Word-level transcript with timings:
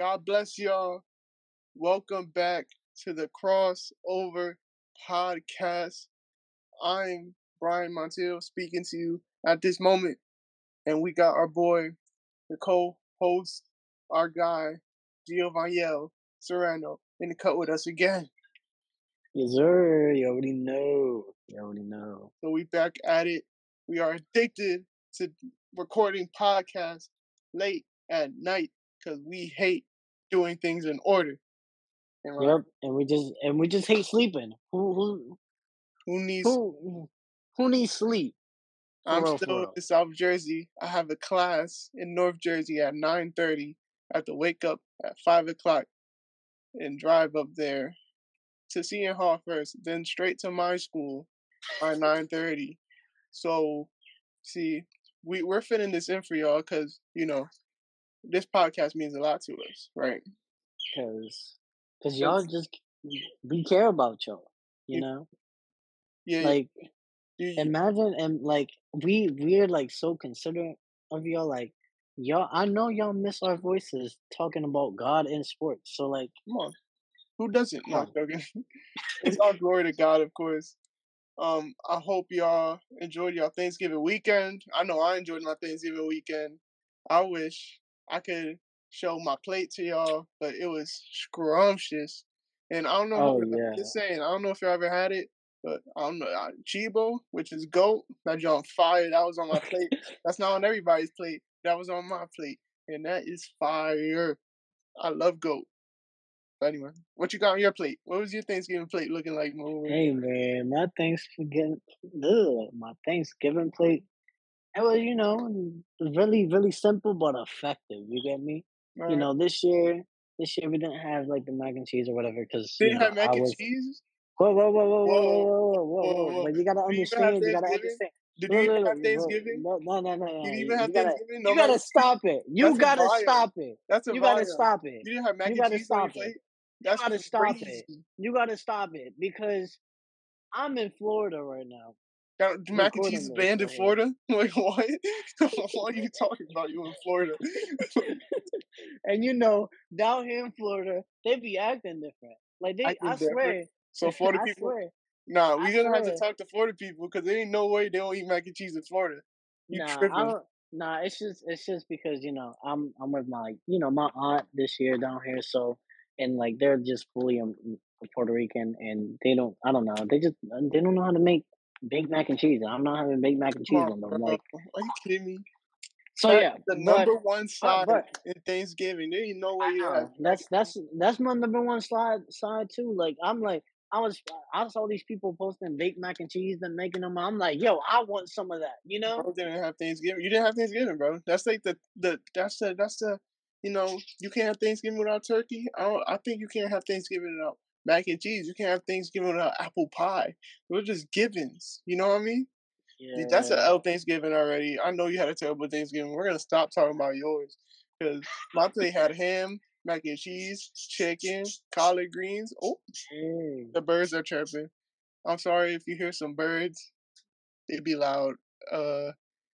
God 0.00 0.24
bless 0.24 0.58
y'all. 0.58 1.02
Welcome 1.74 2.32
back 2.34 2.68
to 3.04 3.12
the 3.12 3.28
Crossover 3.28 4.54
Podcast. 5.06 6.06
I'm 6.82 7.34
Brian 7.60 7.94
Montiel 7.94 8.42
speaking 8.42 8.82
to 8.88 8.96
you 8.96 9.20
at 9.46 9.60
this 9.60 9.78
moment. 9.78 10.16
And 10.86 11.02
we 11.02 11.12
got 11.12 11.34
our 11.34 11.48
boy, 11.48 11.90
the 12.48 12.56
co-host, 12.56 13.64
our 14.10 14.30
guy, 14.30 14.76
Giovanni 15.28 15.84
Serrano, 16.38 16.98
in 17.20 17.28
the 17.28 17.34
cut 17.34 17.58
with 17.58 17.68
us 17.68 17.86
again. 17.86 18.30
Yes, 19.34 19.50
sir. 19.50 20.12
You 20.12 20.28
already 20.28 20.52
know. 20.52 21.24
You 21.46 21.60
already 21.60 21.82
know. 21.82 22.32
So 22.42 22.48
we 22.48 22.64
back 22.64 22.96
at 23.04 23.26
it. 23.26 23.44
We 23.86 23.98
are 23.98 24.12
addicted 24.12 24.86
to 25.16 25.30
recording 25.76 26.30
podcasts 26.40 27.10
late 27.52 27.84
at 28.10 28.30
night 28.34 28.70
because 29.04 29.20
we 29.26 29.52
hate 29.54 29.84
doing 30.30 30.56
things 30.56 30.84
in 30.84 30.98
order. 31.04 31.38
And 32.24 32.36
right, 32.36 32.48
yep, 32.48 32.60
and 32.82 32.94
we 32.94 33.04
just 33.04 33.32
and 33.42 33.58
we 33.58 33.68
just 33.68 33.86
hate 33.86 34.04
sleeping. 34.04 34.52
Who 34.72 34.94
who 34.94 35.38
who 36.06 36.20
needs 36.20 36.48
who 36.48 37.08
who 37.56 37.68
needs 37.68 37.92
sleep? 37.92 38.34
I'm 39.06 39.24
real, 39.24 39.38
still 39.38 39.72
in 39.74 39.82
South 39.82 40.12
Jersey. 40.14 40.68
I 40.80 40.86
have 40.86 41.10
a 41.10 41.16
class 41.16 41.90
in 41.94 42.14
North 42.14 42.38
Jersey 42.38 42.80
at 42.80 42.94
nine 42.94 43.32
thirty. 43.34 43.76
I 44.12 44.18
have 44.18 44.26
to 44.26 44.34
wake 44.34 44.64
up 44.64 44.80
at 45.04 45.16
five 45.24 45.48
o'clock 45.48 45.84
and 46.74 46.98
drive 46.98 47.34
up 47.36 47.48
there 47.54 47.94
to 48.70 48.84
Seton 48.84 49.16
Hall 49.16 49.40
first, 49.44 49.76
then 49.82 50.04
straight 50.04 50.38
to 50.40 50.50
my 50.50 50.76
school 50.76 51.26
by 51.80 51.94
nine 51.94 52.28
thirty. 52.28 52.78
So, 53.30 53.88
see, 54.42 54.82
we 55.24 55.42
we're 55.42 55.62
fitting 55.62 55.90
this 55.90 56.08
in 56.08 56.22
for 56.22 56.34
y'all 56.34 56.58
because 56.58 57.00
you 57.14 57.26
know 57.26 57.46
this 58.24 58.46
podcast 58.46 58.94
means 58.94 59.14
a 59.14 59.20
lot 59.20 59.40
to 59.42 59.52
us, 59.52 59.90
right? 59.94 60.22
Because 60.94 61.56
because 61.98 62.18
y'all 62.18 62.44
just 62.44 62.80
we 63.44 63.64
care 63.64 63.86
about 63.86 64.18
y'all, 64.26 64.50
you 64.86 65.00
know. 65.00 65.26
Yeah. 66.26 66.42
Like, 66.42 66.68
yeah. 67.38 67.62
imagine 67.62 68.14
and 68.18 68.42
like 68.42 68.70
we 69.04 69.30
we're 69.38 69.68
like 69.68 69.90
so 69.90 70.16
considerate 70.16 70.76
of 71.10 71.26
y'all. 71.26 71.48
Like, 71.48 71.72
y'all, 72.16 72.48
I 72.52 72.66
know 72.66 72.88
y'all 72.88 73.12
miss 73.12 73.42
our 73.42 73.56
voices 73.56 74.16
talking 74.36 74.64
about 74.64 74.96
God 74.96 75.26
in 75.26 75.42
sports. 75.44 75.96
So 75.96 76.08
like, 76.08 76.30
come 76.44 76.58
on, 76.58 76.72
who 77.38 77.50
doesn't? 77.50 77.82
No, 77.88 78.06
it's 79.24 79.38
all 79.38 79.54
glory 79.54 79.84
to 79.84 79.92
God, 79.92 80.20
of 80.20 80.32
course. 80.34 80.76
Um, 81.38 81.74
I 81.88 81.98
hope 82.04 82.26
y'all 82.28 82.80
enjoyed 83.00 83.34
y'all 83.34 83.48
Thanksgiving 83.48 84.02
weekend. 84.02 84.62
I 84.74 84.84
know 84.84 85.00
I 85.00 85.16
enjoyed 85.16 85.42
my 85.42 85.54
Thanksgiving 85.62 86.06
weekend. 86.06 86.58
I 87.08 87.22
wish 87.22 87.80
I 88.10 88.20
could 88.20 88.58
show 88.90 89.18
my 89.18 89.36
plate 89.44 89.70
to 89.72 89.82
y'all, 89.82 90.26
but 90.40 90.54
it 90.54 90.66
was 90.66 91.02
scrumptious. 91.12 92.24
And 92.70 92.86
I 92.86 92.98
don't 92.98 93.10
know. 93.10 93.16
Oh, 93.16 93.42
if, 93.42 93.48
yeah. 93.50 93.72
Just 93.76 93.92
saying, 93.92 94.20
I 94.20 94.30
don't 94.30 94.42
know 94.42 94.50
if 94.50 94.62
y'all 94.62 94.72
ever 94.72 94.90
had 94.90 95.12
it, 95.12 95.28
but 95.62 95.80
I 95.96 96.02
don't 96.02 96.18
know. 96.18 96.26
Uh, 96.26 96.50
Chivo, 96.66 97.18
which 97.30 97.52
is 97.52 97.66
goat, 97.66 98.04
that 98.24 98.44
on 98.44 98.62
fire. 98.64 99.10
That 99.10 99.24
was 99.24 99.38
on 99.38 99.48
my 99.48 99.58
plate. 99.58 99.94
That's 100.24 100.38
not 100.38 100.52
on 100.52 100.64
everybody's 100.64 101.10
plate. 101.12 101.42
That 101.64 101.78
was 101.78 101.88
on 101.88 102.08
my 102.08 102.24
plate, 102.36 102.58
and 102.88 103.04
that 103.04 103.24
is 103.26 103.50
fire. 103.58 104.38
I 105.00 105.08
love 105.10 105.40
goat. 105.40 105.64
But 106.60 106.74
anyway, 106.74 106.90
what 107.14 107.32
you 107.32 107.38
got 107.38 107.52
on 107.52 107.60
your 107.60 107.72
plate? 107.72 107.98
What 108.04 108.20
was 108.20 108.34
your 108.34 108.42
Thanksgiving 108.42 108.86
plate 108.86 109.10
looking 109.10 109.34
like, 109.34 109.54
Mo? 109.54 109.82
Hey 109.86 110.10
man, 110.12 110.68
my 110.68 110.86
Thanksgiving, 110.96 111.80
ugh, 112.04 112.68
my 112.76 112.92
Thanksgiving 113.06 113.72
plate. 113.74 114.04
It 114.76 114.82
was, 114.82 114.98
you 115.00 115.16
know, 115.16 115.72
really, 116.00 116.46
really 116.46 116.70
simple 116.70 117.14
but 117.14 117.34
effective. 117.34 118.04
You 118.08 118.22
get 118.22 118.40
me? 118.40 118.64
Right. 118.96 119.10
You 119.10 119.16
know, 119.16 119.34
this 119.34 119.64
year, 119.64 120.04
this 120.38 120.56
year 120.56 120.70
we 120.70 120.78
didn't 120.78 121.00
have 121.00 121.26
like 121.26 121.44
the 121.44 121.52
mac 121.52 121.74
and 121.74 121.86
cheese 121.86 122.08
or 122.08 122.14
whatever 122.14 122.40
because 122.40 122.76
didn't 122.78 122.98
know, 122.98 123.06
have 123.06 123.14
mac 123.14 123.34
and 123.34 123.56
cheese. 123.56 124.02
Whoa, 124.36 124.52
whoa, 124.52 124.70
whoa, 124.70 124.88
whoa, 124.88 125.04
whoa, 125.04 125.22
whoa, 125.22 125.44
whoa, 125.44 125.84
whoa, 125.84 126.32
whoa! 126.32 126.42
Like 126.44 126.56
you 126.56 126.64
gotta 126.64 126.80
understand. 126.80 127.44
You 127.44 127.52
gotta 127.52 127.66
understand. 127.66 128.10
Did 128.40 128.52
you 128.52 128.60
even 128.60 128.86
have 128.86 128.98
Thanksgiving? 129.02 129.62
No, 129.62 129.78
no, 129.82 130.00
no, 130.00 130.14
no. 130.14 130.44
Did 130.44 130.54
you 130.54 130.64
even 130.64 130.78
have 130.78 130.92
Thanksgiving? 130.92 131.42
You 131.44 131.56
gotta 131.56 131.78
stop 131.78 132.20
it. 132.24 132.42
You 132.48 132.78
gotta 132.78 133.08
stop 133.20 133.52
it. 133.56 133.78
That's 133.88 134.08
a 134.08 134.14
You 134.14 134.20
gotta 134.20 134.46
stop 134.46 134.80
it. 134.84 135.02
You 135.04 135.14
didn't 135.14 135.26
have 135.26 135.36
mac 135.36 135.48
and 135.48 135.72
cheese 135.72 135.90
on 135.90 136.00
your 136.00 136.08
plate. 136.10 136.36
You 136.80 136.96
gotta 136.96 137.18
stop 137.18 137.56
it. 137.60 137.84
You 138.16 138.32
gotta 138.32 138.56
stop 138.56 138.90
it 138.94 139.14
because 139.18 139.78
I'm 140.54 140.78
in 140.78 140.90
Florida 140.98 141.42
right 141.42 141.66
now. 141.68 141.94
Got 142.40 142.70
mac 142.70 142.96
and 142.96 143.04
cheese 143.04 143.30
banned 143.36 143.60
in 143.60 143.68
Florida? 143.68 144.10
Like 144.30 144.56
what? 144.56 144.88
what 145.74 145.94
are 145.94 145.96
you 145.96 146.08
talking 146.18 146.46
about? 146.50 146.70
You 146.70 146.86
in 146.86 146.94
Florida? 147.04 147.34
and 149.04 149.22
you 149.22 149.34
know, 149.34 149.68
down 149.94 150.24
here 150.24 150.46
in 150.46 150.52
Florida, 150.52 151.02
they 151.22 151.36
be 151.36 151.58
acting 151.58 152.00
different. 152.00 152.38
Like 152.58 152.78
they, 152.78 152.86
I, 152.86 152.96
I 153.02 153.16
swear. 153.16 153.64
So 153.92 154.10
Florida 154.10 154.38
people. 154.46 154.74
Nah, 155.28 155.56
we 155.56 155.70
gonna 155.70 155.94
have 155.94 156.04
to 156.04 156.16
talk 156.16 156.38
to 156.38 156.46
Florida 156.46 156.74
people 156.74 157.08
because 157.08 157.26
there 157.26 157.36
ain't 157.36 157.50
no 157.50 157.66
way 157.66 157.90
they 157.90 157.98
don't 157.98 158.16
eat 158.16 158.26
mac 158.26 158.46
and 158.46 158.56
cheese 158.56 158.74
in 158.74 158.82
Florida. 158.82 159.20
You 159.68 159.80
nah, 159.80 159.98
tripping? 159.98 160.34
Nah, 160.72 161.00
it's 161.02 161.18
just 161.18 161.44
it's 161.46 161.66
just 161.66 161.86
because 161.90 162.22
you 162.22 162.32
know 162.32 162.54
I'm 162.64 162.94
I'm 163.02 163.12
with 163.12 163.28
my 163.28 163.52
you 163.66 163.78
know 163.78 163.90
my 163.90 164.08
aunt 164.14 164.46
this 164.54 164.80
year 164.80 164.96
down 164.96 165.20
here, 165.26 165.42
so 165.42 165.76
and 166.18 166.36
like 166.36 166.54
they're 166.58 166.78
just 166.78 167.06
fully 167.12 167.38
um, 167.38 167.54
Puerto 168.14 168.32
Rican, 168.32 168.76
and 168.78 169.18
they 169.22 169.34
don't. 169.34 169.56
I 169.62 169.72
don't 169.72 169.84
know. 169.84 170.06
They 170.08 170.20
just 170.20 170.36
they 170.42 170.80
don't 170.80 170.94
know 170.94 171.04
how 171.04 171.10
to 171.10 171.18
make 171.18 171.44
baked 171.88 172.10
mac 172.10 172.28
and 172.28 172.38
cheese. 172.38 172.60
I'm 172.68 172.82
not 172.82 172.98
having 172.98 173.20
baked 173.20 173.38
mac 173.38 173.54
and 173.54 173.64
cheese 173.64 173.78
on 173.78 174.00
them. 174.00 174.20
Like, 174.20 174.40
are 174.54 174.80
you 174.80 174.90
kidding 175.02 175.26
me? 175.26 175.38
So 176.16 176.28
that's 176.28 176.42
yeah, 176.42 176.54
the 176.66 176.76
number 176.76 177.14
but, 177.14 177.24
one 177.24 177.48
side 177.48 177.86
but, 177.86 178.18
in 178.26 178.34
Thanksgiving. 178.46 179.10
There 179.10 179.24
ain't 179.24 179.38
no 179.38 179.56
way 179.56 179.68
you 179.68 179.84
have. 179.84 180.10
That's 180.18 180.46
that's 180.50 180.76
that's 180.98 181.18
my 181.18 181.32
number 181.32 181.62
one 181.62 181.80
side 181.80 182.20
side 182.28 182.68
too. 182.74 182.94
Like 182.94 183.16
I'm 183.22 183.40
like 183.40 183.62
I 183.92 184.00
was 184.00 184.20
I 184.52 184.68
saw 184.68 184.86
these 184.86 185.02
people 185.04 185.34
posting 185.38 185.76
baked 185.78 185.98
mac 185.98 186.16
and 186.20 186.30
cheese 186.30 186.58
and 186.60 186.74
making 186.74 187.00
them. 187.00 187.16
I'm 187.16 187.38
like, 187.38 187.60
yo, 187.60 187.80
I 187.90 188.02
want 188.02 188.28
some 188.28 188.50
of 188.50 188.60
that. 188.60 188.76
You 188.84 189.00
know? 189.00 189.22
Bro 189.22 189.32
didn't 189.32 189.62
have 189.62 189.76
Thanksgiving. 189.78 190.22
You 190.22 190.28
didn't 190.28 190.44
have 190.44 190.54
Thanksgiving, 190.54 190.98
bro. 190.98 191.18
That's 191.26 191.46
like 191.46 191.62
the 191.62 191.76
the 191.96 192.18
that's 192.34 192.58
the 192.58 192.74
that's 192.76 192.98
the 192.98 193.18
you 193.62 193.70
know, 193.70 193.98
you 194.20 194.30
can't 194.30 194.46
have 194.46 194.56
Thanksgiving 194.56 194.98
without 194.98 195.26
turkey. 195.26 195.66
I 195.76 195.82
don't, 195.82 196.02
I 196.06 196.16
think 196.24 196.40
you 196.40 196.48
can't 196.48 196.70
have 196.70 196.82
Thanksgiving 196.84 197.36
without 197.38 197.58
mac 197.90 198.04
and 198.06 198.20
cheese. 198.20 198.46
You 198.46 198.54
can't 198.54 198.70
have 198.70 198.82
Thanksgiving 198.88 199.32
without 199.32 199.52
apple 199.58 199.88
pie. 199.88 200.34
They're 200.68 200.82
just 200.82 201.10
givens. 201.12 201.82
You 201.86 201.96
know 201.96 202.08
what 202.08 202.20
I 202.20 202.24
mean? 202.24 202.46
Yeah. 203.00 203.24
That's 203.28 203.50
an 203.50 203.58
L 203.58 203.80
Thanksgiving 203.80 204.32
already. 204.32 204.78
I 204.82 204.92
know 204.92 205.06
you 205.06 205.18
had 205.18 205.28
a 205.28 205.34
terrible 205.34 205.66
Thanksgiving. 205.68 206.12
We're 206.12 206.26
gonna 206.26 206.38
stop 206.38 206.70
talking 206.70 206.94
about 206.94 207.16
yours 207.16 207.56
because 207.98 208.20
my 208.54 208.68
plate 208.68 208.92
had 208.92 209.16
ham, 209.16 209.58
mac 209.84 210.02
and 210.04 210.18
cheese, 210.18 210.70
chicken, 210.74 211.44
collard 211.74 212.12
greens. 212.12 212.52
Oh, 212.62 212.76
mm. 213.12 213.72
the 213.72 213.80
birds 213.80 214.14
are 214.14 214.22
chirping. 214.22 214.68
I'm 215.26 215.38
sorry 215.38 215.74
if 215.74 215.82
you 215.86 215.96
hear 215.96 216.12
some 216.12 216.34
birds. 216.34 216.92
They'd 217.68 217.84
be 217.84 217.96
loud. 217.96 218.34
Uh, 218.70 219.12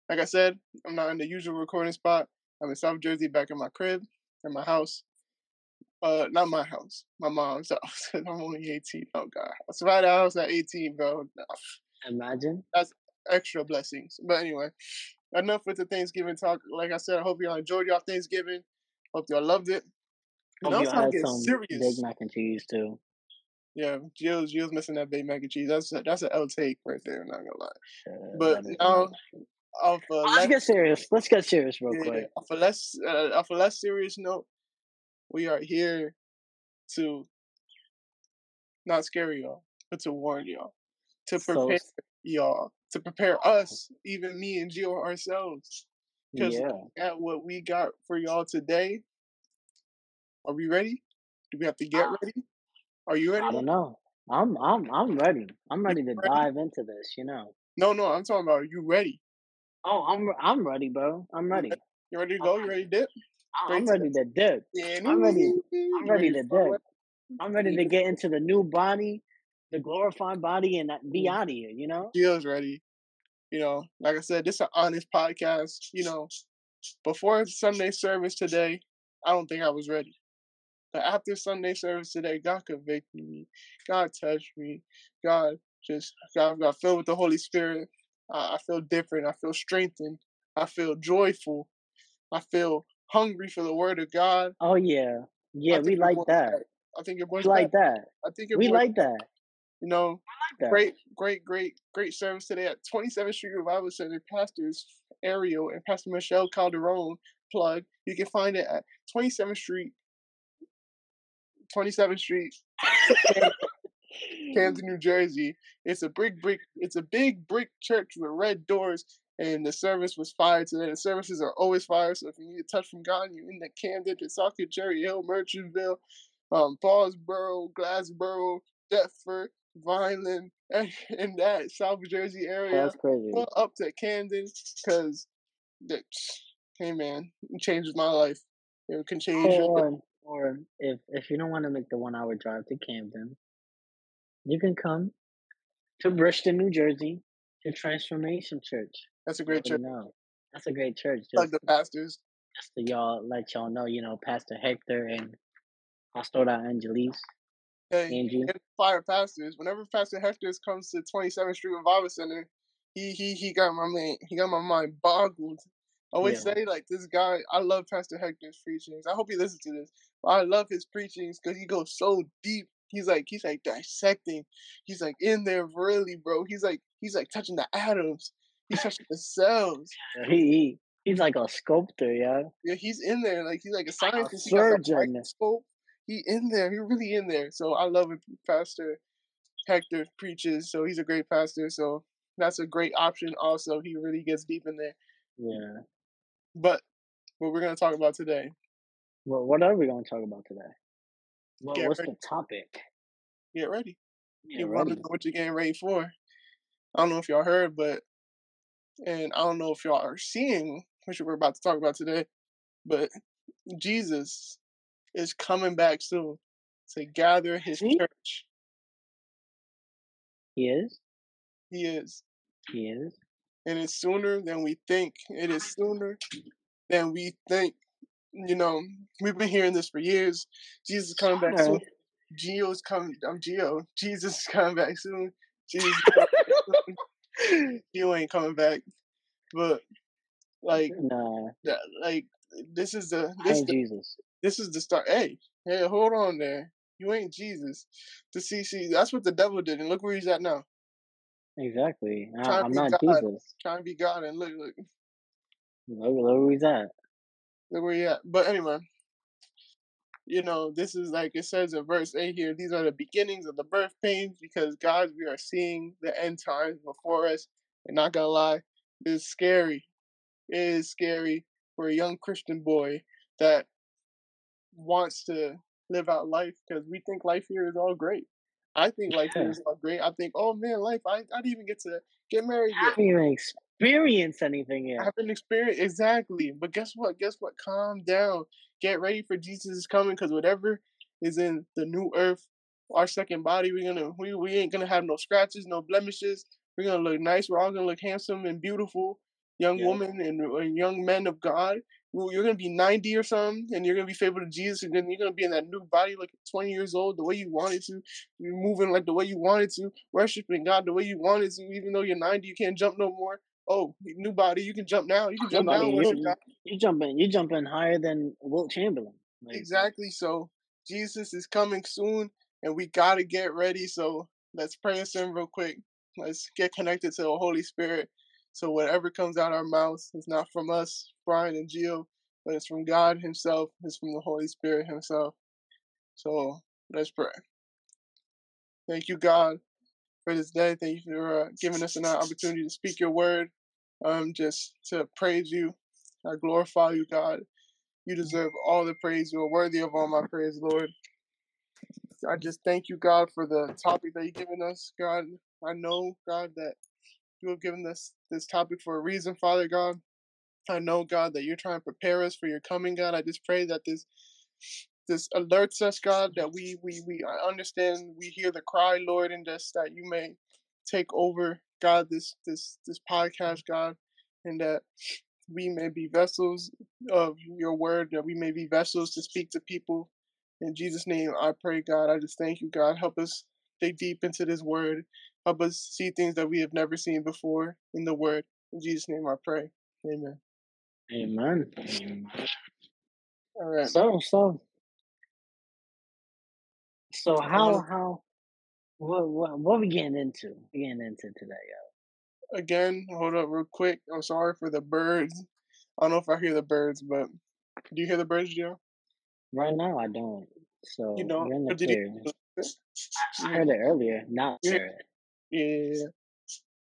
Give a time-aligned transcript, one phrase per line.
[0.09, 2.29] like I said, I'm not in the usual recording spot.
[2.63, 4.03] I'm in South Jersey, back in my crib,
[4.45, 5.03] in my house.
[6.03, 8.11] Uh, not my house, my mom's house.
[8.15, 9.07] I'm only 18.
[9.15, 11.29] Oh God, I survived the house at 18, bro.
[12.09, 12.65] Imagine.
[12.75, 12.93] That's
[13.31, 14.19] extra blessings.
[14.23, 14.69] But anyway,
[15.35, 16.61] enough with the Thanksgiving talk.
[16.71, 18.63] Like I said, I hope y'all enjoyed y'all Thanksgiving.
[19.15, 19.85] Hope y'all loved it.
[20.65, 21.79] Hope and you had some serious.
[21.79, 22.99] big mac and cheese too.
[23.75, 25.69] Yeah, Jill's Jill's missing that big mac and cheese.
[25.69, 27.23] That's a, that's an L take right there.
[27.23, 27.69] I'm not gonna lie.
[28.09, 29.09] Uh, but now
[29.83, 31.07] of a let's less, get serious.
[31.11, 32.31] Let's get serious real yeah, quick.
[32.37, 34.47] Of a less uh, of a less serious note,
[35.31, 36.15] we are here
[36.95, 37.27] to
[38.87, 40.75] not scare y'all, but to warn y'all,
[41.29, 45.87] to prepare so, y'all, to prepare us, even me and Gio ourselves.
[46.33, 46.71] Because yeah.
[46.97, 49.01] at what we got for y'all today,
[50.45, 51.03] are we ready?
[51.51, 52.17] Do we have to get ah.
[52.23, 52.35] ready?
[53.07, 53.47] Are you ready?
[53.47, 53.99] I don't know.
[54.31, 55.47] I'm I'm I'm ready.
[55.71, 56.29] I'm ready to ready?
[56.29, 57.15] dive into this.
[57.19, 57.53] You know.
[57.77, 58.61] No, no, I'm talking about.
[58.61, 59.21] Are you ready?
[59.85, 61.27] Oh, I'm I'm ready, bro.
[61.35, 61.73] I'm ready.
[62.13, 62.59] You ready to go?
[62.59, 63.09] You ready to dip?
[63.69, 64.65] I'm ready to dip.
[65.05, 65.53] I'm ready.
[65.73, 66.81] I'm ready to dip.
[67.41, 69.23] I'm ready to get into the new body,
[69.73, 71.33] the glorified body, and be mm.
[71.33, 71.71] out of here.
[71.71, 72.11] You know.
[72.15, 72.83] Feels ready.
[73.51, 75.89] You know, like I said, this is an honest podcast.
[75.93, 76.29] You know,
[77.05, 78.81] before Sunday service today,
[79.27, 80.15] I don't think I was ready.
[80.93, 83.47] But after Sunday service today, God convicted me.
[83.89, 84.83] God touched me.
[85.25, 85.55] God
[85.87, 87.89] just God got filled with the Holy Spirit.
[88.33, 89.27] I, I feel different.
[89.27, 90.19] I feel strengthened.
[90.57, 91.69] I feel joyful.
[92.33, 94.55] I feel hungry for the Word of God.
[94.61, 95.21] Oh yeah,
[95.53, 96.53] yeah, we like that.
[96.53, 96.63] Back.
[96.99, 97.95] I think your boy's like back.
[97.95, 98.05] that.
[98.25, 99.19] I think we like that.
[99.81, 100.21] You know,
[100.61, 104.23] like great, great, great, great service today at 27th Street Revival Center.
[104.33, 104.87] Pastors
[105.23, 107.17] Ariel and Pastor Michelle Calderon
[107.51, 107.83] plug.
[108.07, 108.85] You can find it at
[109.17, 109.93] 27th Street,
[111.77, 112.55] 27th Street,
[114.55, 115.57] Camden, New Jersey.
[115.85, 116.61] It's a brick, brick.
[116.77, 119.05] It's a big brick church with red doors,
[119.41, 120.91] and the service was fire today.
[120.91, 123.59] The services are always fired, So if you need a touch from God, you're in
[123.59, 125.97] the Camden, Socket, Cherry Hill, Merchantville,
[126.53, 128.59] um, Paulsboro, Glassboro,
[128.91, 132.83] Deptford, Vineland, and in that South Jersey area.
[132.83, 133.33] That's crazy.
[133.57, 134.47] Up to Camden,
[134.85, 135.27] because
[136.79, 138.39] hey man, it changes my life.
[138.89, 139.59] It can change.
[139.59, 143.37] Or, or if if you don't want to make the one hour drive to Camden,
[144.45, 145.13] you can come
[146.01, 147.23] to Bridgeton, New Jersey,
[147.63, 148.95] to Transformation Church.
[149.31, 149.81] That's a great church.
[149.81, 150.13] No,
[150.53, 151.21] that's a great church.
[151.21, 152.19] Just, like the pastors.
[152.57, 155.37] Just to y'all let y'all know, you know, Pastor Hector and
[156.17, 157.17] Pastora Angelis.
[157.91, 158.43] Hey, Angie.
[158.77, 159.55] fire pastors.
[159.57, 162.49] Whenever Pastor Hector comes to 27th Street Revival Center,
[162.97, 164.17] he he he got my man.
[164.29, 165.61] He got my mind boggled.
[166.13, 166.55] I always yeah.
[166.55, 167.39] say like this guy.
[167.53, 169.07] I love Pastor Hector's preachings.
[169.07, 169.93] I hope he listens to this.
[170.27, 172.67] I love his preachings because he goes so deep.
[172.89, 174.45] He's like he's like dissecting.
[174.87, 176.43] He's like in there really, bro.
[176.49, 178.33] He's like he's like touching the atoms.
[178.71, 179.91] He's touching the cells.
[180.29, 182.43] He, he he's like a sculptor, yeah.
[182.65, 183.45] Yeah, he's in there.
[183.45, 184.47] Like he's like a scientist.
[184.47, 185.21] A surgeon.
[186.07, 186.71] He, he in there.
[186.71, 187.51] He really in there.
[187.51, 188.99] So I love it, Pastor
[189.67, 190.71] Hector preaches.
[190.71, 191.69] So he's a great pastor.
[191.69, 192.05] So
[192.39, 193.35] that's a great option.
[193.41, 194.95] Also, he really gets deep in there.
[195.37, 195.83] Yeah.
[196.55, 196.81] But
[197.39, 198.53] what we're gonna talk about today.
[199.25, 200.61] Well, what are we gonna talk about today?
[201.61, 202.13] Well, what's ready.
[202.13, 202.81] the topic?
[203.55, 203.97] Get ready.
[204.49, 204.93] Get you ready.
[204.93, 206.11] know what you're getting ready for.
[206.95, 208.03] I don't know if y'all heard, but
[209.07, 212.27] and I don't know if y'all are seeing what we're about to talk about today,
[212.87, 213.11] but
[213.79, 214.59] Jesus
[215.15, 216.39] is coming back soon
[216.95, 218.45] to gather his church.
[220.55, 220.99] He is?
[221.71, 222.23] He is.
[222.73, 223.15] He is.
[223.67, 225.15] And it's sooner than we think.
[225.29, 226.19] It is sooner
[226.89, 227.75] than we think.
[228.33, 228.83] You know,
[229.21, 230.47] we've been hearing this for years.
[230.87, 231.81] Jesus is coming back soon.
[232.37, 233.15] Gio's coming.
[233.29, 233.85] I'm Gio.
[233.97, 235.33] Jesus is coming back soon.
[235.69, 235.93] Jesus.
[237.51, 238.83] Gio ain't coming back.
[239.53, 239.81] But
[240.63, 241.49] like, nah.
[242.03, 242.27] like
[242.73, 244.17] this is the this the, Jesus.
[244.43, 245.09] This is the start.
[245.09, 246.71] Hey, hey, hold on there.
[246.99, 247.87] You ain't Jesus.
[248.35, 248.91] The CC.
[248.91, 250.65] That's what the devil did, and look where he's at now.
[251.57, 252.31] Exactly.
[252.43, 253.55] I, am not God, Jesus.
[253.61, 254.75] Trying to be God and look, look.
[255.89, 256.89] Look, look where he's at.
[257.71, 258.21] Look where he at.
[258.25, 258.79] But anyway,
[260.31, 263.47] you know, this is like it says in verse 8 here, these are the beginnings
[263.47, 267.49] of the birth pains because God, we are seeing the end times before us.
[267.87, 268.61] And not gonna lie,
[269.05, 269.85] it's scary.
[270.49, 271.45] It is scary
[271.75, 273.03] for a young Christian boy
[273.41, 273.67] that
[274.77, 275.57] wants to
[275.89, 278.27] live out life because we think life here is all great.
[278.77, 279.51] I think life yeah.
[279.67, 280.01] all great.
[280.01, 281.01] I think, oh man, life.
[281.07, 281.99] I, I didn't even get to
[282.31, 282.75] get married.
[282.81, 283.37] I haven't even
[283.81, 285.01] experienced anything yet.
[285.01, 286.53] I haven't experienced exactly.
[286.59, 287.19] But guess what?
[287.19, 287.57] Guess what?
[287.59, 288.45] Calm down.
[288.81, 290.81] Get ready for Jesus is coming because whatever
[291.23, 292.47] is in the new earth,
[292.95, 296.45] our second body, we're gonna we, we ain't gonna have no scratches, no blemishes.
[296.77, 297.49] We're gonna look nice.
[297.49, 299.19] We're all gonna look handsome and beautiful,
[299.59, 299.89] young yeah.
[299.89, 301.79] women and, and young men of God
[302.13, 305.09] you're gonna be 90 or something, and you're gonna be faithful to Jesus, and then
[305.09, 307.83] you're gonna be in that new body like 20 years old, the way you wanted
[307.85, 308.01] to.
[308.39, 311.63] You're moving like the way you wanted to, worshiping God the way you wanted to.
[311.63, 313.41] Even though you're 90, you can't jump no more.
[313.71, 315.29] Oh, new body, you can jump now.
[315.29, 315.83] You can jump now.
[315.83, 316.03] You,
[316.65, 319.15] you jumping, you jumping higher than Wilt Chamberlain.
[319.45, 320.11] Like, exactly.
[320.11, 320.51] So
[320.87, 322.31] Jesus is coming soon,
[322.65, 323.87] and we gotta get ready.
[323.87, 325.79] So let's pray us in real quick.
[326.19, 328.11] Let's get connected to the Holy Spirit
[328.53, 332.05] so whatever comes out our mouths is not from us, Brian and Gio,
[332.45, 333.71] but it's from God Himself.
[333.85, 335.35] It's from the Holy Spirit Himself.
[336.15, 336.59] So
[336.93, 337.31] let's pray.
[338.89, 339.59] Thank you, God,
[340.25, 340.75] for this day.
[340.75, 343.51] Thank you for uh, giving us an opportunity to speak your word,
[344.05, 345.75] um, just to praise you.
[346.27, 347.41] I glorify you, God.
[348.07, 349.33] You deserve all the praise.
[349.33, 350.91] You are worthy of all my praise, Lord.
[352.29, 355.25] I just thank you, God, for the topic that you've given us, God.
[355.67, 356.75] I know, God, that
[357.41, 359.97] you have given this this topic for a reason, Father God.
[360.69, 363.15] I know, God, that you're trying to prepare us for your coming, God.
[363.15, 364.07] I just pray that this
[365.09, 369.45] this alerts us, God, that we we we understand, we hear the cry, Lord, and
[369.45, 370.35] just that you may
[370.87, 373.97] take over, God, this this this podcast, God,
[374.45, 374.83] and that
[375.53, 376.71] we may be vessels
[377.13, 380.07] of your word, that we may be vessels to speak to people
[380.63, 382.11] In Jesus' name, I pray, God.
[382.11, 382.99] I just thank you, God.
[382.99, 383.45] Help us
[383.81, 385.07] dig deep into this word.
[385.47, 388.45] Help us see things that we have never seen before in the word.
[388.75, 389.71] In Jesus' name, I pray.
[390.07, 390.39] Amen.
[391.15, 391.73] Amen.
[391.79, 392.27] Amen.
[393.57, 393.89] All right.
[393.89, 394.61] So, so,
[397.13, 398.23] so how, how,
[399.01, 400.55] what, what, what we getting into?
[400.75, 402.59] We getting into today, yo?
[402.59, 404.01] Again, hold up real quick.
[404.13, 405.43] I'm sorry for the birds.
[405.99, 407.29] I don't know if I hear the birds, but
[407.95, 408.79] do you hear the birds, Joe?
[409.55, 410.47] Right now, I don't.
[410.85, 412.15] So you know, you're in the clear.
[413.45, 414.25] I heard it earlier.
[414.29, 414.79] Not yeah.
[415.51, 415.95] Yeah.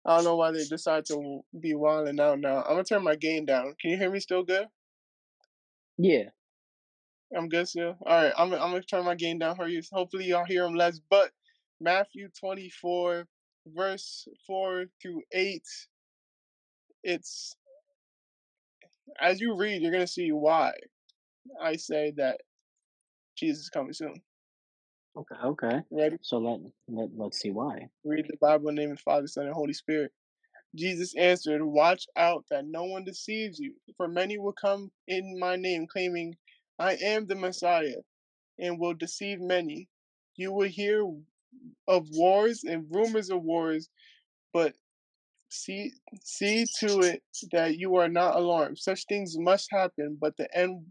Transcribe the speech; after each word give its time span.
I 0.06 0.16
don't 0.16 0.26
know 0.26 0.36
why 0.36 0.52
they 0.52 0.66
decide 0.66 1.06
to 1.06 1.42
be 1.58 1.74
wilding 1.74 2.20
out 2.20 2.40
now. 2.40 2.64
I'm 2.64 2.72
gonna 2.72 2.84
turn 2.84 3.04
my 3.04 3.16
game 3.16 3.46
down. 3.46 3.76
Can 3.80 3.92
you 3.92 3.98
hear 3.98 4.12
me 4.12 4.20
still 4.20 4.44
good? 4.44 4.68
Yeah. 5.98 6.30
I'm 7.36 7.48
good 7.48 7.68
still. 7.68 7.96
All 8.06 8.24
right, 8.24 8.34
I'm 8.38 8.52
I'm 8.54 8.60
gonna 8.60 8.82
turn 8.82 9.06
my 9.06 9.16
game 9.16 9.40
down 9.40 9.56
for 9.56 9.68
you. 9.68 9.82
Hopefully 9.92 10.26
y'all 10.26 10.46
hear 10.46 10.64
them 10.64 10.76
less. 10.76 11.00
But 11.10 11.32
Matthew 11.82 12.30
24, 12.40 13.26
verse 13.68 14.28
four 14.46 14.86
through 15.02 15.22
eight. 15.32 15.68
It's 17.04 17.56
as 19.20 19.40
you 19.40 19.56
read, 19.56 19.82
you're 19.82 19.92
gonna 19.92 20.08
see 20.08 20.32
why 20.32 20.74
I 21.62 21.76
say 21.76 22.14
that 22.18 22.42
Jesus 23.36 23.64
is 23.64 23.70
coming 23.70 23.94
soon. 23.94 24.22
Okay, 25.18 25.36
okay. 25.44 25.82
Ready? 25.92 26.18
So 26.22 26.38
let, 26.38 26.60
let 26.88 27.10
let's 27.16 27.40
see 27.40 27.52
why. 27.52 27.90
Read 28.04 28.28
the 28.30 28.38
Bible 28.38 28.70
in 28.70 28.76
the 28.76 28.82
name 28.82 28.92
of 28.92 28.98
the 28.98 29.04
Father, 29.04 29.28
Son, 29.28 29.46
and 29.46 29.54
Holy 29.54 29.74
Spirit. 29.74 30.12
Jesus 30.76 31.16
answered, 31.16 31.64
Watch 31.64 32.06
out 32.16 32.46
that 32.52 32.66
no 32.66 32.84
one 32.84 33.04
deceives 33.04 33.60
you, 33.60 33.74
for 33.98 34.08
many 34.08 34.38
will 34.38 34.54
come 34.54 34.92
in 35.08 35.40
my 35.40 35.56
name, 35.56 35.88
claiming, 35.88 36.38
I 36.78 36.94
am 36.94 37.26
the 37.26 37.36
Messiah, 37.36 38.02
and 38.60 38.80
will 38.80 38.94
deceive 38.94 39.42
many. 39.42 39.90
You 40.36 40.54
will 40.54 40.70
hear 40.70 41.04
of 41.88 42.08
wars 42.12 42.64
and 42.64 42.86
rumors 42.90 43.30
of 43.30 43.44
wars, 43.44 43.90
but 44.54 44.74
see 45.50 45.92
see 46.24 46.66
to 46.80 47.00
it 47.00 47.24
that 47.52 47.78
you 47.78 47.96
are 47.96 48.10
not 48.10 48.36
alarmed. 48.36 48.78
Such 48.78 49.06
things 49.08 49.38
must 49.38 49.68
happen, 49.72 50.18
but 50.20 50.38
the 50.38 50.48
end 50.58 50.86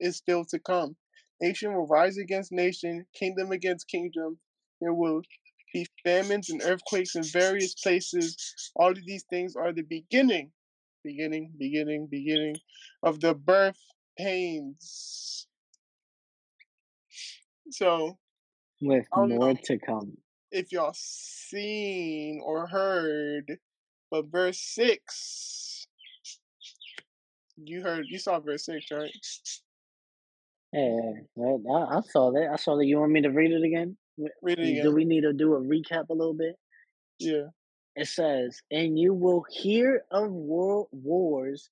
is 0.00 0.16
still 0.16 0.44
to 0.46 0.58
come. 0.58 0.96
Nation 1.40 1.74
will 1.74 1.86
rise 1.86 2.18
against 2.18 2.52
nation, 2.52 3.06
kingdom 3.14 3.52
against 3.52 3.88
kingdom. 3.88 4.38
There 4.80 4.94
will 4.94 5.22
be 5.72 5.86
famines 6.04 6.50
and 6.50 6.62
earthquakes 6.64 7.14
in 7.14 7.22
various 7.24 7.74
places. 7.74 8.36
All 8.74 8.90
of 8.90 9.04
these 9.06 9.24
things 9.30 9.54
are 9.56 9.72
the 9.72 9.82
beginning, 9.82 10.50
beginning, 11.04 11.52
beginning, 11.58 12.08
beginning 12.10 12.56
of 13.02 13.20
the 13.20 13.34
birth 13.34 13.78
pains. 14.16 15.46
So, 17.70 18.18
with 18.80 19.06
oh, 19.12 19.26
more 19.26 19.54
to 19.54 19.78
come. 19.78 20.16
If 20.50 20.72
y'all 20.72 20.94
seen 20.94 22.40
or 22.44 22.66
heard, 22.66 23.58
but 24.10 24.26
verse 24.26 24.60
six, 24.60 25.86
you 27.56 27.82
heard, 27.82 28.06
you 28.08 28.18
saw 28.18 28.40
verse 28.40 28.64
six, 28.64 28.86
right? 28.90 29.10
Yeah, 30.72 31.12
I, 31.38 31.98
I 31.98 32.00
saw 32.02 32.30
that. 32.32 32.48
I 32.52 32.56
saw 32.56 32.76
that. 32.76 32.86
You 32.86 32.98
want 33.00 33.12
me 33.12 33.22
to 33.22 33.30
read 33.30 33.52
it 33.52 33.62
again? 33.62 33.96
Read 34.42 34.58
it 34.58 34.68
again. 34.70 34.84
Do 34.84 34.94
we 34.94 35.04
need 35.04 35.22
to 35.22 35.32
do 35.32 35.54
a 35.54 35.60
recap 35.60 36.10
a 36.10 36.14
little 36.14 36.34
bit? 36.34 36.56
Yeah. 37.18 37.46
It 37.96 38.06
says, 38.06 38.60
"And 38.70 38.98
you 38.98 39.14
will 39.14 39.44
hear 39.50 40.02
of 40.10 40.30
world 40.30 40.88
wars 40.92 41.70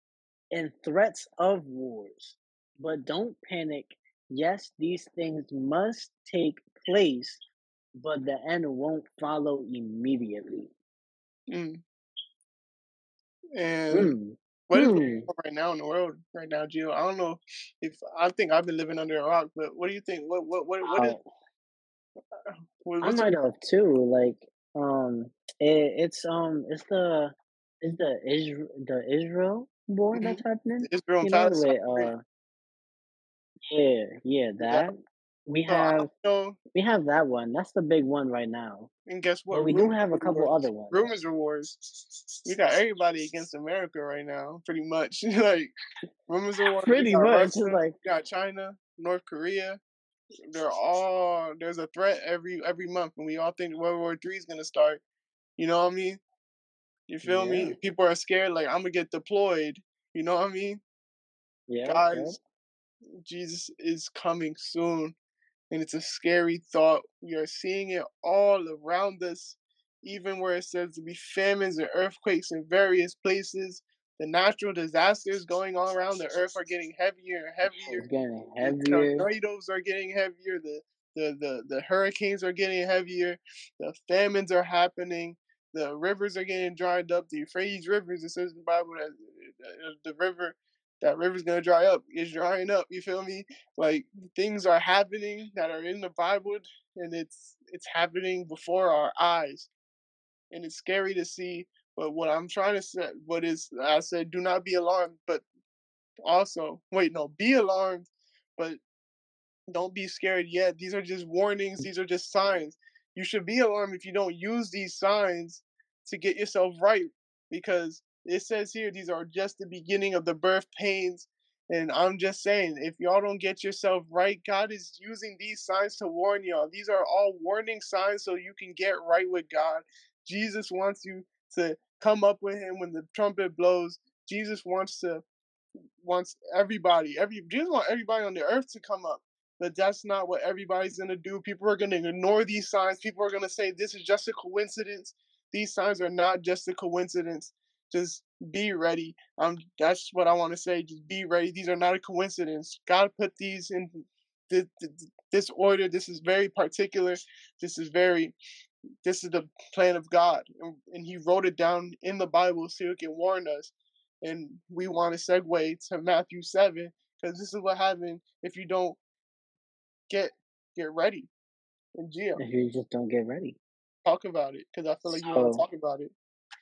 and 0.51 0.71
threats 0.85 1.27
of 1.39 1.65
wars, 1.67 2.37
but 2.81 3.05
don't 3.05 3.37
panic. 3.49 3.87
Yes, 4.29 4.73
these 4.79 5.07
things 5.15 5.45
must 5.53 6.11
take 6.27 6.57
place, 6.89 7.39
but 7.95 8.25
the 8.25 8.39
end 8.49 8.67
won't 8.67 9.05
follow 9.21 9.65
immediately." 9.73 10.69
Mm. 11.51 11.81
And 13.55 13.99
mm. 13.99 14.37
What 14.69 14.81
is 14.81 14.89
hmm. 14.89 15.19
right 15.45 15.53
now 15.53 15.73
in 15.73 15.79
the 15.79 15.87
world 15.87 16.17
right 16.35 16.49
now, 16.49 16.67
Gio? 16.67 16.93
I 16.93 17.01
don't 17.01 17.17
know 17.17 17.39
if 17.81 17.95
I 18.19 18.31
think 18.31 18.51
I've 18.51 18.67
been 18.67 18.77
living 18.77 18.99
under 18.99 19.19
a 19.19 19.25
rock, 19.25 19.49
but 19.55 19.77
what 19.77 19.89
do 19.89 19.95
you 19.95 20.01
think? 20.01 20.25
What 20.27 20.45
what 20.45 20.67
what 20.67 20.81
what 20.83 21.07
is? 21.07 21.15
Uh, 22.17 22.53
what, 22.83 23.05
I 23.05 23.11
might 23.13 23.35
have 23.35 23.55
too. 23.69 24.11
Like, 24.11 24.37
um, 24.75 25.27
it, 25.61 25.93
it's 25.99 26.25
um, 26.25 26.65
it's 26.69 26.83
the 26.91 27.31
is 27.81 27.97
the 27.97 28.19
Israel 28.27 28.69
the 28.85 29.03
Israel 29.09 29.69
war 29.87 30.17
mm-hmm. 30.17 30.25
that's 30.25 30.43
happening. 30.45 30.85
Israel 30.91 31.21
and 31.21 31.31
Palestine. 31.31 31.79
uh, 31.79 32.19
yeah, 33.71 34.05
yeah, 34.25 34.51
that. 34.59 34.91
We 35.47 35.63
have 35.69 36.09
we 36.75 36.83
have 36.83 37.07
that 37.07 37.29
one. 37.29 37.53
That's 37.53 37.71
the 37.71 37.83
big 37.83 38.05
one 38.05 38.29
right 38.29 38.49
now. 38.49 38.91
And 39.07 39.23
guess 39.23 39.43
what? 39.45 39.59
But 39.59 39.65
we 39.65 39.73
do 39.73 39.91
have 39.91 40.13
a 40.13 40.19
couple 40.19 40.45
wars. 40.45 40.65
other 40.65 40.73
ones. 40.73 40.89
Rumors 40.91 41.25
rewards. 41.25 42.43
We 42.45 42.57
got 42.57 42.73
everybody 42.73 43.25
against 43.25 43.55
America 43.55 44.01
right 44.01 44.27
now, 44.27 44.61
pretty 44.67 44.83
much. 44.83 45.23
like 45.37 45.71
rumors 46.29 46.59
rewards. 46.59 46.85
Pretty 46.85 47.15
much. 47.15 47.23
Russia, 47.23 47.61
like 47.73 47.93
we 47.93 48.11
got 48.11 48.25
China, 48.25 48.73
North 48.99 49.23
Korea. 49.29 49.79
They're 50.51 50.69
all 50.69 51.55
there's 51.61 51.79
a 51.79 51.87
threat 51.95 52.21
every 52.27 52.61
every 52.67 52.89
month, 52.89 53.13
and 53.17 53.25
we 53.25 53.37
all 53.37 53.53
think 53.57 53.77
World 53.77 54.01
War 54.01 54.17
Three 54.21 54.37
is 54.37 54.47
gonna 54.47 54.65
start. 54.65 55.01
You 55.57 55.69
know 55.69 55.85
what 55.85 55.93
I 55.93 55.95
mean? 55.95 56.19
You 57.07 57.21
feel 57.21 57.45
yeah. 57.47 57.67
me? 57.67 57.75
People 57.81 58.05
are 58.05 58.17
scared. 58.17 58.51
Like 58.51 58.67
I'm 58.67 58.79
gonna 58.79 58.91
get 58.91 59.13
deployed. 59.13 59.77
You 60.13 60.25
know 60.25 60.35
what 60.35 60.51
I 60.51 60.53
mean? 60.53 60.81
Yeah, 61.69 61.87
guys. 61.87 62.41
Yeah. 63.01 63.21
Jesus 63.23 63.71
is 63.79 64.09
coming 64.09 64.57
soon 64.59 65.15
and 65.71 65.83
it's 65.83 65.95
a 65.95 66.01
scary 66.01 66.63
thought. 66.73 67.03
We 67.23 67.35
are 67.35 67.47
seeing 67.47 67.91
it 67.91 68.05
all 68.23 68.65
around 68.85 69.23
us, 69.23 69.57
even 70.05 70.39
where 70.39 70.57
it 70.57 70.65
says 70.65 70.95
to 70.95 71.03
be 71.03 71.15
famines 71.15 71.79
and 71.79 71.89
earthquakes 71.95 72.53
in 72.53 72.65
various 72.69 73.15
places. 73.15 73.83
The 74.19 74.27
natural 74.27 74.73
disasters 74.73 75.45
going 75.45 75.77
on 75.77 75.95
around 75.95 76.19
the 76.19 76.31
earth 76.35 76.55
are 76.57 76.65
getting 76.65 76.95
heavier 76.99 77.45
and 77.47 77.55
heavier. 77.57 77.99
It's 78.01 78.09
getting 78.09 78.47
heavier. 78.57 78.79
The 78.79 79.19
tornadoes 79.19 79.69
are 79.69 79.81
getting 79.81 80.11
heavier. 80.11 80.59
The, 80.63 80.81
the, 81.17 81.37
the, 81.39 81.63
the 81.69 81.81
hurricanes 81.83 82.43
are 82.43 82.53
getting 82.53 82.87
heavier. 82.87 83.37
The 83.79 83.93
famines 84.09 84.53
are 84.53 84.63
happening. 84.63 85.37
The 85.75 85.95
rivers 85.95 86.39
are 86.39 86.45
getting 86.45 86.75
dried 86.75 87.13
up. 87.13 87.29
The 87.29 87.39
Euphrates 87.39 87.89
rivers, 87.89 88.25
it 88.25 88.31
says 88.31 88.53
in 88.53 88.59
the 88.59 88.65
Bible 88.65 88.95
that 88.99 89.67
uh, 89.67 89.93
the 90.05 90.15
river 90.19 90.55
that 91.03 91.19
river's 91.19 91.43
gonna 91.43 91.61
dry 91.61 91.87
up. 91.87 92.03
It's 92.09 92.33
drying 92.33 92.71
up. 92.71 92.87
You 92.91 93.03
feel 93.03 93.23
me? 93.23 93.45
Like 93.77 94.07
things 94.35 94.67
are 94.67 94.79
happening 94.79 95.51
that 95.55 95.71
are 95.71 95.83
in 95.83 96.01
the 96.01 96.11
Bible, 96.11 96.59
and 96.97 97.13
it's 97.15 97.57
it's 97.69 97.87
happening 97.93 98.45
before 98.45 98.91
our 98.91 99.13
eyes, 99.21 99.69
and 100.53 100.65
it's 100.65 100.77
scary 100.77 101.15
to 101.15 101.25
see. 101.25 101.67
But 101.97 102.13
what 102.13 102.31
I'm 102.31 102.49
trying 102.49 102.75
to 102.75 102.83
say, 102.83 103.09
what 103.25 103.45
is 103.45 103.71
I 103.83 104.01
said, 104.01 104.31
do 104.31 104.41
not 104.41 104.65
be 104.65 104.75
alarmed, 104.75 105.17
but 105.27 105.43
also 106.25 106.81
wait, 106.93 107.13
no, 107.13 107.29
be 107.37 107.55
alarmed, 107.55 108.07
but 108.57 108.75
don't 109.73 109.95
be 109.95 110.07
scared 110.09 110.47
yet. 110.49 110.79
These 110.79 110.95
are 110.95 111.03
just 111.03 111.27
warnings. 111.27 111.81
These 111.81 111.99
are 111.99 112.05
just 112.07 112.31
signs. 112.31 112.79
You 113.15 113.25
should 113.25 113.47
be 113.47 113.61
alarmed 113.61 113.95
if 113.95 114.05
you 114.05 114.13
don't 114.13 114.35
use 114.35 114.71
these 114.71 114.95
signs 114.95 115.63
to 116.09 116.19
get 116.19 116.37
yourself 116.37 116.75
right, 116.81 117.07
because 117.51 118.03
it 118.27 118.43
says 118.43 118.73
here 118.73 118.91
these 118.91 119.09
are 119.09 119.25
just 119.25 119.59
the 119.59 119.67
beginning 119.67 120.15
of 120.15 120.25
the 120.25 120.35
birth 120.35 120.67
pains. 120.79 121.29
And 121.69 121.91
I'm 121.91 122.19
just 122.19 122.43
saying, 122.43 122.77
if 122.81 122.95
y'all 122.99 123.21
don't 123.21 123.41
get 123.41 123.65
yourself 123.65 124.05
right, 124.09 124.41
God 124.47 124.71
is 124.71 124.97
using 125.01 125.37
these 125.41 125.63
signs 125.63 125.97
to 125.97 126.07
warn 126.07 126.45
y'all. 126.45 126.69
These 126.71 126.89
are 126.89 127.05
all 127.05 127.35
warning 127.41 127.81
signs 127.81 128.23
so 128.23 128.37
you 128.37 128.55
can 128.57 128.73
get 128.77 128.95
right 129.09 129.27
with 129.29 129.47
God. 129.53 129.83
Jesus 130.27 130.71
wants 130.71 131.05
you 131.05 131.25
to 131.55 131.77
come 132.01 132.23
up 132.23 132.39
with 132.41 132.57
him 132.57 132.79
when 132.79 132.93
the 132.93 133.05
trumpet 133.15 133.57
blows. 133.57 133.99
Jesus 134.29 134.63
wants 134.65 135.01
to 135.01 135.23
wants 136.05 136.37
everybody, 136.55 137.17
every 137.19 137.43
Jesus 137.49 137.69
wants 137.69 137.89
everybody 137.91 138.25
on 138.25 138.35
the 138.35 138.45
earth 138.45 138.71
to 138.73 138.81
come 138.81 139.05
up. 139.05 139.21
But 139.59 139.75
that's 139.75 140.05
not 140.05 140.29
what 140.29 140.43
everybody's 140.43 140.99
gonna 140.99 141.17
do. 141.17 141.41
People 141.41 141.69
are 141.69 141.77
gonna 141.77 141.97
ignore 141.97 142.45
these 142.45 142.69
signs. 142.69 142.99
People 142.99 143.25
are 143.25 143.31
gonna 143.31 143.49
say 143.49 143.73
this 143.73 143.95
is 143.95 144.03
just 144.03 144.29
a 144.29 144.33
coincidence. 144.33 145.15
These 145.53 145.75
signs 145.75 146.01
are 146.01 146.11
not 146.11 146.43
just 146.43 146.69
a 146.69 146.75
coincidence 146.75 147.53
just 147.93 148.23
be 148.51 148.73
ready. 148.73 149.15
Um, 149.39 149.59
that's 149.79 150.11
what 150.13 150.27
I 150.27 150.33
want 150.33 150.53
to 150.53 150.57
say. 150.57 150.83
Just 150.83 151.07
be 151.09 151.25
ready. 151.25 151.51
These 151.51 151.69
are 151.69 151.77
not 151.77 151.95
a 151.95 152.01
coincidence. 152.01 152.81
God 152.87 153.11
put 153.19 153.33
these 153.37 153.71
in 153.71 153.91
this, 154.51 154.67
this 155.33 155.51
order. 155.55 155.89
This 155.89 156.09
is 156.09 156.21
very 156.21 156.49
particular. 156.49 157.17
This 157.61 157.79
is 157.79 157.89
very. 157.89 158.35
This 159.05 159.25
is 159.25 159.31
the 159.31 159.49
plan 159.75 159.97
of 159.97 160.09
God, 160.11 160.43
and, 160.61 160.77
and 160.93 161.05
He 161.05 161.17
wrote 161.17 161.45
it 161.45 161.57
down 161.57 161.91
in 162.03 162.19
the 162.19 162.27
Bible 162.27 162.69
so 162.69 162.85
He 162.85 162.95
can 162.95 163.17
warn 163.17 163.47
us. 163.49 163.73
And 164.23 164.49
we 164.71 164.87
want 164.87 165.13
to 165.13 165.21
segue 165.21 165.89
to 165.89 166.01
Matthew 166.01 166.41
seven 166.41 166.93
because 167.21 167.39
this 167.39 167.53
is 167.53 167.61
what 167.61 167.79
happens 167.79 168.21
if 168.43 168.57
you 168.57 168.65
don't 168.65 168.97
get 170.09 170.31
get 170.77 170.93
ready 170.93 171.29
in 171.97 172.11
jail. 172.11 172.37
If 172.39 172.53
you 172.53 172.71
just 172.71 172.91
don't 172.91 173.09
get 173.09 173.27
ready. 173.27 173.57
Talk 174.05 174.25
about 174.25 174.55
it 174.55 174.67
because 174.73 174.89
I 174.89 174.95
feel 175.03 175.13
like 175.13 175.23
so, 175.23 175.29
you 175.29 175.35
want 175.35 175.53
to 175.53 175.59
talk 175.59 175.73
about 175.73 176.01
it. 176.01 176.13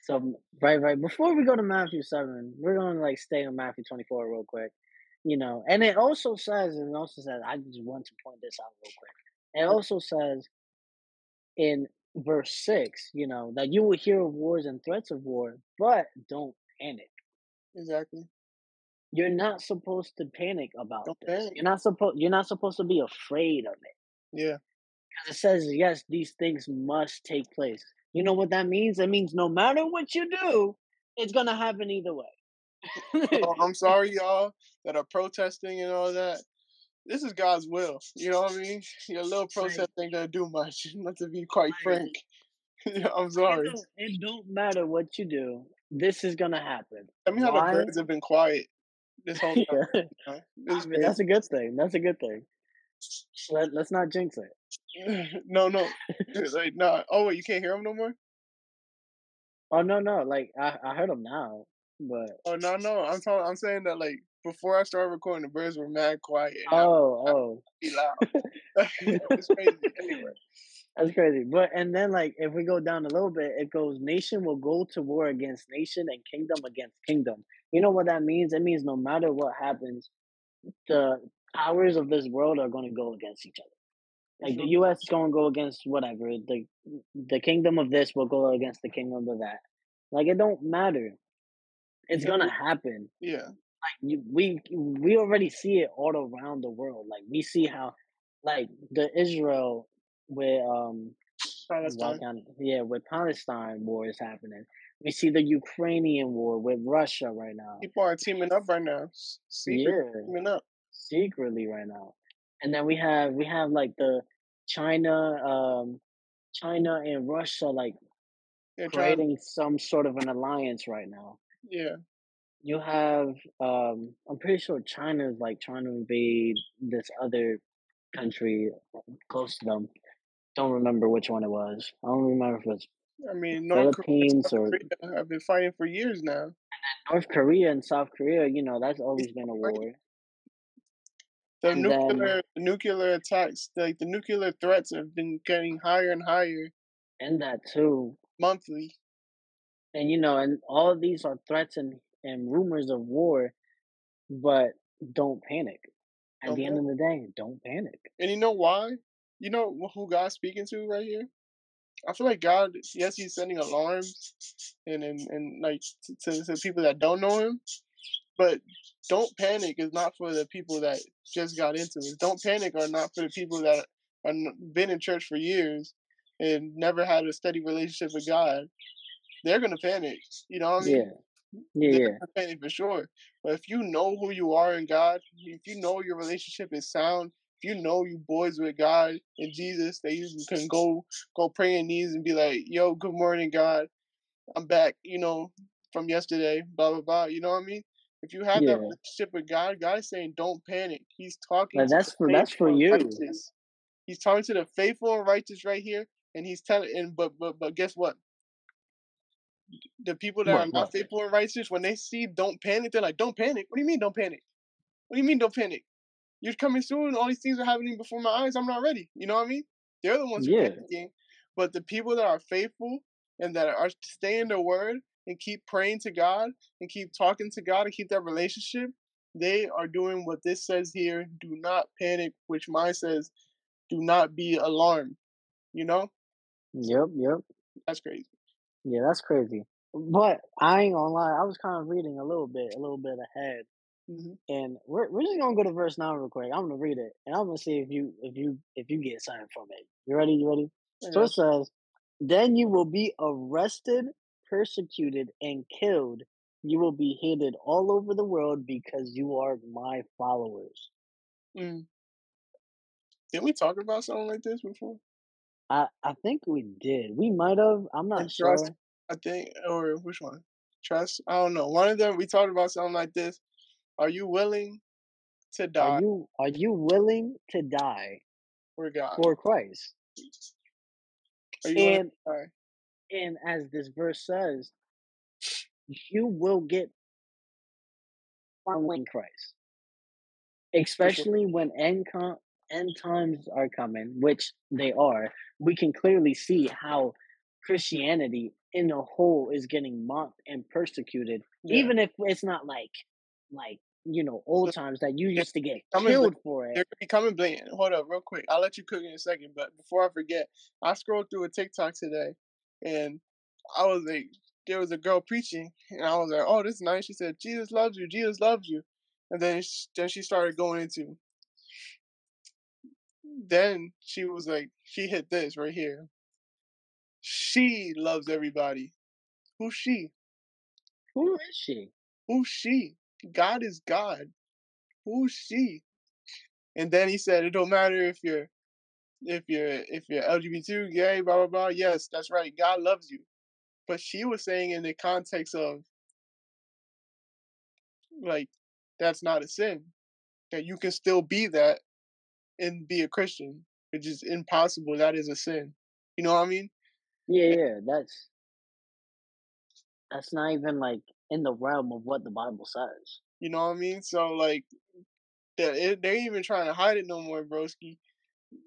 So 0.07 0.39
right, 0.61 0.81
right. 0.81 1.01
Before 1.01 1.35
we 1.35 1.45
go 1.45 1.57
to 1.57 1.63
Matthew 1.63 2.03
seven, 2.03 2.53
we're 2.59 2.77
gonna 2.77 3.01
like 3.01 3.19
stay 3.19 3.47
on 3.47 3.57
Matthew 3.57 3.85
twenty 3.85 4.05
four 4.05 4.31
real 4.31 4.45
quick. 4.47 4.71
You 5.25 5.39
know, 5.39 5.65
and 5.67 5.83
it 5.83 5.97
also 5.97 6.37
says, 6.37 6.77
and 6.77 6.95
it 6.95 6.97
also 6.97 7.23
says, 7.23 7.41
I 7.47 7.57
just 7.57 7.83
want 7.83 8.05
to 8.07 8.13
point 8.23 8.41
this 8.43 8.59
out 8.61 8.73
real 8.83 8.93
quick. 8.99 9.63
It 9.63 9.67
also 9.67 9.99
says 9.99 10.47
in 11.57 11.87
verse 12.15 12.53
six, 12.53 13.09
you 13.15 13.27
know, 13.27 13.53
that 13.57 13.73
you 13.73 13.83
will 13.83 13.97
hear 13.97 14.21
of 14.21 14.35
wars 14.35 14.67
and 14.67 14.85
threats 14.85 15.11
of 15.11 15.23
war, 15.23 15.57
but 15.79 16.07
don't 16.29 16.55
panic. 16.79 17.11
Exactly. 17.75 18.29
You're 19.13 19.31
not 19.31 19.63
supposed 19.63 20.17
to 20.19 20.27
panic 20.27 20.73
about 20.79 21.07
don't 21.07 21.19
this. 21.21 21.39
Panic. 21.39 21.53
You're 21.55 21.65
not 21.65 21.81
supposed. 21.81 22.19
You're 22.19 22.31
not 22.31 22.47
supposed 22.47 22.77
to 22.77 22.85
be 22.85 23.01
afraid 23.01 23.65
of 23.67 23.75
it. 23.75 23.97
Yeah. 24.39 24.57
Because 25.09 25.37
it 25.37 25.39
says, 25.39 25.67
yes, 25.73 26.05
these 26.09 26.33
things 26.33 26.67
must 26.69 27.25
take 27.25 27.51
place. 27.53 27.83
You 28.15 28.23
know 28.23 28.33
what 28.33 28.51
that 28.51 28.67
means? 28.67 29.01
It 29.01 29.11
means 29.11 29.35
no 29.35 29.49
matter 29.49 29.85
what 29.85 30.15
you 30.15 30.31
do, 30.31 30.77
it's 31.17 31.33
gonna 31.33 31.57
happen 31.57 31.91
either 31.91 32.15
way. 32.15 32.25
oh, 33.15 33.55
I'm 33.61 33.75
sorry, 33.75 34.15
y'all, 34.15 34.53
that 34.85 34.97
are 34.97 35.05
protesting 35.05 35.81
and 35.81 35.93
all 35.93 36.13
that. 36.13 36.41
This 37.05 37.25
is 37.25 37.33
God's 37.35 37.67
will. 37.69 37.99
You 38.15 38.31
know 38.31 38.43
what 38.43 38.53
I 38.53 38.57
mean? 38.57 38.83
Your 39.09 39.25
little 39.25 39.49
protest 39.49 39.91
ain't 40.01 40.13
gonna 40.13 40.29
do 40.29 40.49
much. 40.49 40.87
Not 40.95 41.17
to 41.19 41.29
be 41.29 41.45
quite 41.45 41.75
frank. 41.83 42.15
I'm 43.17 43.31
sorry. 43.31 43.69
It 43.69 43.73
don't, 43.73 43.87
it 43.97 44.21
don't, 44.21 44.47
matter 44.49 44.87
what 44.87 45.19
you 45.19 45.25
do. 45.25 45.63
This 45.91 46.23
is 46.23 46.37
gonna 46.37 46.61
happen. 46.61 47.09
Tell 47.27 47.35
me 47.35 47.43
how 47.43 47.51
the 47.51 47.61
birds 47.61 47.99
have 47.99 48.07
been 48.07 48.21
quiet 48.21 48.67
this 49.27 49.41
whole 49.41 49.55
time. 49.55 50.41
I 50.71 50.87
mean, 50.87 51.01
that's 51.01 51.19
a 51.19 51.25
good 51.25 51.45
thing. 51.45 51.75
That's 51.77 51.95
a 51.95 52.01
good 52.01 52.21
thing. 52.21 52.45
Let, 53.51 53.73
let's 53.73 53.91
not 53.91 54.11
jinx 54.11 54.37
it. 54.39 55.43
no, 55.47 55.69
no, 55.69 55.87
like 56.53 56.75
no. 56.77 57.03
Oh 57.11 57.27
wait, 57.27 57.37
you 57.37 57.43
can't 57.43 57.63
hear 57.63 57.75
him 57.75 57.83
no 57.83 57.95
more. 57.95 58.15
Oh 59.71 59.83
no, 59.83 60.01
no. 60.01 60.23
Like 60.23 60.51
I, 60.59 60.77
I 60.85 60.95
heard 60.95 61.11
him 61.11 61.23
now, 61.23 61.65
but 62.01 62.31
oh 62.47 62.57
no, 62.57 62.77
no. 62.77 63.05
I'm 63.05 63.21
talking. 63.21 63.47
I'm 63.47 63.57
saying 63.57 63.85
that 63.85 63.99
like 63.99 64.21
before 64.45 64.79
I 64.79 64.85
started 64.85 65.11
recording, 65.11 65.43
the 65.43 65.49
birds 65.49 65.77
were 65.77 65.89
mad 65.89 66.21
quiet. 66.23 66.55
Oh, 66.71 67.25
oh. 67.27 67.63
Be 67.81 67.95
loud. 67.95 68.45
it's 69.01 69.49
crazy. 69.49 69.77
Anyway. 70.03 70.33
That's 70.97 71.13
crazy. 71.13 71.45
But 71.45 71.71
and 71.75 71.95
then 71.95 72.13
like 72.13 72.35
if 72.39 72.53
we 72.53 72.63
go 72.63 72.79
down 72.79 73.05
a 73.05 73.09
little 73.09 73.31
bit, 73.31 73.53
it 73.59 73.71
goes 73.71 73.99
nation 74.01 74.45
will 74.45 74.57
go 74.57 74.87
to 74.93 75.03
war 75.03 75.27
against 75.27 75.65
nation 75.71 76.07
and 76.09 76.21
kingdom 76.31 76.65
against 76.65 76.95
kingdom. 77.07 77.45
You 77.73 77.81
know 77.81 77.91
what 77.91 78.07
that 78.07 78.23
means? 78.23 78.53
It 78.53 78.63
means 78.63 78.85
no 78.85 78.97
matter 78.97 79.33
what 79.33 79.55
happens, 79.61 80.11
the 80.87 81.21
powers 81.55 81.97
of 81.97 82.09
this 82.09 82.27
world 82.29 82.59
are 82.59 82.69
going 82.69 82.89
to 82.89 82.95
go 82.95 83.15
against 83.15 83.47
each 83.47 83.57
other. 83.61 83.69
Like 84.43 84.59
the 84.59 84.67
U.S. 84.71 84.99
is 84.99 85.09
going 85.09 85.31
to 85.31 85.33
go 85.33 85.47
against 85.47 85.83
whatever 85.85 86.27
the 86.27 86.67
the 87.15 87.41
kingdom 87.41 87.79
of 87.79 87.89
this 87.91 88.13
will 88.15 88.27
go 88.27 88.53
against 88.53 88.83
the 88.83 88.91
kingdom 88.91 89.29
of 89.29 89.39
that. 89.39 89.61
Like 90.11 90.27
it 90.27 90.37
don't 90.37 90.63
matter. 90.63 91.13
It's 92.09 92.25
gonna 92.25 92.51
happen. 92.51 93.09
Yeah. 93.21 93.47
Like 93.47 93.99
you, 94.03 94.23
we 94.31 94.61
we 94.73 95.17
already 95.17 95.49
see 95.49 95.79
it 95.79 95.91
all 95.97 96.17
around 96.17 96.63
the 96.63 96.71
world. 96.71 97.07
Like 97.09 97.23
we 97.31 97.43
see 97.43 97.65
how, 97.67 97.95
like 98.43 98.69
the 98.91 99.09
Israel 99.19 99.89
with 100.29 100.63
um 100.69 101.13
Palestine. 101.71 102.45
yeah, 102.59 102.83
with 102.83 103.05
Palestine 103.07 103.87
war 103.87 104.07
is 104.07 104.19
happening. 104.19 104.65
We 105.03 105.11
see 105.11 105.31
the 105.31 105.43
Ukrainian 105.43 106.33
war 106.33 106.59
with 106.59 106.81
Russia 106.85 107.31
right 107.31 107.57
now. 107.57 107.79
People 107.81 108.03
are 108.03 108.17
teaming 108.17 108.53
up 108.53 108.69
right 108.69 108.83
now. 108.83 109.09
Secretly 109.49 109.85
yeah, 109.85 110.21
teaming 110.27 110.47
up 110.49 110.65
secretly 111.09 111.67
right 111.67 111.87
now. 111.87 112.15
And 112.63 112.73
then 112.73 112.87
we 112.87 112.97
have 112.97 113.33
we 113.33 113.45
have 113.45 113.71
like 113.71 113.93
the 113.97 114.23
China, 114.67 115.13
um, 115.45 116.01
China 116.55 117.01
and 117.05 117.29
Russia 117.29 117.67
like 117.67 117.95
They're 118.77 118.89
creating 118.89 119.37
trying... 119.37 119.39
some 119.41 119.79
sort 119.79 120.07
of 120.07 120.17
an 120.17 120.29
alliance 120.29 120.89
right 120.89 121.09
now. 121.09 121.39
Yeah. 121.69 121.97
You 122.63 122.81
have 122.81 123.35
um 123.61 124.15
I'm 124.29 124.39
pretty 124.39 124.59
sure 124.59 124.81
China 124.81 125.29
is 125.29 125.39
like 125.39 125.61
trying 125.61 125.85
to 125.85 125.91
invade 125.91 126.57
this 126.81 127.11
other 127.23 127.59
country 128.17 128.71
close 129.29 129.59
to 129.59 129.67
them. 129.67 129.89
Don't 130.57 130.73
remember 130.73 131.09
which 131.09 131.29
one 131.29 131.45
it 131.45 131.51
was. 131.51 131.93
I 132.03 132.09
don't 132.09 132.25
remember 132.25 132.59
if 132.59 132.67
it 132.67 132.69
was 132.69 132.89
I 133.31 133.35
mean, 133.35 133.69
North 133.69 133.97
Philippines 133.97 134.47
Korea, 134.51 134.79
or 135.03 135.17
have 135.17 135.29
been 135.29 135.41
fighting 135.41 135.73
for 135.77 135.87
years 135.87 136.23
now. 136.23 136.51
North 137.11 137.29
Korea 137.29 137.71
and 137.71 137.85
South 137.85 138.09
Korea, 138.17 138.47
you 138.47 138.63
know, 138.63 138.81
that's 138.81 139.01
always 139.01 139.31
been 139.33 139.49
a 139.49 139.55
war. 139.55 139.93
The 141.65 141.71
and 141.71 141.81
nuclear 141.81 142.43
then, 142.55 142.65
nuclear 142.65 143.15
attacks, 143.15 143.71
like 143.75 143.97
the 143.99 144.05
nuclear 144.05 144.53
threats, 144.53 144.95
have 144.95 145.15
been 145.15 145.41
getting 145.47 145.79
higher 145.83 146.11
and 146.11 146.23
higher. 146.23 146.69
And 147.21 147.41
that 147.41 147.61
too. 147.73 148.19
Monthly. 148.39 148.95
And 149.95 150.11
you 150.11 150.19
know, 150.19 150.37
and 150.37 150.59
all 150.69 150.91
of 150.91 151.01
these 151.01 151.25
are 151.25 151.39
threats 151.49 151.79
and, 151.79 151.95
and 152.23 152.53
rumors 152.53 152.91
of 152.91 153.01
war, 153.01 153.55
but 154.29 154.73
don't 155.11 155.43
panic. 155.43 155.81
At 156.43 156.49
don't 156.49 156.57
the 156.57 156.65
panic. 156.65 156.79
end 156.79 156.91
of 156.91 156.99
the 156.99 157.03
day, 157.03 157.27
don't 157.35 157.63
panic. 157.63 157.99
And 158.19 158.31
you 158.31 158.37
know 158.37 158.53
why? 158.53 158.91
You 159.41 159.49
know 159.49 159.91
who 159.95 160.11
God's 160.11 160.35
speaking 160.35 160.67
to 160.67 160.87
right 160.87 161.07
here? 161.07 161.27
I 162.07 162.13
feel 162.13 162.27
like 162.27 162.41
God, 162.41 162.73
yes, 162.95 163.17
He's 163.17 163.35
sending 163.35 163.57
alarms 163.57 164.35
and 164.87 165.03
and, 165.03 165.19
and 165.31 165.63
like 165.63 165.81
to, 166.25 166.45
to 166.45 166.57
people 166.57 166.83
that 166.83 166.99
don't 166.99 167.23
know 167.23 167.39
Him, 167.39 167.61
but 168.39 168.61
don't 169.09 169.37
panic 169.37 169.77
is 169.79 169.93
not 169.93 170.15
for 170.17 170.33
the 170.33 170.47
people 170.47 170.81
that 170.81 170.99
just 171.33 171.57
got 171.57 171.77
into 171.77 171.99
it. 171.99 172.19
Don't 172.19 172.43
panic 172.43 172.75
are 172.75 172.89
not 172.89 173.11
for 173.15 173.23
the 173.23 173.31
people 173.31 173.61
that 173.63 173.87
are 174.25 174.33
been 174.73 174.91
in 174.91 174.99
church 174.99 175.27
for 175.27 175.37
years 175.37 175.95
and 176.41 176.75
never 176.75 177.05
had 177.05 177.27
a 177.27 177.33
steady 177.33 177.61
relationship 177.61 178.11
with 178.15 178.27
God. 178.27 178.65
They're 179.45 179.61
gonna 179.61 179.77
panic. 179.83 180.19
You 180.49 180.61
know 180.61 180.73
what 180.73 180.83
I 180.83 180.87
mean? 180.87 180.97
Yeah. 180.97 181.11
Yeah, 181.75 181.99
yeah. 181.99 182.09
panic 182.35 182.61
for 182.61 182.69
sure. 182.69 183.09
But 183.45 183.55
if 183.55 183.69
you 183.69 183.83
know 183.83 184.17
who 184.17 184.31
you 184.31 184.55
are 184.55 184.75
in 184.75 184.87
God, 184.87 185.21
if 185.45 185.67
you 185.67 185.81
know 185.81 186.03
your 186.03 186.17
relationship 186.17 186.71
is 186.73 186.91
sound, 186.91 187.31
if 187.63 187.69
you 187.71 187.81
know 187.81 188.05
you 188.05 188.19
boys 188.27 188.59
with 188.59 188.77
God 188.77 189.17
and 189.39 189.53
Jesus, 189.53 190.01
that 190.01 190.15
you 190.15 190.29
can 190.49 190.67
go 190.67 191.05
go 191.37 191.49
pray 191.49 191.79
in 191.79 191.87
knees 191.87 192.15
and 192.15 192.25
be 192.25 192.33
like, 192.33 192.63
"Yo, 192.67 192.95
good 192.95 193.13
morning, 193.13 193.51
God. 193.51 193.87
I'm 194.57 194.67
back." 194.67 194.97
You 195.03 195.19
know, 195.19 195.53
from 195.93 196.09
yesterday. 196.09 196.63
Blah 196.77 196.91
blah 196.93 197.01
blah. 197.01 197.25
You 197.27 197.41
know 197.41 197.51
what 197.51 197.63
I 197.63 197.67
mean? 197.67 197.83
If 198.25 198.33
you 198.33 198.43
have 198.43 198.63
yeah. 198.63 198.71
that 198.71 198.81
relationship 198.81 199.35
with 199.35 199.47
God, 199.47 199.79
God 199.81 199.99
is 199.99 200.09
saying, 200.09 200.33
"Don't 200.35 200.65
panic." 200.65 201.03
He's 201.15 201.37
talking. 201.37 201.79
But 201.79 201.91
that's 201.91 202.15
for 202.15 202.33
that's 202.33 202.55
for 202.55 202.71
you. 202.71 202.93
Righteous. 202.93 203.53
He's 204.07 204.19
talking 204.19 204.43
to 204.45 204.55
the 204.55 204.65
faithful 204.65 205.19
and 205.19 205.27
righteous 205.27 205.63
right 205.63 205.83
here, 205.83 206.07
and 206.35 206.47
he's 206.47 206.63
telling. 206.63 206.91
And 206.97 207.15
but 207.15 207.33
but 207.39 207.59
but 207.59 207.75
guess 207.75 207.93
what? 207.95 208.17
The 210.05 210.15
people 210.15 210.43
that 210.45 210.55
what, 210.55 210.61
are 210.63 210.71
not 210.73 210.81
what? 210.85 210.93
faithful 210.93 211.23
and 211.23 211.33
righteous, 211.33 211.71
when 211.71 211.83
they 211.83 211.97
see 211.97 212.27
"Don't 212.27 212.59
panic," 212.63 212.93
they're 212.93 213.03
like, 213.03 213.19
"Don't 213.19 213.37
panic." 213.37 213.67
What 213.69 213.77
do 213.77 213.83
you 213.83 213.87
mean? 213.87 213.99
Don't 213.99 214.17
panic. 214.17 214.43
What 215.09 215.17
do 215.17 215.23
you 215.23 215.29
mean? 215.29 215.39
Don't 215.39 215.55
panic. 215.55 215.85
You're 216.41 216.55
coming 216.55 216.81
soon. 216.81 217.15
All 217.15 217.29
these 217.29 217.41
things 217.41 217.59
are 217.59 217.65
happening 217.67 217.99
before 217.99 218.21
my 218.21 218.31
eyes. 218.31 218.57
I'm 218.57 218.67
not 218.67 218.81
ready. 218.81 219.11
You 219.15 219.27
know 219.27 219.35
what 219.35 219.45
I 219.45 219.49
mean? 219.49 219.65
They're 220.03 220.17
the 220.17 220.27
ones 220.27 220.47
who 220.47 220.53
yeah. 220.53 220.69
panicking. 220.69 221.09
But 221.57 221.75
the 221.75 221.83
people 221.83 222.17
that 222.17 222.25
are 222.25 222.41
faithful 222.41 223.01
and 223.39 223.55
that 223.57 223.69
are 223.69 223.91
staying 224.03 224.49
the 224.49 224.61
word 224.61 225.01
and 225.27 225.39
keep 225.39 225.65
praying 225.67 226.01
to 226.01 226.13
God 226.13 226.51
and 226.81 226.91
keep 226.91 227.11
talking 227.17 227.51
to 227.53 227.63
God 227.63 227.87
and 227.87 227.95
keep 227.95 228.09
that 228.11 228.23
relationship, 228.23 228.91
they 229.35 229.69
are 229.69 229.87
doing 229.87 230.25
what 230.25 230.43
this 230.45 230.65
says 230.67 230.91
here. 230.95 231.27
Do 231.41 231.57
not 231.61 231.87
panic, 232.01 232.33
which 232.47 232.69
mine 232.69 232.95
says, 232.95 233.31
do 233.91 234.01
not 234.01 234.35
be 234.35 234.57
alarmed. 234.57 235.17
You 235.73 235.85
know? 235.85 236.11
Yep, 236.75 237.09
yep. 237.17 237.39
That's 237.87 238.01
crazy. 238.01 238.27
Yeah, 238.85 239.01
that's 239.07 239.21
crazy. 239.21 239.63
But 239.93 240.41
I 240.61 240.83
ain't 240.83 240.95
gonna 240.95 241.13
lie, 241.13 241.37
I 241.39 241.45
was 241.45 241.57
kind 241.57 241.81
of 241.81 241.89
reading 241.89 242.19
a 242.19 242.25
little 242.25 242.47
bit, 242.47 242.75
a 242.77 242.81
little 242.81 242.99
bit 242.99 243.15
ahead 243.37 243.65
Mm-hmm. 244.11 244.33
And 244.55 244.77
we're 244.87 245.09
we're 245.09 245.23
just 245.23 245.39
gonna 245.39 245.57
go 245.57 245.63
to 245.63 245.73
verse 245.73 245.97
nine 245.97 246.17
real 246.17 246.29
quick. 246.29 246.51
I'm 246.55 246.69
gonna 246.69 246.77
read 246.77 246.99
it, 246.99 247.13
and 247.27 247.35
I'm 247.35 247.47
gonna 247.47 247.57
see 247.57 247.79
if 247.79 247.89
you 247.91 248.13
if 248.23 248.37
you 248.37 248.59
if 248.77 248.91
you 248.91 249.03
get 249.03 249.23
something 249.23 249.47
from 249.53 249.67
it. 249.71 249.87
You 250.07 250.17
ready? 250.17 250.33
You 250.33 250.49
ready? 250.49 250.71
So 251.01 251.23
it 251.23 251.29
says, 251.29 251.71
"Then 252.21 252.55
you 252.57 252.69
will 252.69 252.85
be 252.85 253.15
arrested, 253.19 254.07
persecuted, 254.55 255.31
and 255.41 255.65
killed. 255.81 256.23
You 256.63 256.79
will 256.79 256.93
be 256.93 257.19
hated 257.21 257.55
all 257.65 257.93
over 257.93 258.15
the 258.15 258.25
world 258.25 258.67
because 258.67 259.15
you 259.15 259.37
are 259.39 259.59
my 259.71 260.03
followers." 260.17 260.91
Mm. 261.59 261.87
Did 263.33 263.43
we 263.43 263.53
talk 263.53 263.81
about 263.81 264.05
something 264.05 264.29
like 264.29 264.43
this 264.43 264.63
before? 264.63 264.97
I 265.71 265.87
I 266.03 266.15
think 266.23 266.43
we 266.47 266.63
did. 266.81 267.17
We 267.17 267.31
might 267.31 267.59
have. 267.59 267.85
I'm 267.93 268.09
not 268.09 268.31
sure. 268.31 268.57
I 269.11 269.17
think, 269.17 269.51
or 269.69 269.97
which 269.97 270.21
one? 270.21 270.43
Trust. 270.85 271.21
I 271.27 271.35
don't 271.35 271.55
know. 271.55 271.69
One 271.69 271.89
of 271.89 271.99
them. 271.99 272.17
We 272.17 272.27
talked 272.27 272.51
about 272.51 272.71
something 272.71 272.95
like 272.95 273.13
this 273.13 273.41
are 273.99 274.09
you 274.09 274.27
willing 274.27 274.81
to 275.55 275.67
die? 275.67 275.81
Are 275.81 276.01
you 276.01 276.29
are 276.39 276.49
you 276.49 276.73
willing 276.73 277.37
to 277.51 277.63
die 277.63 278.21
for 278.77 278.91
God 278.91 279.15
for 279.17 279.37
Christ? 279.37 279.95
and 281.65 282.11
and 283.15 283.39
as 283.47 283.71
this 283.71 283.89
verse 283.89 284.25
says, 284.25 284.71
you 286.11 286.27
will 286.27 286.61
get 286.61 286.91
following 288.65 289.05
Christ, 289.05 289.55
especially 290.75 291.47
when 291.47 291.71
end 291.79 292.07
com- 292.11 292.39
end 292.71 292.97
times 293.01 293.47
are 293.55 293.69
coming, 293.69 294.17
which 294.21 294.53
they 294.71 294.93
are, 294.93 295.33
we 295.59 295.77
can 295.77 295.93
clearly 295.93 296.35
see 296.35 296.69
how 296.69 297.15
Christianity 297.65 298.53
in 298.73 298.89
the 298.89 299.03
whole 299.03 299.51
is 299.53 299.67
getting 299.67 300.07
mocked 300.07 300.41
and 300.47 300.69
persecuted, 300.69 301.43
yeah. 301.63 301.77
even 301.77 301.99
if 301.99 302.11
it's 302.19 302.45
not 302.45 302.67
like 302.67 302.91
like 303.53 303.79
you 304.05 304.25
know 304.25 304.43
old 304.47 304.73
times 304.73 305.01
that 305.01 305.19
you 305.19 305.29
used 305.29 305.55
to 305.55 305.61
get 305.61 305.79
killed 305.97 306.37
for 306.43 306.67
it. 306.67 306.75
They're 306.75 306.85
becoming 307.01 307.37
blatant. 307.37 307.71
Hold 307.73 307.93
up, 307.93 308.07
real 308.09 308.21
quick. 308.21 308.45
I'll 308.49 308.61
let 308.61 308.77
you 308.77 308.85
cook 308.85 309.03
in 309.03 309.13
a 309.15 309.19
second, 309.19 309.51
but 309.55 309.77
before 309.77 310.05
I 310.05 310.13
forget, 310.13 310.49
I 310.83 310.95
scrolled 310.95 311.31
through 311.31 311.45
a 311.45 311.49
TikTok 311.49 311.95
today, 311.95 312.35
and 312.85 313.21
I 313.77 313.87
was 313.87 314.05
like, 314.05 314.27
there 314.67 314.79
was 314.79 314.93
a 314.93 314.97
girl 314.97 315.21
preaching, 315.21 315.73
and 315.91 316.05
I 316.05 316.17
was 316.17 316.31
like, 316.31 316.45
oh, 316.47 316.63
this 316.63 316.77
is 316.77 316.81
nice. 316.83 317.05
She 317.07 317.13
said, 317.13 317.37
Jesus 317.41 317.71
loves 317.71 317.97
you, 317.97 318.07
Jesus 318.09 318.41
loves 318.41 318.69
you, 318.69 318.83
and 319.31 319.41
then 319.41 319.63
she, 319.63 319.87
then 319.97 320.09
she 320.09 320.23
started 320.23 320.57
going 320.57 320.83
into. 320.83 321.17
Then 323.47 323.93
she 324.01 324.25
was 324.25 324.47
like, 324.47 324.71
she 324.85 325.07
hit 325.07 325.29
this 325.31 325.57
right 325.57 325.73
here. 325.73 326.09
She 327.21 327.93
loves 327.97 328.29
everybody. 328.29 328.93
Who's 329.59 329.75
she? 329.75 330.11
Who 331.15 331.35
is 331.35 331.41
she? 331.53 331.91
Who's 332.29 332.49
she? 332.49 332.97
God 333.33 333.63
is 333.63 333.81
God. 333.87 334.27
Who's 335.05 335.33
she? 335.33 335.83
And 336.77 336.91
then 336.91 337.09
he 337.09 337.19
said, 337.19 337.45
it 337.45 337.51
don't 337.51 337.71
matter 337.71 337.97
if 337.97 338.19
you're 338.23 338.49
if 339.27 339.45
you're 339.49 339.83
if 339.89 340.09
you're 340.09 340.23
LGBT, 340.23 340.93
gay, 340.93 341.21
blah 341.21 341.37
blah 341.37 341.47
blah. 341.47 341.69
Yes, 341.69 342.09
that's 342.13 342.31
right. 342.31 342.53
God 342.57 342.83
loves 342.83 343.11
you. 343.11 343.21
But 343.87 344.01
she 344.01 344.25
was 344.25 344.45
saying 344.45 344.71
in 344.71 344.83
the 344.83 344.95
context 344.95 345.55
of 345.55 345.81
like 348.23 348.49
that's 348.99 349.23
not 349.23 349.43
a 349.43 349.49
sin. 349.49 349.83
That 350.53 350.65
you 350.65 350.77
can 350.77 350.93
still 350.93 351.23
be 351.23 351.49
that 351.49 351.81
and 352.59 352.87
be 352.87 353.03
a 353.03 353.09
Christian, 353.09 353.65
which 353.91 354.07
is 354.07 354.23
impossible. 354.23 354.97
That 354.97 355.15
is 355.17 355.29
a 355.29 355.37
sin. 355.37 355.73
You 356.17 356.25
know 356.25 356.35
what 356.35 356.43
I 356.43 356.47
mean? 356.47 356.71
Yeah, 357.27 357.49
yeah. 357.49 357.75
That's 357.87 358.29
that's 360.11 360.33
not 360.33 360.53
even 360.53 360.79
like 360.79 361.01
in 361.31 361.43
the 361.43 361.53
realm 361.53 361.93
of 361.93 362.03
what 362.05 362.23
the 362.25 362.31
Bible 362.31 362.67
says. 362.67 363.21
You 363.41 363.51
know 363.51 363.67
what 363.67 363.77
I 363.77 363.81
mean? 363.81 364.03
So 364.03 364.29
like, 364.33 364.65
they're, 365.57 365.97
they're 365.97 366.17
even 366.17 366.43
trying 366.43 366.67
to 366.67 366.73
hide 366.73 366.97
it 366.97 367.07
no 367.07 367.21
more, 367.21 367.43
broski. 367.43 367.99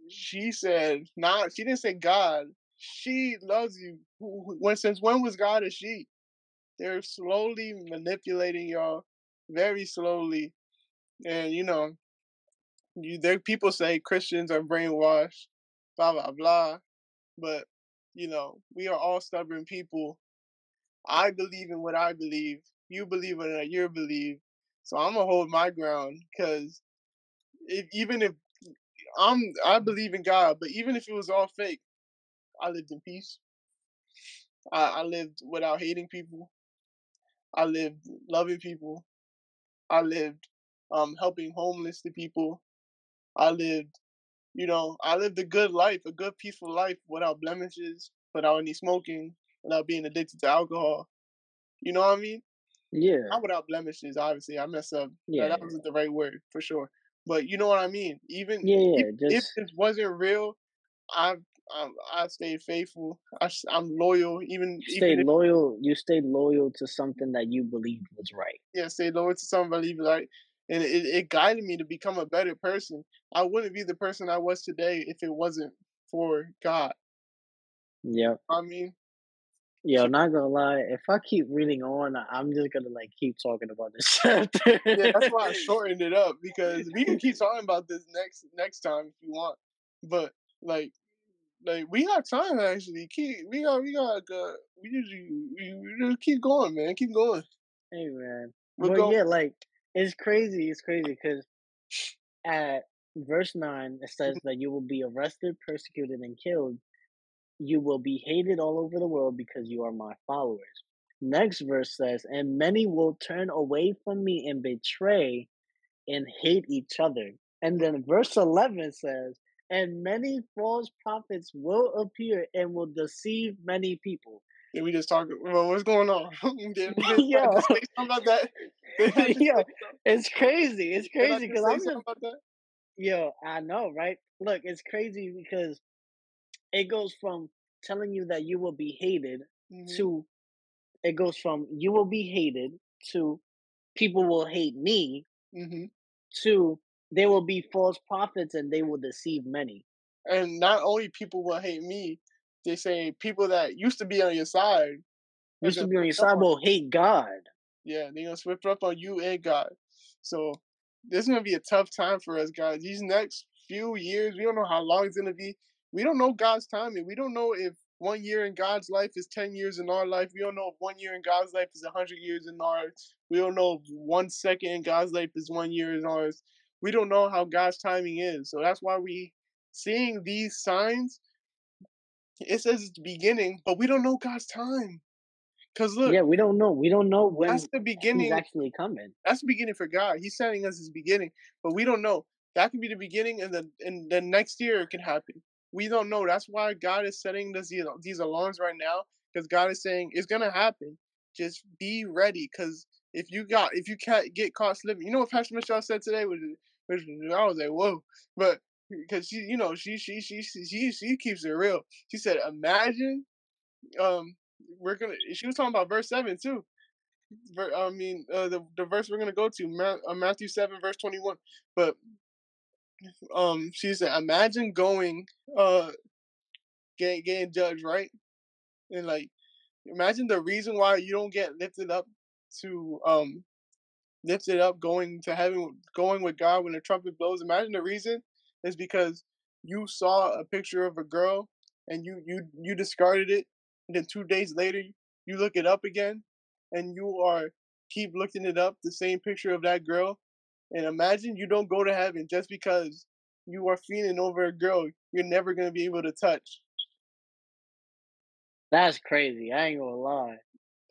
She 0.09 0.51
said, 0.51 1.03
"Not." 1.17 1.53
She 1.55 1.63
didn't 1.63 1.79
say 1.79 1.93
God. 1.93 2.47
She 2.77 3.37
loves 3.41 3.77
you. 3.79 3.99
When 4.19 4.77
since 4.77 5.01
when 5.01 5.21
was 5.21 5.35
God 5.35 5.63
a 5.63 5.71
she? 5.71 6.07
They're 6.79 7.01
slowly 7.03 7.73
manipulating 7.89 8.69
y'all, 8.69 9.05
very 9.49 9.85
slowly, 9.85 10.53
and 11.25 11.53
you 11.53 11.63
know, 11.63 11.91
you 12.95 13.19
there. 13.19 13.39
People 13.39 13.71
say 13.71 13.99
Christians 13.99 14.51
are 14.51 14.61
brainwashed, 14.63 15.47
blah 15.97 16.13
blah 16.13 16.31
blah, 16.31 16.79
but 17.37 17.65
you 18.15 18.27
know, 18.27 18.59
we 18.75 18.87
are 18.87 18.97
all 18.97 19.21
stubborn 19.21 19.65
people 19.65 20.17
I 21.07 21.31
believe 21.31 21.71
in 21.71 21.81
what 21.81 21.95
I 21.95 22.13
believe. 22.13 22.59
You 22.89 23.07
believe 23.07 23.39
in 23.41 23.53
what 23.55 23.69
you 23.69 23.89
believe. 23.89 24.39
So 24.83 24.97
I'm 24.97 25.13
gonna 25.15 25.25
hold 25.25 25.49
my 25.49 25.71
ground 25.71 26.19
because 26.31 26.81
if, 27.67 27.87
even 27.93 28.21
if 28.21 28.33
I'm, 29.17 29.53
I 29.65 29.79
believe 29.79 30.13
in 30.13 30.23
God, 30.23 30.57
but 30.59 30.69
even 30.69 30.95
if 30.95 31.07
it 31.07 31.13
was 31.13 31.29
all 31.29 31.47
fake, 31.47 31.81
I 32.61 32.69
lived 32.69 32.91
in 32.91 33.01
peace. 33.01 33.39
I, 34.71 35.01
I 35.01 35.03
lived 35.03 35.41
without 35.45 35.79
hating 35.79 36.07
people. 36.07 36.51
I 37.55 37.65
lived 37.65 38.07
loving 38.29 38.59
people. 38.59 39.05
I 39.89 40.01
lived 40.01 40.47
um, 40.91 41.15
helping 41.19 41.51
homeless 41.51 42.01
to 42.01 42.11
people. 42.11 42.61
I 43.35 43.51
lived, 43.51 43.99
you 44.53 44.67
know, 44.67 44.97
I 45.01 45.15
lived 45.15 45.39
a 45.39 45.45
good 45.45 45.71
life, 45.71 46.01
a 46.05 46.11
good 46.11 46.37
peaceful 46.37 46.73
life 46.73 46.97
without 47.07 47.39
blemishes, 47.39 48.11
without 48.33 48.57
any 48.57 48.73
smoking, 48.73 49.33
without 49.63 49.87
being 49.87 50.05
addicted 50.05 50.39
to 50.41 50.47
alcohol. 50.47 51.07
You 51.81 51.93
know 51.93 52.01
what 52.01 52.17
I 52.17 52.21
mean? 52.21 52.41
Yeah. 52.91 53.27
Not 53.29 53.41
without 53.41 53.67
blemishes, 53.67 54.17
obviously. 54.17 54.59
I 54.59 54.65
messed 54.65 54.93
up. 54.93 55.11
Yeah. 55.27 55.49
That 55.49 55.61
wasn't 55.61 55.83
the 55.83 55.91
right 55.91 56.11
word 56.11 56.41
for 56.51 56.61
sure. 56.61 56.89
But 57.27 57.47
you 57.47 57.57
know 57.57 57.67
what 57.67 57.79
I 57.79 57.87
mean? 57.87 58.19
Even 58.29 58.65
yeah, 58.65 59.01
if, 59.01 59.19
just... 59.19 59.35
if 59.35 59.43
this 59.55 59.73
wasn't 59.75 60.17
real, 60.17 60.55
I 61.11 61.35
I, 61.69 61.89
I 62.13 62.27
stayed 62.27 62.61
faithful. 62.61 63.19
I, 63.41 63.49
I'm 63.69 63.89
loyal. 63.97 64.41
Even 64.43 64.79
you 64.81 64.97
stayed 64.97 65.13
even 65.13 65.27
loyal. 65.27 65.77
You 65.81 65.95
stayed 65.95 66.23
loyal 66.23 66.71
to 66.77 66.87
something 66.87 67.33
that 67.33 67.51
you 67.51 67.63
believed 67.63 68.07
was 68.15 68.31
right. 68.33 68.59
Yeah, 68.73 68.87
stay 68.87 69.11
loyal 69.11 69.35
to 69.35 69.45
something 69.45 69.73
I 69.73 69.81
believe 69.81 69.97
right, 69.99 70.27
and 70.69 70.83
it, 70.83 71.05
it 71.05 71.29
guided 71.29 71.63
me 71.63 71.77
to 71.77 71.85
become 71.85 72.17
a 72.17 72.25
better 72.25 72.55
person. 72.55 73.03
I 73.33 73.43
wouldn't 73.43 73.73
be 73.73 73.83
the 73.83 73.95
person 73.95 74.29
I 74.29 74.37
was 74.37 74.61
today 74.61 75.03
if 75.07 75.21
it 75.21 75.33
wasn't 75.33 75.73
for 76.09 76.49
God. 76.63 76.93
Yeah. 78.03 78.35
I 78.49 78.61
mean, 78.61 78.93
Yo, 79.83 80.05
not 80.07 80.31
gonna 80.31 80.47
lie, 80.47 80.79
if 80.79 81.01
I 81.07 81.17
keep 81.19 81.45
reading 81.49 81.83
on, 81.83 82.15
I'm 82.31 82.53
just 82.53 82.73
gonna 82.73 82.89
like 82.89 83.11
keep 83.19 83.37
talking 83.41 83.69
about 83.69 83.93
this 83.93 84.19
chapter. 84.21 84.79
yeah, 84.85 85.11
that's 85.13 85.27
why 85.27 85.47
I 85.47 85.53
shortened 85.53 86.01
it 86.01 86.13
up 86.13 86.37
because 86.41 86.89
we 86.93 87.05
can 87.05 87.19
keep 87.19 87.37
talking 87.39 87.63
about 87.63 87.87
this 87.87 88.03
next 88.13 88.45
next 88.57 88.79
time 88.81 89.05
if 89.07 89.13
you 89.21 89.31
want. 89.31 89.57
But 90.03 90.33
like, 90.61 90.91
like 91.65 91.85
we 91.89 92.05
have 92.05 92.27
time 92.27 92.59
actually. 92.59 93.07
Keep 93.07 93.49
we 93.49 93.63
got 93.63 93.81
we 93.81 93.93
got 93.93 94.23
uh, 94.33 94.53
we 94.81 94.89
usually 94.89 95.29
we, 95.55 95.73
we 95.75 96.07
just 96.09 96.21
keep 96.21 96.41
going, 96.41 96.73
man. 96.73 96.95
Keep 96.95 97.13
going. 97.13 97.43
Hey 97.91 98.09
man, 98.09 98.53
We're 98.77 98.97
but 98.97 99.11
yeah, 99.11 99.23
like 99.23 99.53
it's 99.93 100.15
crazy. 100.15 100.69
It's 100.69 100.81
crazy 100.81 101.03
because 101.21 101.45
at 102.45 102.83
verse 103.15 103.53
nine 103.55 103.99
it 104.01 104.09
says 104.09 104.37
that 104.43 104.59
you 104.59 104.71
will 104.71 104.81
be 104.81 105.03
arrested, 105.03 105.55
persecuted, 105.65 106.19
and 106.19 106.37
killed 106.37 106.77
you 107.59 107.79
will 107.79 107.99
be 107.99 108.23
hated 108.25 108.59
all 108.59 108.79
over 108.79 108.99
the 108.99 109.07
world 109.07 109.37
because 109.37 109.67
you 109.67 109.83
are 109.83 109.91
my 109.91 110.13
followers. 110.25 110.61
Next 111.21 111.61
verse 111.61 111.95
says, 111.95 112.25
And 112.29 112.57
many 112.57 112.85
will 112.85 113.15
turn 113.15 113.49
away 113.49 113.95
from 114.03 114.23
me 114.23 114.47
and 114.47 114.61
betray 114.61 115.47
and 116.07 116.27
hate 116.41 116.65
each 116.69 116.99
other. 116.99 117.31
And 117.61 117.79
then 117.79 118.03
verse 118.07 118.37
11 118.37 118.91
says, 118.93 119.39
And 119.69 120.03
many 120.03 120.41
false 120.55 120.91
prophets 121.01 121.51
will 121.53 121.93
appear 121.95 122.45
and 122.53 122.73
will 122.73 122.85
deceive 122.87 123.55
many 123.63 123.99
people. 124.03 124.41
Did 124.73 124.83
we 124.83 124.91
just 124.91 125.09
talk? 125.09 125.27
Well, 125.41 125.69
what's 125.69 125.83
going 125.83 126.09
on? 126.09 126.29
Did 126.73 126.93
we 126.95 127.15
yeah. 127.23 127.59
say 127.61 127.81
something 127.95 128.05
about 128.05 128.25
that? 128.25 128.49
yeah, 129.39 129.63
it's 130.05 130.29
crazy. 130.29 130.93
It's 130.93 131.07
crazy 131.07 131.47
because 131.47 131.65
I'm 131.65 131.79
just. 131.79 131.89
About 131.89 132.21
that? 132.21 132.35
Yo, 132.97 133.31
I 133.43 133.59
know, 133.61 133.91
right? 133.95 134.17
Look, 134.39 134.61
it's 134.63 134.81
crazy 134.81 135.33
because 135.35 135.79
it 136.71 136.85
goes 136.85 137.13
from 137.19 137.49
telling 137.83 138.11
you 138.11 138.25
that 138.25 138.43
you 138.43 138.59
will 138.59 138.71
be 138.71 138.97
hated 138.99 139.41
mm-hmm. 139.71 139.85
to 139.95 140.25
it 141.03 141.15
goes 141.15 141.37
from 141.37 141.67
you 141.71 141.91
will 141.91 142.05
be 142.05 142.23
hated 142.23 142.71
to 143.11 143.39
people 143.95 144.23
will 144.23 144.45
hate 144.45 144.75
me 144.75 145.25
mm-hmm. 145.55 145.85
to 146.43 146.79
there 147.11 147.29
will 147.29 147.41
be 147.41 147.61
false 147.71 147.97
prophets 148.07 148.55
and 148.55 148.71
they 148.71 148.81
will 148.81 148.97
deceive 148.97 149.45
many. 149.45 149.85
And 150.29 150.59
not 150.59 150.81
only 150.83 151.09
people 151.09 151.43
will 151.43 151.59
hate 151.59 151.83
me, 151.83 152.19
they 152.65 152.75
say 152.75 153.15
people 153.19 153.47
that 153.47 153.77
used 153.77 153.99
to 153.99 154.05
be 154.05 154.21
on 154.21 154.35
your 154.35 154.45
side 154.45 154.97
used 155.61 155.79
to 155.79 155.87
be 155.87 155.97
on 155.97 156.03
your 156.03 156.13
side 156.13 156.35
will 156.35 156.59
hate 156.61 156.89
God. 156.89 157.39
Yeah, 157.85 158.09
they're 158.13 158.25
gonna 158.25 158.37
switch 158.37 158.65
up 158.65 158.83
on 158.83 158.97
you 158.97 159.21
and 159.21 159.41
God. 159.41 159.69
So 160.21 160.53
this 161.07 161.21
is 161.21 161.29
gonna 161.29 161.41
be 161.41 161.53
a 161.53 161.59
tough 161.59 161.89
time 161.89 162.19
for 162.19 162.37
us, 162.37 162.51
guys. 162.51 162.81
These 162.81 163.01
next 163.01 163.45
few 163.67 163.95
years, 163.95 164.35
we 164.35 164.43
don't 164.43 164.55
know 164.55 164.65
how 164.65 164.81
long 164.81 165.05
it's 165.05 165.17
gonna 165.17 165.33
be 165.33 165.55
we 165.97 166.03
don't 166.03 166.19
know 166.19 166.31
God's 166.31 166.67
timing. 166.67 167.07
We 167.07 167.15
don't 167.15 167.33
know 167.33 167.55
if 167.57 167.73
one 167.97 168.23
year 168.23 168.45
in 168.45 168.53
God's 168.53 168.87
life 168.87 169.09
is 169.15 169.25
10 169.31 169.55
years 169.55 169.79
in 169.79 169.89
our 169.89 170.05
life. 170.05 170.29
We 170.31 170.41
don't 170.41 170.53
know 170.53 170.69
if 170.71 170.75
one 170.77 170.93
year 170.99 171.15
in 171.15 171.23
God's 171.23 171.53
life 171.53 171.69
is 171.73 171.83
100 171.83 172.19
years 172.21 172.45
in 172.47 172.55
ours. 172.61 173.15
We 173.31 173.37
don't 173.39 173.55
know 173.55 173.81
if 173.81 173.89
one 173.89 174.29
second 174.29 174.69
in 174.69 174.83
God's 174.83 175.11
life 175.11 175.31
is 175.33 175.49
one 175.49 175.71
year 175.71 175.97
in 175.97 176.05
ours. 176.05 176.43
We 176.83 176.91
don't 176.91 177.09
know 177.09 177.29
how 177.29 177.45
God's 177.45 177.79
timing 177.79 178.19
is. 178.19 178.51
So 178.51 178.59
that's 178.61 178.79
why 178.79 178.99
we 178.99 179.33
seeing 179.71 180.21
these 180.23 180.59
signs, 180.61 181.19
it 182.41 182.61
says 182.61 182.83
it's 182.83 182.91
the 182.91 183.01
beginning, 183.01 183.61
but 183.65 183.79
we 183.79 183.87
don't 183.87 184.03
know 184.03 184.17
God's 184.17 184.45
time. 184.45 185.01
Cause 185.75 185.95
look, 185.95 186.13
yeah, 186.13 186.21
we 186.21 186.37
don't 186.37 186.59
know. 186.59 186.73
We 186.73 186.89
don't 186.89 187.09
know 187.09 187.25
when 187.25 187.49
that's 187.49 187.69
the 187.73 187.79
beginning. 187.79 188.25
He's 188.25 188.33
actually 188.33 188.71
coming. 188.77 189.13
That's 189.25 189.41
the 189.41 189.47
beginning 189.47 189.73
for 189.73 189.87
God. 189.87 190.17
He's 190.21 190.37
setting 190.37 190.63
us 190.67 190.77
his 190.77 190.91
beginning, 190.91 191.31
but 191.63 191.73
we 191.73 191.85
don't 191.85 192.03
know. 192.03 192.25
That 192.53 192.69
could 192.69 192.81
be 192.81 192.87
the 192.87 192.95
beginning, 192.95 193.41
and 193.41 193.51
then 193.51 193.71
and 193.79 194.11
then 194.11 194.29
next 194.29 194.59
year 194.59 194.81
it 194.81 194.91
can 194.91 194.99
happen 194.99 195.41
we 195.71 195.87
don't 195.87 196.09
know. 196.09 196.25
That's 196.25 196.47
why 196.47 196.73
God 196.73 197.05
is 197.05 197.21
setting 197.21 197.51
this, 197.51 197.71
these 198.01 198.19
alarms 198.19 198.59
right 198.59 198.75
now 198.79 199.03
because 199.33 199.47
God 199.47 199.71
is 199.71 199.81
saying 199.81 200.11
it's 200.13 200.25
gonna 200.25 200.51
happen. 200.51 200.97
Just 201.35 201.63
be 201.79 202.05
ready 202.05 202.49
because 202.51 202.87
if 203.13 203.31
you 203.31 203.45
got 203.45 203.71
if 203.73 203.87
you 203.87 203.97
can't 203.97 204.33
get 204.33 204.53
caught 204.53 204.77
slipping, 204.77 205.05
you 205.05 205.11
know 205.11 205.19
what 205.19 205.31
Pastor 205.31 205.55
Michelle 205.55 205.81
said 205.81 206.01
today, 206.01 206.25
which, 206.25 206.39
which 206.87 207.01
I 207.31 207.45
was 207.45 207.57
like, 207.57 207.69
whoa, 207.69 208.03
but 208.35 208.59
because 208.89 209.27
she, 209.27 209.37
you 209.37 209.57
know, 209.57 209.75
she 209.75 209.97
she 209.97 210.21
she 210.21 210.41
she 210.41 210.91
she 210.91 211.17
keeps 211.17 211.45
it 211.45 211.49
real. 211.49 211.81
She 212.09 212.17
said, 212.17 212.37
imagine, 212.47 213.25
um, 213.99 214.35
we're 214.79 214.95
gonna. 214.95 215.13
She 215.33 215.45
was 215.47 215.55
talking 215.55 215.73
about 215.73 215.89
verse 215.89 216.09
seven 216.09 216.37
too. 216.41 216.65
I 217.75 217.89
mean, 217.89 218.25
uh, 218.33 218.47
the 218.49 218.61
the 218.77 218.85
verse 218.85 219.09
we're 219.09 219.19
gonna 219.19 219.33
go 219.33 219.49
to, 219.49 219.99
uh, 220.07 220.13
Matthew 220.13 220.47
seven, 220.47 220.77
verse 220.81 220.97
twenty 220.97 221.19
one. 221.19 221.37
But 221.75 221.95
um, 223.33 223.71
she 223.73 223.93
said, 223.93 224.17
imagine 224.17 224.71
going, 224.73 225.25
uh, 225.57 225.91
getting 226.97 227.23
getting 227.23 227.51
judged, 227.51 227.83
right? 227.83 228.09
And 228.91 229.05
like, 229.05 229.29
imagine 229.85 230.27
the 230.27 230.41
reason 230.41 230.77
why 230.77 230.97
you 230.97 231.11
don't 231.13 231.33
get 231.33 231.57
lifted 231.59 231.91
up 231.91 232.05
to 232.61 232.99
um 233.05 233.43
lifted 234.23 234.59
up 234.59 234.79
going 234.79 235.21
to 235.23 235.35
heaven 235.35 235.75
going 235.95 236.21
with 236.23 236.37
God 236.37 236.63
when 236.63 236.73
the 236.73 236.81
trumpet 236.81 237.17
blows. 237.17 237.41
Imagine 237.41 237.71
the 237.71 237.81
reason 237.81 238.21
is 238.63 238.75
because 238.75 239.23
you 239.63 239.85
saw 239.87 240.31
a 240.31 240.43
picture 240.45 240.85
of 240.85 240.97
a 240.97 241.03
girl 241.03 241.47
and 241.87 242.05
you 242.05 242.21
you 242.25 242.45
you 242.59 242.75
discarded 242.75 243.29
it 243.29 243.45
and 243.87 243.95
then 243.95 244.05
two 244.05 244.23
days 244.23 244.53
later 244.55 244.81
you 245.25 245.37
look 245.37 245.53
it 245.55 245.65
up 245.65 245.83
again 245.83 246.23
and 246.71 246.95
you 246.95 247.19
are 247.19 247.49
keep 247.89 248.11
looking 248.13 248.45
it 248.45 248.57
up 248.57 248.75
the 248.83 248.91
same 248.91 249.19
picture 249.19 249.53
of 249.53 249.61
that 249.61 249.85
girl 249.85 250.19
and 250.71 250.85
imagine 250.85 251.35
you 251.35 251.47
don't 251.47 251.69
go 251.69 251.83
to 251.83 251.93
heaven 251.93 252.27
just 252.29 252.49
because 252.49 253.05
you 253.45 253.67
are 253.69 253.77
feeling 253.77 254.19
over 254.19 254.45
a 254.45 254.51
girl 254.51 254.87
you're 255.11 255.23
never 255.23 255.53
going 255.53 255.67
to 255.67 255.71
be 255.71 255.85
able 255.85 256.01
to 256.01 256.11
touch 256.11 256.61
that's 258.71 258.99
crazy 258.99 259.51
i 259.53 259.67
ain't 259.67 259.79
gonna 259.79 259.95
lie 259.95 260.37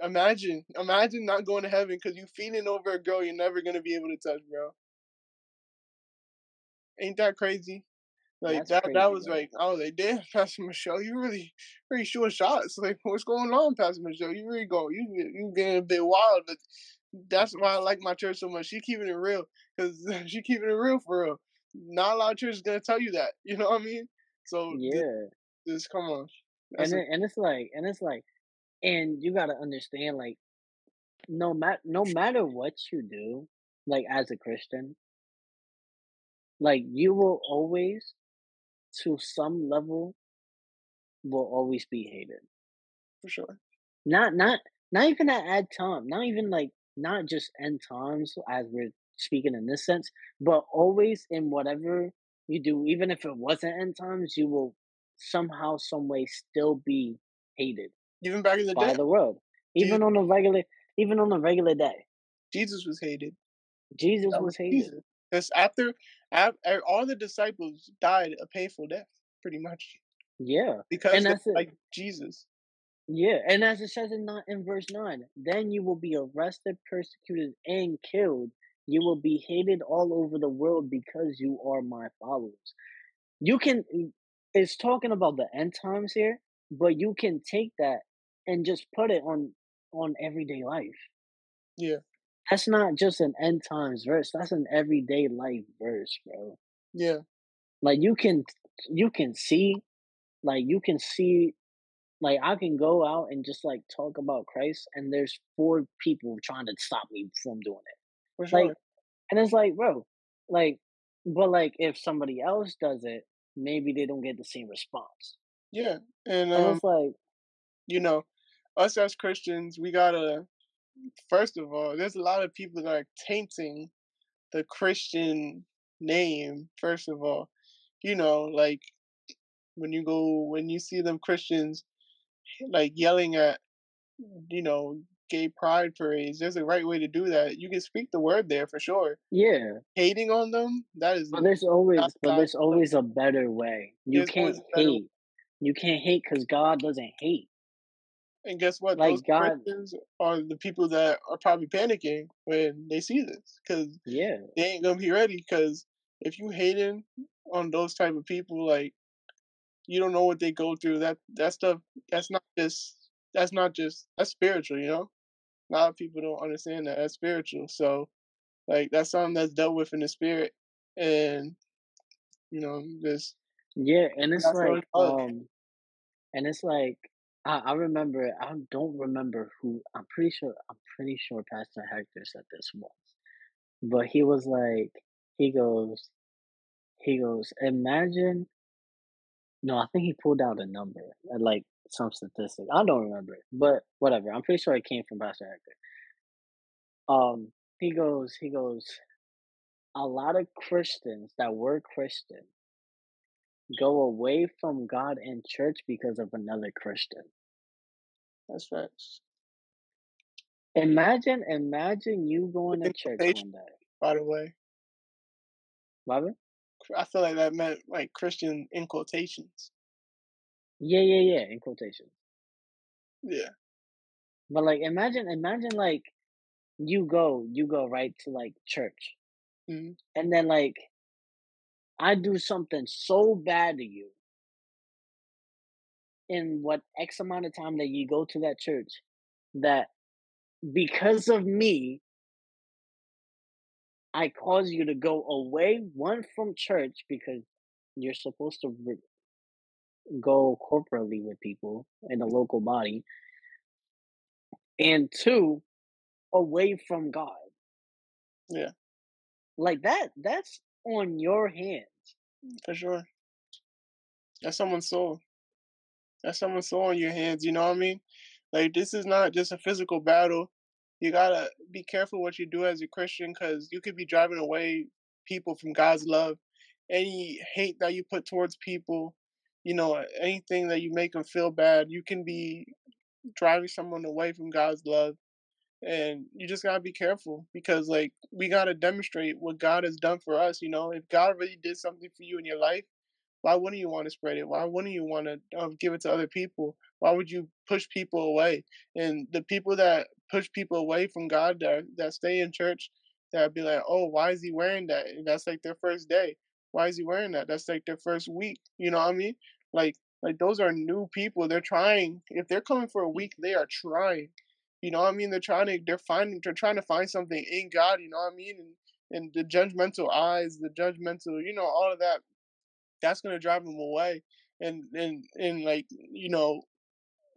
imagine 0.03 0.65
imagine 0.79 1.25
not 1.25 1.45
going 1.45 1.63
to 1.63 1.69
heaven 1.69 1.99
because 2.03 2.17
you 2.17 2.27
feeling 2.35 2.67
over 2.67 2.93
a 2.93 3.03
girl 3.03 3.23
you're 3.23 3.35
never 3.35 3.63
going 3.63 3.77
to 3.77 3.83
be 3.83 3.95
able 3.95 4.09
to 4.09 4.29
touch 4.29 4.41
bro 4.51 4.71
ain't 7.01 7.17
that 7.17 7.37
crazy 7.37 7.85
like 8.43 8.59
That's 8.59 8.71
that, 8.71 8.85
crazy, 8.85 8.95
that 8.95 9.11
was 9.11 9.27
like 9.27 9.51
I 9.59 9.67
was 9.71 9.81
like, 9.81 9.97
damn, 9.97 10.21
Pastor 10.33 10.63
Michelle, 10.63 11.01
you 11.01 11.19
really, 11.19 11.53
really 11.91 12.05
short 12.05 12.33
shots. 12.33 12.77
Like, 12.77 12.99
what's 13.03 13.25
going 13.25 13.51
on, 13.51 13.75
Pastor 13.75 14.03
Michelle? 14.03 14.33
You 14.33 14.47
really 14.47 14.67
go, 14.67 14.91
you 14.91 15.07
you 15.11 15.53
getting 15.57 15.79
a 15.79 15.83
bit 15.83 16.05
wild. 16.05 16.43
But 16.47 16.57
that's 17.31 17.55
why 17.59 17.75
I 17.75 17.79
like 17.79 17.99
my 18.01 18.15
church 18.15 18.39
so 18.39 18.49
much. 18.49 18.67
She 18.67 18.81
keeping 18.81 19.09
it 19.09 19.13
real 19.13 19.45
because 19.77 20.07
she 20.27 20.43
keeping 20.43 20.69
it 20.69 20.73
real 20.73 21.01
for 21.01 21.25
real. 21.25 21.41
Not 21.75 22.15
a 22.15 22.17
lot 22.17 22.33
of 22.33 22.39
churches 22.39 22.63
gonna 22.63 22.81
tell 22.81 23.01
you 23.01 23.13
that. 23.13 23.33
You 23.45 23.57
know 23.57 23.71
what 23.71 23.81
I 23.81 23.85
mean? 23.85 24.09
So 24.45 24.75
yeah, 24.79 25.27
just, 25.67 25.91
come 25.91 26.05
on. 26.05 26.27
That's 26.73 26.93
and 26.93 27.01
it, 27.01 27.09
and 27.11 27.25
it's 27.25 27.37
like, 27.37 27.71
and 27.75 27.87
it's 27.87 28.03
like, 28.03 28.25
and 28.83 29.23
you 29.23 29.35
gotta 29.35 29.55
understand, 29.61 30.17
like, 30.17 30.39
no 31.29 31.55
matter 31.55 31.81
no 31.85 32.05
matter 32.05 32.45
what 32.45 32.75
you 32.93 33.03
do, 33.03 33.49
like 33.87 34.05
as 34.11 34.31
a 34.31 34.37
Christian, 34.37 34.95
like 36.61 36.85
you 36.89 37.15
will 37.15 37.41
always 37.49 38.15
to 39.03 39.19
some 39.21 39.69
level 39.69 40.15
will 41.25 41.49
always 41.53 41.87
be 41.87 42.05
hated. 42.05 42.41
For 43.23 43.29
sure. 43.29 43.59
Not 44.05 44.35
not 44.35 44.61
not 44.93 45.09
even 45.09 45.29
at 45.29 45.47
ad 45.47 45.67
time, 45.77 46.07
not 46.07 46.25
even 46.25 46.51
like 46.51 46.71
not 46.97 47.27
just 47.27 47.51
end 47.61 47.81
times 47.87 48.35
as 48.49 48.67
we're 48.71 48.93
speaking 49.17 49.55
in 49.55 49.67
this 49.67 49.85
sense, 49.85 50.11
but 50.41 50.65
always 50.73 51.27
in 51.31 51.51
whatever 51.51 52.11
you 52.49 52.61
do, 52.61 52.85
even 52.87 53.11
if 53.11 53.25
it 53.25 53.37
wasn't 53.37 53.81
end 53.81 53.97
times, 53.97 54.35
you 54.37 54.49
will 54.49 54.75
somehow, 55.17 55.77
some 55.77 56.09
way 56.09 56.27
still 56.27 56.81
be 56.85 57.19
hated. 57.57 57.91
Even 58.23 58.43
back 58.43 58.59
in 58.59 58.67
the 58.67 58.75
by 58.75 58.89
day. 58.89 58.95
the 58.95 59.07
world. 59.07 59.39
Even 59.75 60.01
Jesus. 60.01 60.03
on 60.03 60.17
a 60.17 60.23
regular 60.23 60.63
even 60.99 61.21
on 61.21 61.33
a 61.33 61.39
regular 61.39 61.75
day. 61.75 62.07
Jesus 62.53 62.87
was 62.87 62.99
hated. 63.01 63.35
Jesus 63.99 64.33
was, 64.33 64.43
was 64.43 64.57
hated. 64.57 65.03
Because 65.31 65.51
after 65.55 65.93
Er, 66.35 66.81
all 66.87 67.07
the 67.07 67.15
disciples 67.15 67.91
died 68.01 68.35
a 68.41 68.47
painful 68.47 68.87
death, 68.89 69.07
pretty 69.43 69.59
much. 69.59 69.99
Yeah, 70.39 70.79
because 70.91 71.15
and 71.15 71.27
that's 71.27 71.47
like 71.47 71.73
Jesus. 71.93 72.47
Yeah, 73.09 73.39
and 73.49 73.63
as 73.63 73.81
it 73.81 73.89
says 73.89 74.13
in 74.13 74.29
in 74.49 74.65
verse 74.65 74.87
nine, 74.91 75.25
then 75.37 75.71
you 75.71 75.83
will 75.83 75.97
be 75.97 76.17
arrested, 76.17 76.77
persecuted, 76.91 77.55
and 77.67 77.99
killed. 78.03 78.51
You 78.87 79.01
will 79.01 79.17
be 79.17 79.45
hated 79.49 79.83
all 79.83 80.13
over 80.15 80.39
the 80.39 80.49
world 80.49 80.91
because 80.91 81.39
you 81.39 81.59
are 81.67 81.83
my 81.83 82.09
followers. 82.21 82.75
You 83.41 83.59
can. 83.59 83.85
Mm, 83.95 84.13
it's 84.55 84.77
talking 84.77 85.13
about 85.13 85.37
the 85.37 85.49
end 85.55 85.75
times 85.81 86.13
here, 86.15 86.41
but 86.71 86.99
you 86.99 87.15
can 87.19 87.43
take 87.49 87.73
that 87.79 87.99
and 88.47 88.65
just 88.65 88.87
put 88.95 89.11
it 89.11 89.23
on 89.23 89.53
on 89.93 90.15
everyday 90.23 90.65
life. 90.65 90.99
Yeah. 91.77 91.97
That's 92.51 92.69
not 92.69 92.95
just 92.95 93.21
an 93.21 93.35
end 93.41 93.63
times 93.69 94.05
verse. 94.07 94.31
That's 94.33 94.53
an 94.53 94.67
everyday 94.73 95.29
life 95.29 95.65
verse, 95.81 96.19
bro. 96.25 96.59
Yeah. 96.95 97.19
Like 97.83 97.99
you 98.01 98.15
can 98.15 98.45
you 98.89 99.11
can 99.11 99.35
see 99.35 99.77
like 100.43 100.65
you 100.67 100.81
can 100.81 100.99
see 100.99 101.55
like 102.21 102.39
I 102.43 102.57
can 102.57 102.77
go 102.77 103.07
out 103.07 103.29
and 103.31 103.45
just 103.45 103.65
like 103.65 103.83
talk 103.95 104.17
about 104.19 104.47
Christ 104.47 104.89
and 104.95 105.13
there's 105.13 105.39
four 105.57 105.85
people 106.01 106.37
trying 106.43 106.67
to 106.67 106.75
stop 106.79 107.09
me 107.11 107.29
from 107.43 107.61
doing 107.61 107.77
it. 107.77 107.99
For 108.37 108.47
sure. 108.47 108.67
Like 108.67 108.77
and 109.31 109.41
it's 109.41 109.53
like, 109.53 109.75
bro, 109.75 110.05
like 110.49 110.79
but 111.25 111.51
like 111.51 111.75
if 111.79 111.99
somebody 111.99 112.41
else 112.41 112.77
does 112.81 113.01
it, 113.03 113.25
maybe 113.57 113.93
they 113.93 114.07
don't 114.07 114.23
get 114.23 114.37
the 114.37 114.45
same 114.45 114.69
response. 114.69 115.37
Yeah. 115.73 115.99
And, 116.27 116.53
um, 116.53 116.61
and 116.61 116.75
it's 116.77 116.85
like 116.85 117.13
you 117.87 118.01
know, 118.01 118.25
us 118.77 118.97
as 118.97 119.15
Christians, 119.15 119.79
we 119.79 119.93
gotta 119.93 120.45
first 121.29 121.59
of 121.59 121.73
all, 121.73 121.97
there's 121.97 122.17
a 122.17 122.23
lot 122.23 122.43
of 122.43 122.55
people 122.55 122.83
that 122.83 122.91
are 122.91 123.07
tainting 123.27 123.91
the 124.53 124.65
Christian 124.65 125.65
name, 126.01 126.69
first 126.79 127.09
of 127.09 127.23
all. 127.23 127.49
You 128.03 128.15
know, 128.15 128.43
like 128.43 128.81
when 129.75 129.93
you 129.93 130.05
go 130.05 130.45
when 130.45 130.69
you 130.69 130.79
see 130.79 131.01
them 131.01 131.19
Christians 131.19 131.85
like 132.71 132.93
yelling 132.95 133.37
at 133.37 133.59
you 134.51 134.63
know, 134.63 134.99
gay 135.29 135.49
pride 135.49 135.95
parades, 135.97 136.39
there's 136.39 136.57
a 136.57 136.65
right 136.65 136.87
way 136.87 136.99
to 136.99 137.09
do 137.09 137.27
that. 137.27 137.59
You 137.59 137.69
can 137.69 137.81
speak 137.81 138.11
the 138.11 138.21
word 138.21 138.49
there 138.49 138.67
for 138.67 138.81
sure. 138.81 139.19
Yeah. 139.31 139.79
Hating 139.95 140.31
on 140.31 140.51
them, 140.51 140.85
that 140.97 141.17
is 141.19 141.31
But 141.31 141.43
there's 141.43 141.63
always 141.63 142.01
but 142.23 142.37
there's 142.37 142.55
always 142.55 142.95
a 142.95 143.03
better 143.03 143.51
way. 143.51 143.95
You 144.05 144.25
can't 144.25 144.59
hate. 144.75 145.07
You 145.61 145.75
can't 145.75 146.03
hate 146.03 146.23
because 146.29 146.45
God 146.45 146.81
doesn't 146.81 147.13
hate. 147.19 147.49
And 148.45 148.61
guess 148.61 148.81
what? 148.81 148.99
Like 148.99 149.15
Those 149.15 149.23
God, 149.23 149.49
Christians 149.65 149.95
are 150.21 150.41
the 150.41 150.57
people 150.57 150.89
that 150.89 151.19
are 151.29 151.39
probably 151.39 151.67
panicking 151.67 152.29
when 152.45 152.87
they 152.89 153.01
see 153.01 153.23
this 153.23 153.59
because 153.67 153.99
yeah, 154.07 154.37
they 154.57 154.63
ain't 154.63 154.85
gonna 154.85 154.99
be 154.99 155.11
ready. 155.11 155.37
Because 155.37 155.85
if 156.21 156.39
you 156.39 156.51
hating 156.51 157.03
on 157.53 157.71
those 157.71 157.95
type 157.95 158.15
of 158.15 158.25
people, 158.25 158.65
like 158.65 158.95
you 159.87 160.01
don't 160.01 160.13
know 160.13 160.25
what 160.25 160.39
they 160.39 160.53
go 160.53 160.77
through. 160.77 161.01
That 161.01 161.19
that 161.35 161.55
stuff 161.55 161.81
that's 162.11 162.31
not 162.31 162.43
just 162.57 162.97
that's 163.35 163.53
not 163.53 163.73
just 163.73 164.07
that's 164.17 164.31
spiritual. 164.31 164.79
You 164.79 164.87
know, 164.89 165.11
a 165.71 165.73
lot 165.73 165.89
of 165.89 165.97
people 165.97 166.23
don't 166.23 166.43
understand 166.43 166.87
that 166.87 166.99
as 166.99 167.13
spiritual. 167.13 167.69
So 167.69 168.09
like 168.69 168.91
that's 168.91 169.11
something 169.11 169.35
that's 169.35 169.53
dealt 169.53 169.75
with 169.75 169.93
in 169.93 170.01
the 170.01 170.09
spirit, 170.09 170.53
and 170.97 171.55
you 172.51 172.61
know, 172.61 172.83
just 173.03 173.35
yeah, 173.75 174.09
and 174.17 174.33
it's 174.33 174.45
like 174.53 174.85
um, 174.95 175.47
and 176.35 176.47
it's 176.47 176.65
like 176.65 176.99
I, 177.45 177.59
I 177.65 177.73
remember. 177.75 178.33
I 178.41 178.53
don't 178.71 178.99
remember 178.99 179.51
who. 179.61 179.81
I'm 179.95 180.07
pretty 180.13 180.31
sure. 180.31 180.55
I'm 180.69 180.77
pretty 180.97 181.19
sure 181.21 181.45
Pastor 181.51 181.85
Hector 181.89 182.25
said 182.25 182.43
this 182.53 182.71
once, 182.75 182.93
but 183.83 184.07
he 184.07 184.25
was 184.25 184.47
like, 184.47 184.93
he 185.39 185.53
goes, 185.53 186.09
he 187.01 187.19
goes. 187.19 187.53
Imagine. 187.61 188.47
No, 189.67 189.79
I 189.79 189.87
think 189.93 190.05
he 190.05 190.15
pulled 190.23 190.41
out 190.41 190.61
a 190.61 190.67
number, 190.67 191.01
uh, 191.35 191.39
like 191.41 191.65
some 191.91 192.13
statistic. 192.13 192.67
I 192.73 192.85
don't 192.85 193.09
remember 193.09 193.37
but 193.53 193.83
whatever. 193.99 194.33
I'm 194.33 194.43
pretty 194.43 194.63
sure 194.63 194.77
it 194.77 194.85
came 194.85 195.03
from 195.09 195.19
Pastor 195.19 195.45
Hector. 195.45 197.13
Um, 197.13 197.49
he 197.81 197.91
goes. 197.91 198.37
He 198.41 198.49
goes. 198.49 198.87
A 199.97 200.07
lot 200.07 200.37
of 200.39 200.47
Christians 200.55 201.33
that 201.39 201.53
were 201.53 201.81
Christian 201.81 202.43
go 203.81 204.03
away 204.03 204.47
from 204.61 204.87
God 204.87 205.19
and 205.19 205.45
church 205.45 205.79
because 205.89 206.21
of 206.21 206.29
another 206.33 206.71
Christian. 206.81 207.23
That's 208.49 208.69
facts. 208.69 209.21
Imagine, 210.77 211.43
imagine 211.49 212.29
you 212.29 212.51
going 212.53 212.83
to 212.83 212.93
church 212.93 213.19
one 213.19 213.51
day. 213.51 213.73
By 214.01 214.15
the 214.15 214.23
way, 214.23 214.55
Robert. 216.07 216.35
I 216.97 217.05
feel 217.05 217.23
like 217.23 217.37
that 217.37 217.55
meant 217.55 217.81
like 217.89 218.13
Christian 218.13 218.69
in 218.73 218.87
quotations. 218.87 219.71
Yeah, 220.79 221.01
yeah, 221.01 221.39
yeah, 221.39 221.45
in 221.51 221.61
quotations. 221.61 222.11
Yeah. 223.23 223.49
But 224.51 224.65
like, 224.65 224.81
imagine, 224.83 225.29
imagine 225.31 225.73
like 225.73 226.05
you 226.79 227.05
go, 227.05 227.45
you 227.51 227.67
go 227.67 227.87
right 227.87 228.15
to 228.25 228.31
like 228.31 228.55
church, 228.67 229.15
mm-hmm. 229.71 229.93
and 230.15 230.33
then 230.33 230.47
like 230.47 230.77
I 231.99 232.15
do 232.15 232.39
something 232.39 232.87
so 232.87 233.35
bad 233.35 233.79
to 233.79 233.85
you 233.85 234.09
in 236.29 236.61
what 236.63 236.83
X 236.99 237.21
amount 237.21 237.47
of 237.47 237.55
time 237.55 237.79
that 237.79 237.89
you 237.89 238.07
go 238.07 238.25
to 238.27 238.41
that 238.41 238.59
church 238.59 238.93
that 239.55 239.89
because 240.73 241.29
of 241.29 241.45
me, 241.45 242.01
I 244.17 244.31
cause 244.31 244.71
you 244.71 244.87
to 244.87 244.95
go 244.95 245.25
away, 245.29 245.83
one 245.93 246.25
from 246.35 246.55
church 246.57 247.05
because 247.07 247.43
you're 247.97 248.15
supposed 248.15 248.63
to 248.63 248.75
re- 248.83 248.97
go 250.19 250.59
corporately 250.71 251.23
with 251.23 251.39
people 251.41 251.87
in 252.09 252.21
the 252.21 252.25
mm. 252.25 252.33
local 252.33 252.63
body, 252.63 253.05
and 254.79 255.13
two, 255.15 255.61
away 256.33 256.81
from 256.89 257.11
God. 257.11 257.37
Yeah. 258.49 258.71
Like 259.59 259.83
that, 259.83 260.09
that's 260.17 260.61
on 260.87 261.19
your 261.19 261.49
hands. 261.49 261.85
Mm, 262.43 262.57
for 262.65 262.75
sure. 262.75 263.07
That's 264.41 264.57
someone's 264.57 264.89
soul. 264.89 265.21
That's 266.25 266.39
someone's 266.39 266.71
soul 266.71 266.85
on 266.85 266.97
your 266.97 267.13
hands. 267.13 267.45
You 267.45 267.53
know 267.53 267.65
what 267.65 267.77
I 267.77 267.79
mean? 267.79 268.01
Like 268.51 268.73
this 268.73 268.95
is 268.95 269.05
not 269.05 269.33
just 269.33 269.53
a 269.53 269.59
physical 269.59 270.01
battle. 270.01 270.51
You 271.01 271.13
gotta 271.13 271.51
be 271.71 271.85
careful 271.85 272.23
what 272.23 272.39
you 272.39 272.47
do 272.47 272.65
as 272.67 272.81
a 272.83 272.87
Christian, 272.87 273.33
because 273.33 273.69
you 273.71 273.81
could 273.81 273.97
be 273.97 274.07
driving 274.07 274.39
away 274.39 274.87
people 275.27 275.55
from 275.55 275.73
God's 275.73 276.05
love. 276.05 276.39
Any 276.91 277.41
hate 277.55 277.79
that 277.81 277.95
you 277.95 278.05
put 278.05 278.27
towards 278.27 278.57
people, 278.57 279.15
you 279.65 279.75
know, 279.75 280.03
anything 280.21 280.69
that 280.69 280.81
you 280.81 280.93
make 280.93 281.13
them 281.13 281.25
feel 281.25 281.51
bad, 281.51 281.91
you 281.91 282.03
can 282.03 282.25
be 282.25 282.67
driving 283.35 283.69
someone 283.69 284.05
away 284.05 284.33
from 284.33 284.51
God's 284.51 284.83
love. 284.87 285.17
And 285.87 286.25
you 286.35 286.49
just 286.49 286.63
gotta 286.63 286.81
be 286.81 286.93
careful 286.93 287.47
because, 287.53 287.89
like, 287.89 288.13
we 288.33 288.49
gotta 288.49 288.75
demonstrate 288.75 289.37
what 289.39 289.59
God 289.59 289.85
has 289.85 289.97
done 289.97 290.19
for 290.19 290.41
us. 290.41 290.63
You 290.63 290.71
know, 290.71 290.93
if 290.93 291.09
God 291.11 291.35
really 291.39 291.59
did 291.63 291.77
something 291.77 292.09
for 292.17 292.23
you 292.23 292.39
in 292.39 292.45
your 292.47 292.59
life, 292.59 292.85
why 293.43 293.55
wouldn't 293.55 293.81
you 293.81 293.91
want 293.91 294.07
to 294.07 294.11
spread 294.11 294.39
it? 294.39 294.49
Why 294.49 294.65
wouldn't 294.65 294.95
you 294.95 295.05
want 295.05 295.27
to 295.27 295.39
um, 295.59 295.77
give 295.79 295.93
it 295.93 296.01
to 296.03 296.13
other 296.13 296.27
people? 296.27 296.77
Why 296.99 297.13
would 297.13 297.31
you 297.31 297.49
push 297.69 297.89
people 297.89 298.23
away? 298.23 298.65
And 298.97 299.29
the 299.33 299.43
people 299.43 299.77
that 299.77 300.09
push 300.31 300.51
people 300.53 300.79
away 300.79 301.07
from 301.07 301.29
God, 301.29 301.59
that 301.61 301.85
that 301.97 302.15
stay 302.15 302.41
in 302.41 302.53
church, 302.53 302.91
that 303.33 303.55
be 303.55 303.63
like, 303.63 303.83
oh, 303.89 304.07
why 304.07 304.31
is 304.31 304.43
he 304.43 304.53
wearing 304.53 304.87
that? 304.89 305.07
And 305.07 305.27
that's 305.27 305.47
like 305.47 305.63
their 305.63 305.77
first 305.81 306.09
day. 306.09 306.37
Why 306.73 306.89
is 306.89 306.97
he 306.97 307.05
wearing 307.05 307.33
that? 307.33 307.49
That's 307.49 307.69
like 307.69 307.85
their 307.87 307.97
first 307.97 308.29
week. 308.29 308.61
You 308.79 308.91
know 308.91 308.99
what 308.99 309.09
I 309.09 309.13
mean? 309.13 309.35
Like, 309.73 309.95
like 310.23 310.39
those 310.39 310.61
are 310.61 310.73
new 310.73 311.09
people. 311.13 311.49
They're 311.49 311.61
trying. 311.61 312.23
If 312.31 312.49
they're 312.49 312.61
coming 312.61 312.89
for 312.89 313.03
a 313.03 313.11
week, 313.11 313.33
they 313.41 313.55
are 313.55 313.67
trying. 313.71 314.29
You 314.83 314.91
know 314.91 315.01
what 315.03 315.15
I 315.15 315.17
mean? 315.17 315.31
They're 315.31 315.41
trying 315.41 315.67
to. 315.67 315.79
They're 315.87 315.99
finding. 315.99 316.41
They're 316.43 316.53
trying 316.53 316.77
to 316.77 316.83
find 316.83 317.09
something 317.09 317.45
in 317.51 317.71
God. 317.73 318.01
You 318.01 318.11
know 318.11 318.19
what 318.19 318.33
I 318.33 318.37
mean? 318.37 318.57
And 318.59 318.75
and 319.11 319.33
the 319.35 319.45
judgmental 319.45 320.13
eyes, 320.13 320.59
the 320.59 320.69
judgmental, 320.69 321.43
you 321.43 321.55
know, 321.55 321.65
all 321.65 321.93
of 321.93 322.01
that 322.01 322.21
that's 323.03 323.21
gonna 323.21 323.39
drive 323.39 323.65
them 323.65 323.79
away. 323.79 324.23
And 324.61 324.85
and 324.95 325.25
and 325.37 325.65
like 325.65 325.87
you 325.91 326.31
know, 326.31 326.63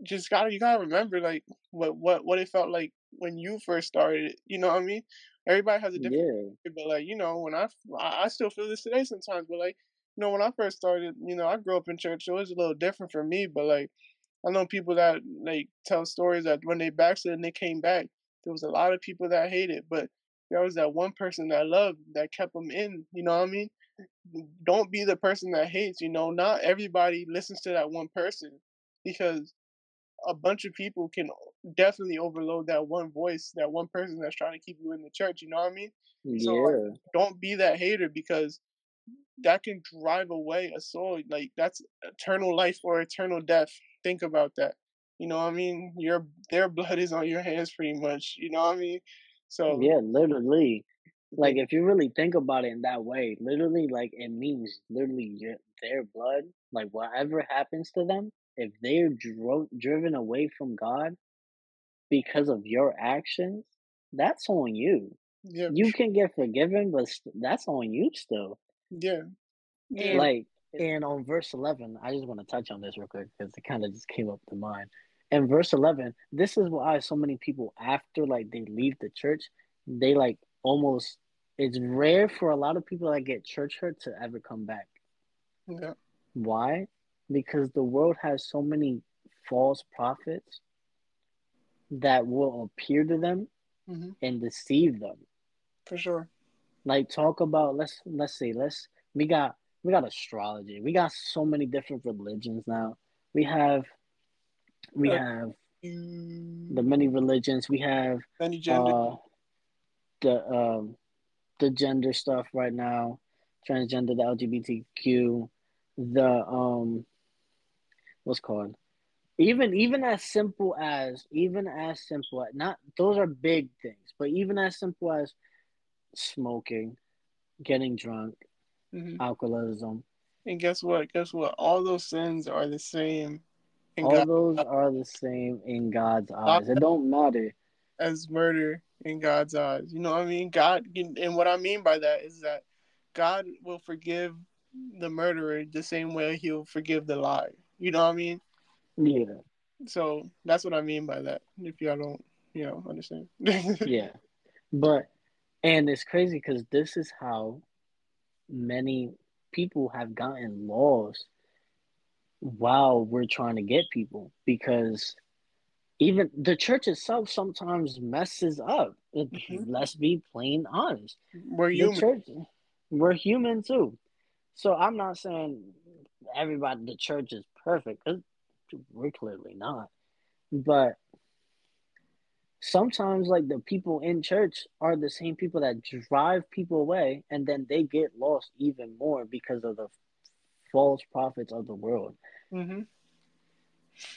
just 0.04 0.30
gotta 0.30 0.52
you 0.52 0.60
gotta 0.60 0.80
remember 0.80 1.20
like 1.20 1.44
what 1.72 1.96
what 1.96 2.26
what 2.26 2.40
it 2.40 2.50
felt 2.50 2.70
like 2.70 2.92
when 3.12 3.38
you 3.38 3.60
first 3.66 3.88
started. 3.88 4.36
You 4.46 4.60
know 4.60 4.68
what 4.68 4.82
I 4.82 4.86
mean? 4.86 5.02
Everybody 5.48 5.82
has 5.82 5.96
a 5.96 6.00
different, 6.00 6.58
yeah. 6.66 6.72
but 6.76 6.88
like 6.88 7.06
you 7.06 7.16
know, 7.16 7.40
when 7.40 7.56
I 7.56 7.68
I 8.00 8.28
still 8.28 8.50
feel 8.50 8.68
this 8.68 8.84
today 8.84 9.04
sometimes. 9.04 9.48
But 9.50 9.60
like 9.60 9.76
you 10.16 10.22
know, 10.22 10.32
when 10.32 10.42
I 10.42 10.52
first 10.52 10.78
started, 10.78 11.16
you 11.26 11.36
know, 11.36 11.48
I 11.48 11.58
grew 11.58 11.78
up 11.78 11.88
in 11.88 11.98
church, 11.98 12.26
so 12.26 12.36
it 12.36 12.40
was 12.40 12.52
a 12.52 12.56
little 12.56 12.74
different 12.74 13.12
for 13.12 13.24
me. 13.24 13.48
But 13.48 13.66
like 13.66 13.90
I 14.48 14.52
know 14.52 14.66
people 14.66 14.96
that 14.96 15.22
like 15.44 15.68
tell 15.86 16.06
stories 16.06 16.46
that 16.46 16.60
when 16.64 16.78
they 16.78 16.90
backslid 16.90 17.34
and 17.34 17.44
they 17.44 17.52
came 17.52 17.82
back, 17.82 18.08
there 18.44 18.54
was 18.54 18.64
a 18.64 18.70
lot 18.70 18.94
of 18.94 19.02
people 19.02 19.30
that 19.30 19.50
hated, 19.50 19.86
but 19.90 20.08
there 20.50 20.62
was 20.62 20.76
that 20.76 20.94
one 20.94 21.14
person 21.14 21.50
that 21.50 21.68
loved 21.68 22.00
that 22.14 22.34
kept 22.34 22.54
them 22.54 22.72
in. 22.72 23.06
You 23.14 23.24
know 23.24 23.38
what 23.38 23.48
I 23.48 23.52
mean? 23.52 23.70
don't 24.64 24.92
be 24.92 25.04
the 25.04 25.16
person 25.16 25.52
that 25.52 25.70
hates. 25.70 26.02
You 26.02 26.10
know, 26.10 26.32
not 26.32 26.62
everybody 26.62 27.26
listens 27.28 27.62
to 27.62 27.70
that 27.72 27.92
one 27.92 28.08
person 28.16 28.52
because 29.04 29.54
a 30.28 30.34
bunch 30.34 30.66
of 30.66 30.74
people 30.74 31.10
can 31.14 31.30
definitely 31.76 32.18
overload 32.18 32.68
that 32.68 32.88
one 32.88 33.12
voice, 33.12 33.52
that 33.56 33.72
one 33.72 33.88
person 33.88 34.20
that's 34.20 34.36
trying 34.36 34.54
to 34.54 34.60
keep 34.60 34.78
you 34.82 34.94
in 34.94 35.02
the 35.02 35.10
church. 35.14 35.42
You 35.42 35.50
know 35.50 35.58
what 35.58 35.72
I 35.72 35.76
mean? 35.76 35.92
Yeah. 36.24 36.44
So 36.44 36.54
like, 36.54 37.00
don't 37.14 37.40
be 37.40 37.56
that 37.56 37.80
hater 37.80 38.10
because 38.10 38.60
that 39.44 39.64
can 39.64 39.82
drive 40.02 40.32
away 40.32 40.74
a 40.76 40.82
soul. 40.82 41.22
Like 41.30 41.52
that's 41.58 41.82
eternal 42.04 42.56
life 42.56 42.80
or 42.84 43.02
eternal 43.02 43.42
death. 43.42 43.70
Think 44.04 44.22
about 44.22 44.54
that. 44.58 44.76
You 45.18 45.28
know 45.28 45.38
what 45.38 45.48
I 45.48 45.52
mean? 45.52 45.94
Your 45.98 46.26
their 46.50 46.70
blood 46.70 47.00
is 47.00 47.14
on 47.14 47.28
your 47.28 47.42
hands 47.42 47.72
pretty 47.72 48.00
much. 48.00 48.36
You 48.38 48.52
know 48.52 48.62
what 48.62 48.78
I 48.78 48.80
mean? 48.80 49.00
So 49.50 49.80
yeah, 49.82 50.00
literally 50.02 50.86
like 51.32 51.58
if 51.58 51.72
you 51.72 51.84
really 51.84 52.12
think 52.16 52.36
about 52.36 52.66
it 52.66 52.72
in 52.72 52.82
that 52.82 53.04
way, 53.04 53.38
literally, 53.40 53.88
like 53.88 54.12
it 54.14 54.32
means 54.32 54.80
literally 54.90 55.36
your, 55.38 55.56
their 55.82 56.04
blood, 56.04 56.44
like 56.72 56.88
whatever 56.92 57.46
happens 57.48 57.92
to 57.92 58.06
them, 58.06 58.32
if 58.60 58.72
they're 58.82 59.10
dro- 59.10 59.70
driven 59.78 60.16
away 60.16 60.50
from 60.58 60.76
God 60.76 61.16
because 62.10 62.50
of 62.50 62.66
your 62.66 62.94
actions, 63.00 63.66
that's 64.14 64.50
on 64.50 64.76
you. 64.76 65.16
Yeah, 65.44 65.70
you 65.72 65.94
can 65.94 66.12
get 66.12 66.36
forgiven, 66.36 66.92
but 66.92 67.06
that's 67.36 67.68
on 67.68 67.94
you 67.94 68.12
still. 68.14 68.60
Yeah. 68.90 69.22
yeah. 69.90 70.18
Like, 70.18 70.48
and 70.78 71.04
on 71.06 71.24
verse 71.24 71.54
11, 71.54 71.98
I 72.04 72.12
just 72.12 72.28
want 72.28 72.42
to 72.42 72.46
touch 72.46 72.72
on 72.72 72.82
this 72.82 72.98
real 72.98 73.08
quick 73.08 73.28
because 73.38 73.54
it 73.56 73.64
kind 73.64 73.86
of 73.86 73.94
just 73.94 74.08
came 74.08 74.30
up 74.30 74.42
to 74.50 74.56
mind. 74.56 74.90
In 75.32 75.48
verse 75.48 75.74
11, 75.74 76.14
this 76.32 76.58
is 76.58 76.70
why 76.70 77.00
so 77.00 77.16
many 77.16 77.38
people, 77.38 77.74
after 77.80 78.26
like 78.26 78.50
they 78.52 78.66
leave 78.68 78.96
the 79.00 79.10
church, 79.10 79.44
they 79.88 80.14
like 80.14 80.38
almost 80.64 81.18
it's 81.58 81.78
rare 81.80 82.30
for 82.30 82.52
a 82.52 82.56
lot 82.56 82.78
of 82.78 82.86
people 82.86 83.12
that 83.12 83.22
get 83.22 83.46
church 83.46 83.78
hurt 83.80 84.00
to 84.02 84.14
ever 84.22 84.40
come 84.40 84.66
back. 84.66 84.88
Yeah. 85.68 85.94
Why? 86.34 86.88
Because 87.32 87.70
the 87.72 87.84
world 87.84 88.16
has 88.22 88.48
so 88.48 88.62
many 88.62 89.02
false 89.48 89.84
prophets 89.96 90.62
that 91.92 92.26
will 92.26 92.64
appear 92.64 93.04
to 93.04 93.18
them 93.18 93.48
mm-hmm. 93.90 94.10
and 94.22 94.42
deceive 94.42 95.00
them. 95.00 95.18
For 95.88 95.98
sure. 95.98 96.30
Like 96.86 97.10
talk 97.10 97.42
about 97.42 97.76
let's 97.76 98.00
let's 98.06 98.38
see, 98.38 98.54
let's 98.54 98.88
we 99.14 99.26
got 99.26 99.56
we 99.84 99.92
got 99.92 100.08
astrology. 100.08 100.82
We 100.82 100.94
got 100.94 101.12
so 101.12 101.46
many 101.46 101.66
different 101.66 102.04
religions 102.06 102.64
now. 102.68 102.98
We 103.34 103.44
have 103.44 103.86
we 104.94 105.12
uh, 105.12 105.18
have 105.18 105.52
the 105.82 106.84
many 106.84 107.08
religions. 107.08 107.70
We 107.70 107.80
have 107.80 108.20
many 108.40 108.60
gender. 108.60 108.92
Uh, 108.92 109.16
the 110.22 110.46
um, 110.48 110.96
the 111.60 111.70
gender 111.70 112.14
stuff 112.14 112.48
right 112.54 112.74
now, 112.74 113.20
transgender, 113.68 114.16
the 114.16 114.84
LGBTQ, 115.04 115.50
the 115.98 116.46
um, 116.46 117.06
what's 118.30 118.40
called, 118.40 118.76
even 119.38 119.74
even 119.74 120.04
as 120.04 120.24
simple 120.24 120.76
as 120.80 121.26
even 121.32 121.68
as 121.68 122.00
simple 122.00 122.44
as 122.44 122.54
not 122.54 122.78
those 122.98 123.18
are 123.18 123.28
big 123.28 123.70
things, 123.82 124.14
but 124.18 124.30
even 124.30 124.58
as 124.58 124.78
simple 124.78 125.12
as 125.12 125.34
smoking, 126.16 126.96
getting 127.62 127.96
drunk, 127.96 128.36
mm-hmm. 128.94 129.22
alcoholism. 129.22 130.04
And 130.46 130.60
guess 130.60 130.82
what? 130.82 131.12
Guess 131.12 131.34
what? 131.34 131.56
All 131.58 131.84
those 131.84 132.06
sins 132.06 132.48
are 132.48 132.68
the 132.68 132.80
same. 132.80 133.42
All 134.02 134.26
those 134.26 134.58
are 134.60 134.92
the 134.92 135.04
same 135.04 135.60
in 135.66 135.90
God's 135.90 136.32
eyes. 136.32 136.70
It 136.70 136.80
don't 136.80 137.10
matter. 137.10 137.54
As 138.00 138.30
murder 138.30 138.82
in 139.04 139.20
God's 139.20 139.56
eyes. 139.56 139.92
You 139.92 140.00
know 140.00 140.12
what 140.12 140.22
I 140.22 140.26
mean? 140.26 140.50
God, 140.50 140.86
and 140.96 141.36
what 141.36 141.48
I 141.48 141.58
mean 141.58 141.84
by 141.84 142.00
that 142.00 142.24
is 142.24 142.42
that 142.42 142.64
God 143.14 143.46
will 143.62 143.80
forgive 143.80 144.36
the 145.00 145.10
murderer 145.10 145.66
the 145.66 145.84
same 145.84 146.14
way 146.14 146.38
he'll 146.38 146.64
forgive 146.64 147.08
the 147.08 147.18
lie. 147.18 147.50
You 147.80 147.92
know 147.92 148.04
what 148.06 148.12
I 148.12 148.16
mean? 148.16 148.42
Yeah. 148.98 149.26
So 149.88 150.30
that's 150.46 150.64
what 150.64 150.74
I 150.74 150.82
mean 150.82 151.06
by 151.06 151.22
that. 151.22 151.42
If 151.62 151.82
y'all 151.82 151.98
don't, 151.98 152.24
you 152.54 152.66
know, 152.66 152.84
understand. 152.88 153.28
yeah. 153.40 154.10
But, 154.72 155.10
and 155.64 155.90
it's 155.90 156.04
crazy 156.04 156.38
because 156.38 156.64
this 156.72 156.98
is 156.98 157.12
how 157.20 157.62
many 158.50 159.14
people 159.52 159.90
have 159.90 160.14
gotten 160.14 160.68
lost 160.68 161.26
while 162.40 163.04
we're 163.04 163.26
trying 163.26 163.56
to 163.56 163.62
get 163.62 163.90
people 163.92 164.32
because 164.46 165.16
even 166.00 166.30
the 166.38 166.56
church 166.56 166.88
itself 166.88 167.30
sometimes 167.30 168.00
messes 168.00 168.60
up. 168.60 168.96
Mm-hmm. 169.16 169.72
Let's 169.72 169.96
be 169.96 170.22
plain 170.32 170.66
honest. 170.72 171.18
We're 171.46 171.72
human. 171.72 172.00
Church, 172.00 172.24
we're 172.90 173.14
human 173.14 173.64
too. 173.64 173.98
So 174.56 174.74
I'm 174.74 174.98
not 174.98 175.18
saying 175.18 175.62
everybody 176.36 176.86
the 176.86 176.96
church 176.96 177.34
is 177.34 177.44
perfect 177.70 178.08
we're 178.92 179.12
clearly 179.12 179.56
not. 179.56 179.90
But 180.52 180.96
sometimes 182.60 183.28
like 183.28 183.48
the 183.48 183.60
people 183.60 184.00
in 184.02 184.22
church 184.22 184.68
are 184.82 184.96
the 184.96 185.10
same 185.10 185.36
people 185.36 185.62
that 185.62 185.82
drive 185.82 186.50
people 186.52 186.82
away 186.82 187.24
and 187.30 187.46
then 187.46 187.66
they 187.70 187.84
get 187.84 188.12
lost 188.18 188.52
even 188.58 188.98
more 188.98 189.26
because 189.26 189.64
of 189.64 189.78
the 189.78 189.88
false 190.72 191.02
prophets 191.12 191.54
of 191.54 191.68
the 191.68 191.76
world. 191.76 192.16
Mm-hmm. 192.54 192.82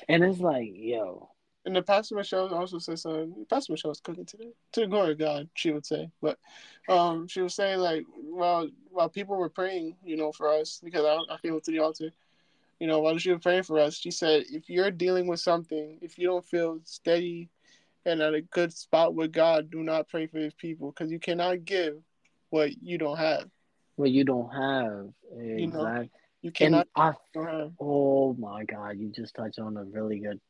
And 0.08 0.24
it's 0.24 0.38
like, 0.38 0.70
yo, 0.72 1.30
and 1.64 1.76
the 1.76 1.82
Pastor 1.82 2.16
Michelle 2.16 2.52
also 2.52 2.78
says 2.78 3.02
something. 3.02 3.46
Pastor 3.48 3.72
Michelle 3.72 3.90
was 3.90 4.00
cooking 4.00 4.26
today. 4.26 4.52
To 4.72 4.80
the 4.80 4.86
glory 4.86 5.12
of 5.12 5.18
God, 5.18 5.48
she 5.54 5.70
would 5.70 5.86
say. 5.86 6.10
But 6.20 6.38
um, 6.88 7.28
she 7.28 7.40
was 7.40 7.54
saying 7.54 7.78
like, 7.78 8.04
while 8.14 8.68
while 8.90 9.08
people 9.08 9.36
were 9.36 9.48
praying, 9.48 9.96
you 10.04 10.16
know, 10.16 10.32
for 10.32 10.48
us 10.48 10.80
because 10.82 11.04
I, 11.04 11.34
I 11.34 11.38
came 11.38 11.54
up 11.54 11.62
to 11.64 11.70
the 11.70 11.78
altar, 11.78 12.10
you 12.82 12.88
know, 12.88 12.98
while 12.98 13.16
she 13.16 13.30
was 13.30 13.40
praying 13.40 13.62
for 13.62 13.78
us, 13.78 13.94
she 13.94 14.10
said, 14.10 14.42
if 14.50 14.68
you're 14.68 14.90
dealing 14.90 15.28
with 15.28 15.38
something, 15.38 15.98
if 16.02 16.18
you 16.18 16.26
don't 16.26 16.44
feel 16.44 16.80
steady 16.82 17.48
and 18.04 18.20
at 18.20 18.34
a 18.34 18.40
good 18.40 18.72
spot 18.72 19.14
with 19.14 19.30
God, 19.30 19.70
do 19.70 19.84
not 19.84 20.08
pray 20.08 20.26
for 20.26 20.38
His 20.38 20.52
people 20.54 20.90
because 20.90 21.08
you 21.08 21.20
cannot 21.20 21.64
give 21.64 21.94
what 22.50 22.70
you 22.82 22.98
don't 22.98 23.18
have. 23.18 23.48
What 23.94 24.10
you 24.10 24.24
don't 24.24 24.50
have, 24.50 25.10
exactly. 25.30 25.62
You, 25.62 25.68
know, 25.68 26.08
you 26.42 26.50
cannot. 26.50 26.88
I, 26.96 27.12
oh 27.80 28.34
my 28.36 28.64
God, 28.64 28.98
you 28.98 29.12
just 29.14 29.36
touched 29.36 29.60
on 29.60 29.76
a 29.76 29.84
really 29.84 30.18
good 30.18 30.40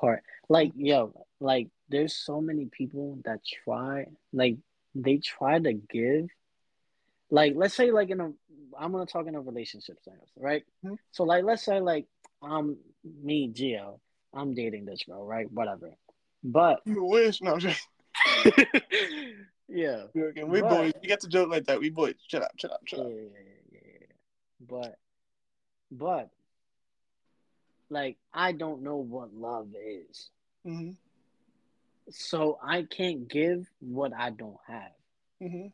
part. 0.00 0.24
Like, 0.48 0.72
yo, 0.74 1.14
like 1.38 1.68
there's 1.88 2.16
so 2.16 2.40
many 2.40 2.64
people 2.76 3.20
that 3.24 3.38
try 3.64 4.06
like 4.32 4.56
they 4.96 5.18
try 5.18 5.60
to 5.60 5.74
give 5.74 6.26
like 7.32 7.54
let's 7.56 7.74
say 7.74 7.92
like 7.92 8.10
in 8.10 8.20
a 8.20 8.32
I'm 8.78 8.92
gonna 8.92 9.06
talk 9.06 9.26
in 9.26 9.34
a 9.34 9.40
relationship 9.40 9.98
sense, 10.02 10.30
right? 10.36 10.62
Mm-hmm. 10.84 10.94
So 11.12 11.24
like, 11.24 11.44
let's 11.44 11.64
say 11.64 11.80
like 11.80 12.06
I'm 12.42 12.76
me, 13.04 13.48
Gio. 13.48 14.00
I'm 14.34 14.54
dating 14.54 14.86
this 14.86 15.02
girl, 15.04 15.24
right? 15.26 15.50
Whatever. 15.52 15.90
But 16.42 16.80
you 16.84 17.04
wish, 17.04 17.40
no. 17.40 17.58
Just... 17.58 17.86
yeah. 19.68 20.04
We 20.14 20.60
but, 20.60 20.70
boys. 20.70 20.92
You 21.02 21.08
get 21.08 21.20
to 21.20 21.28
joke 21.28 21.50
like 21.50 21.66
that. 21.66 21.80
We 21.80 21.90
boys. 21.90 22.14
Chill 22.28 22.42
out. 22.42 22.56
Chill 22.56 22.72
out. 22.72 22.84
Chill 22.86 23.02
out. 23.02 23.10
Yeah, 23.10 23.22
yeah, 23.72 23.78
yeah, 23.82 24.06
But, 24.68 24.98
but, 25.90 26.30
like, 27.90 28.16
I 28.32 28.52
don't 28.52 28.82
know 28.82 28.96
what 28.96 29.34
love 29.34 29.68
is. 29.74 30.30
Mm-hmm. 30.66 30.92
So 32.10 32.58
I 32.62 32.82
can't 32.82 33.28
give 33.28 33.68
what 33.80 34.12
I 34.12 34.30
don't 34.30 34.56
have. 34.66 34.92
Mm-hmm. 35.42 35.68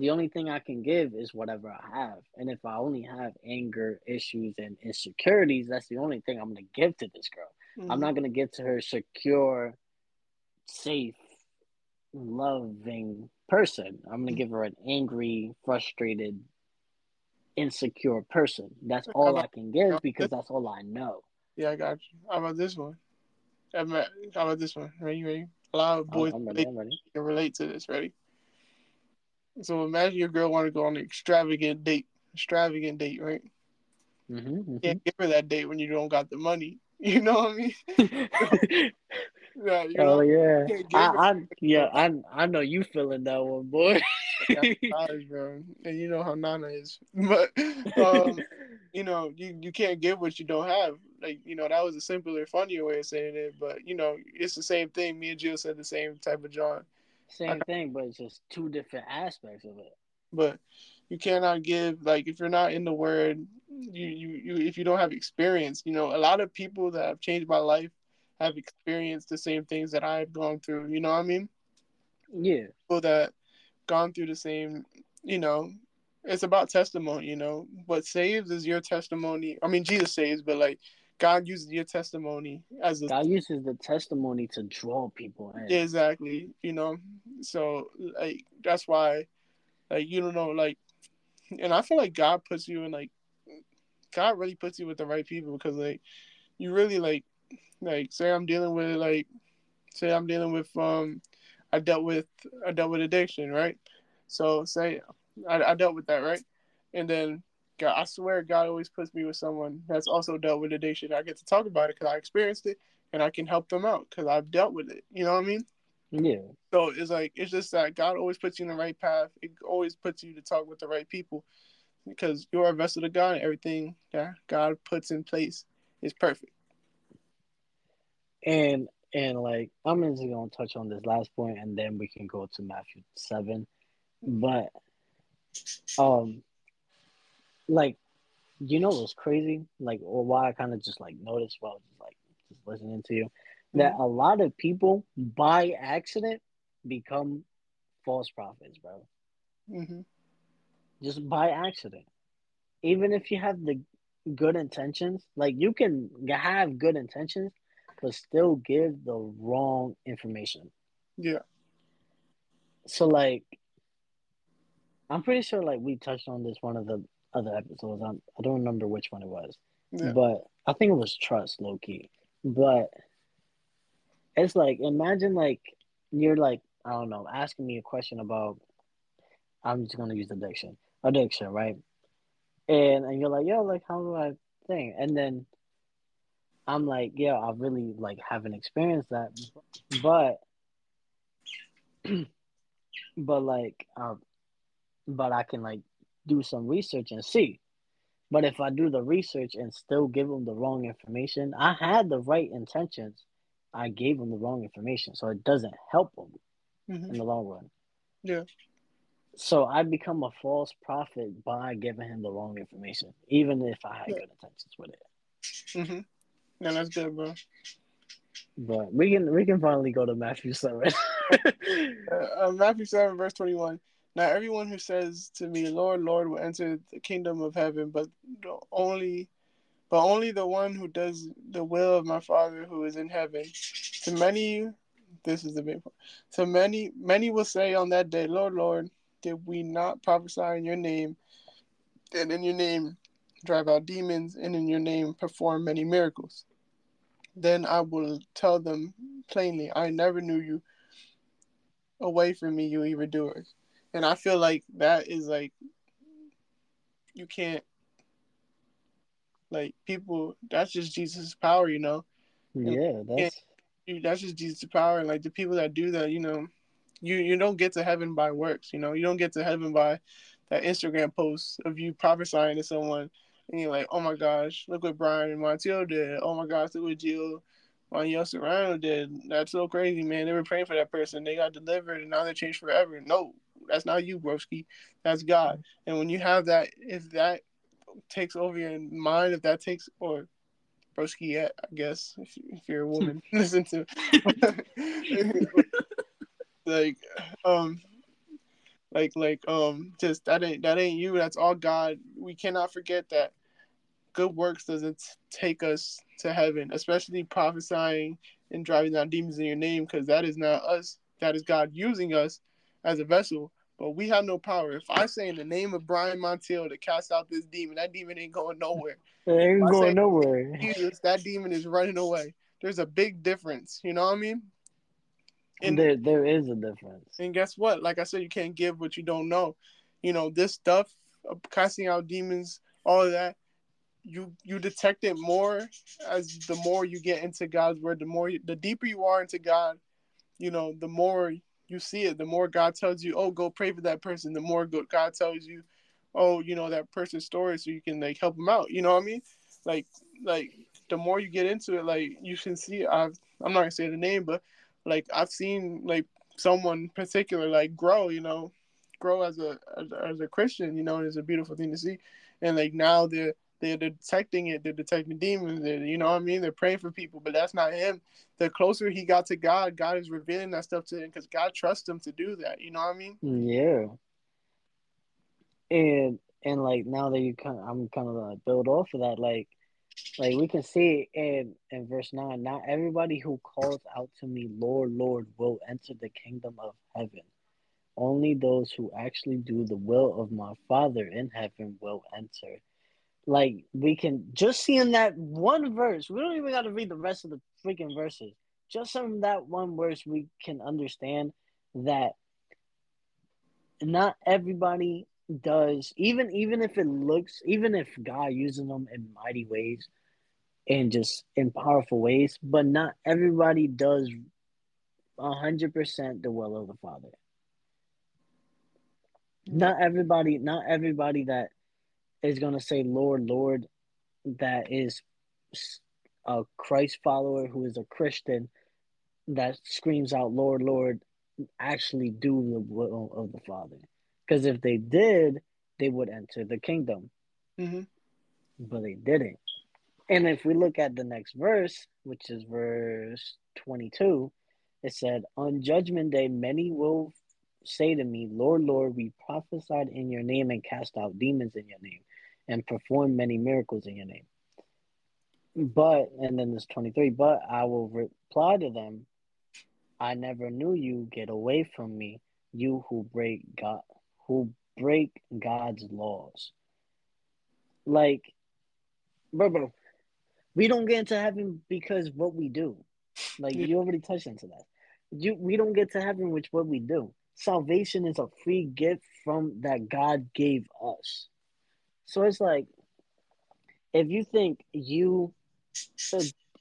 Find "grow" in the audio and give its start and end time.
357.76-358.08, 358.98-359.22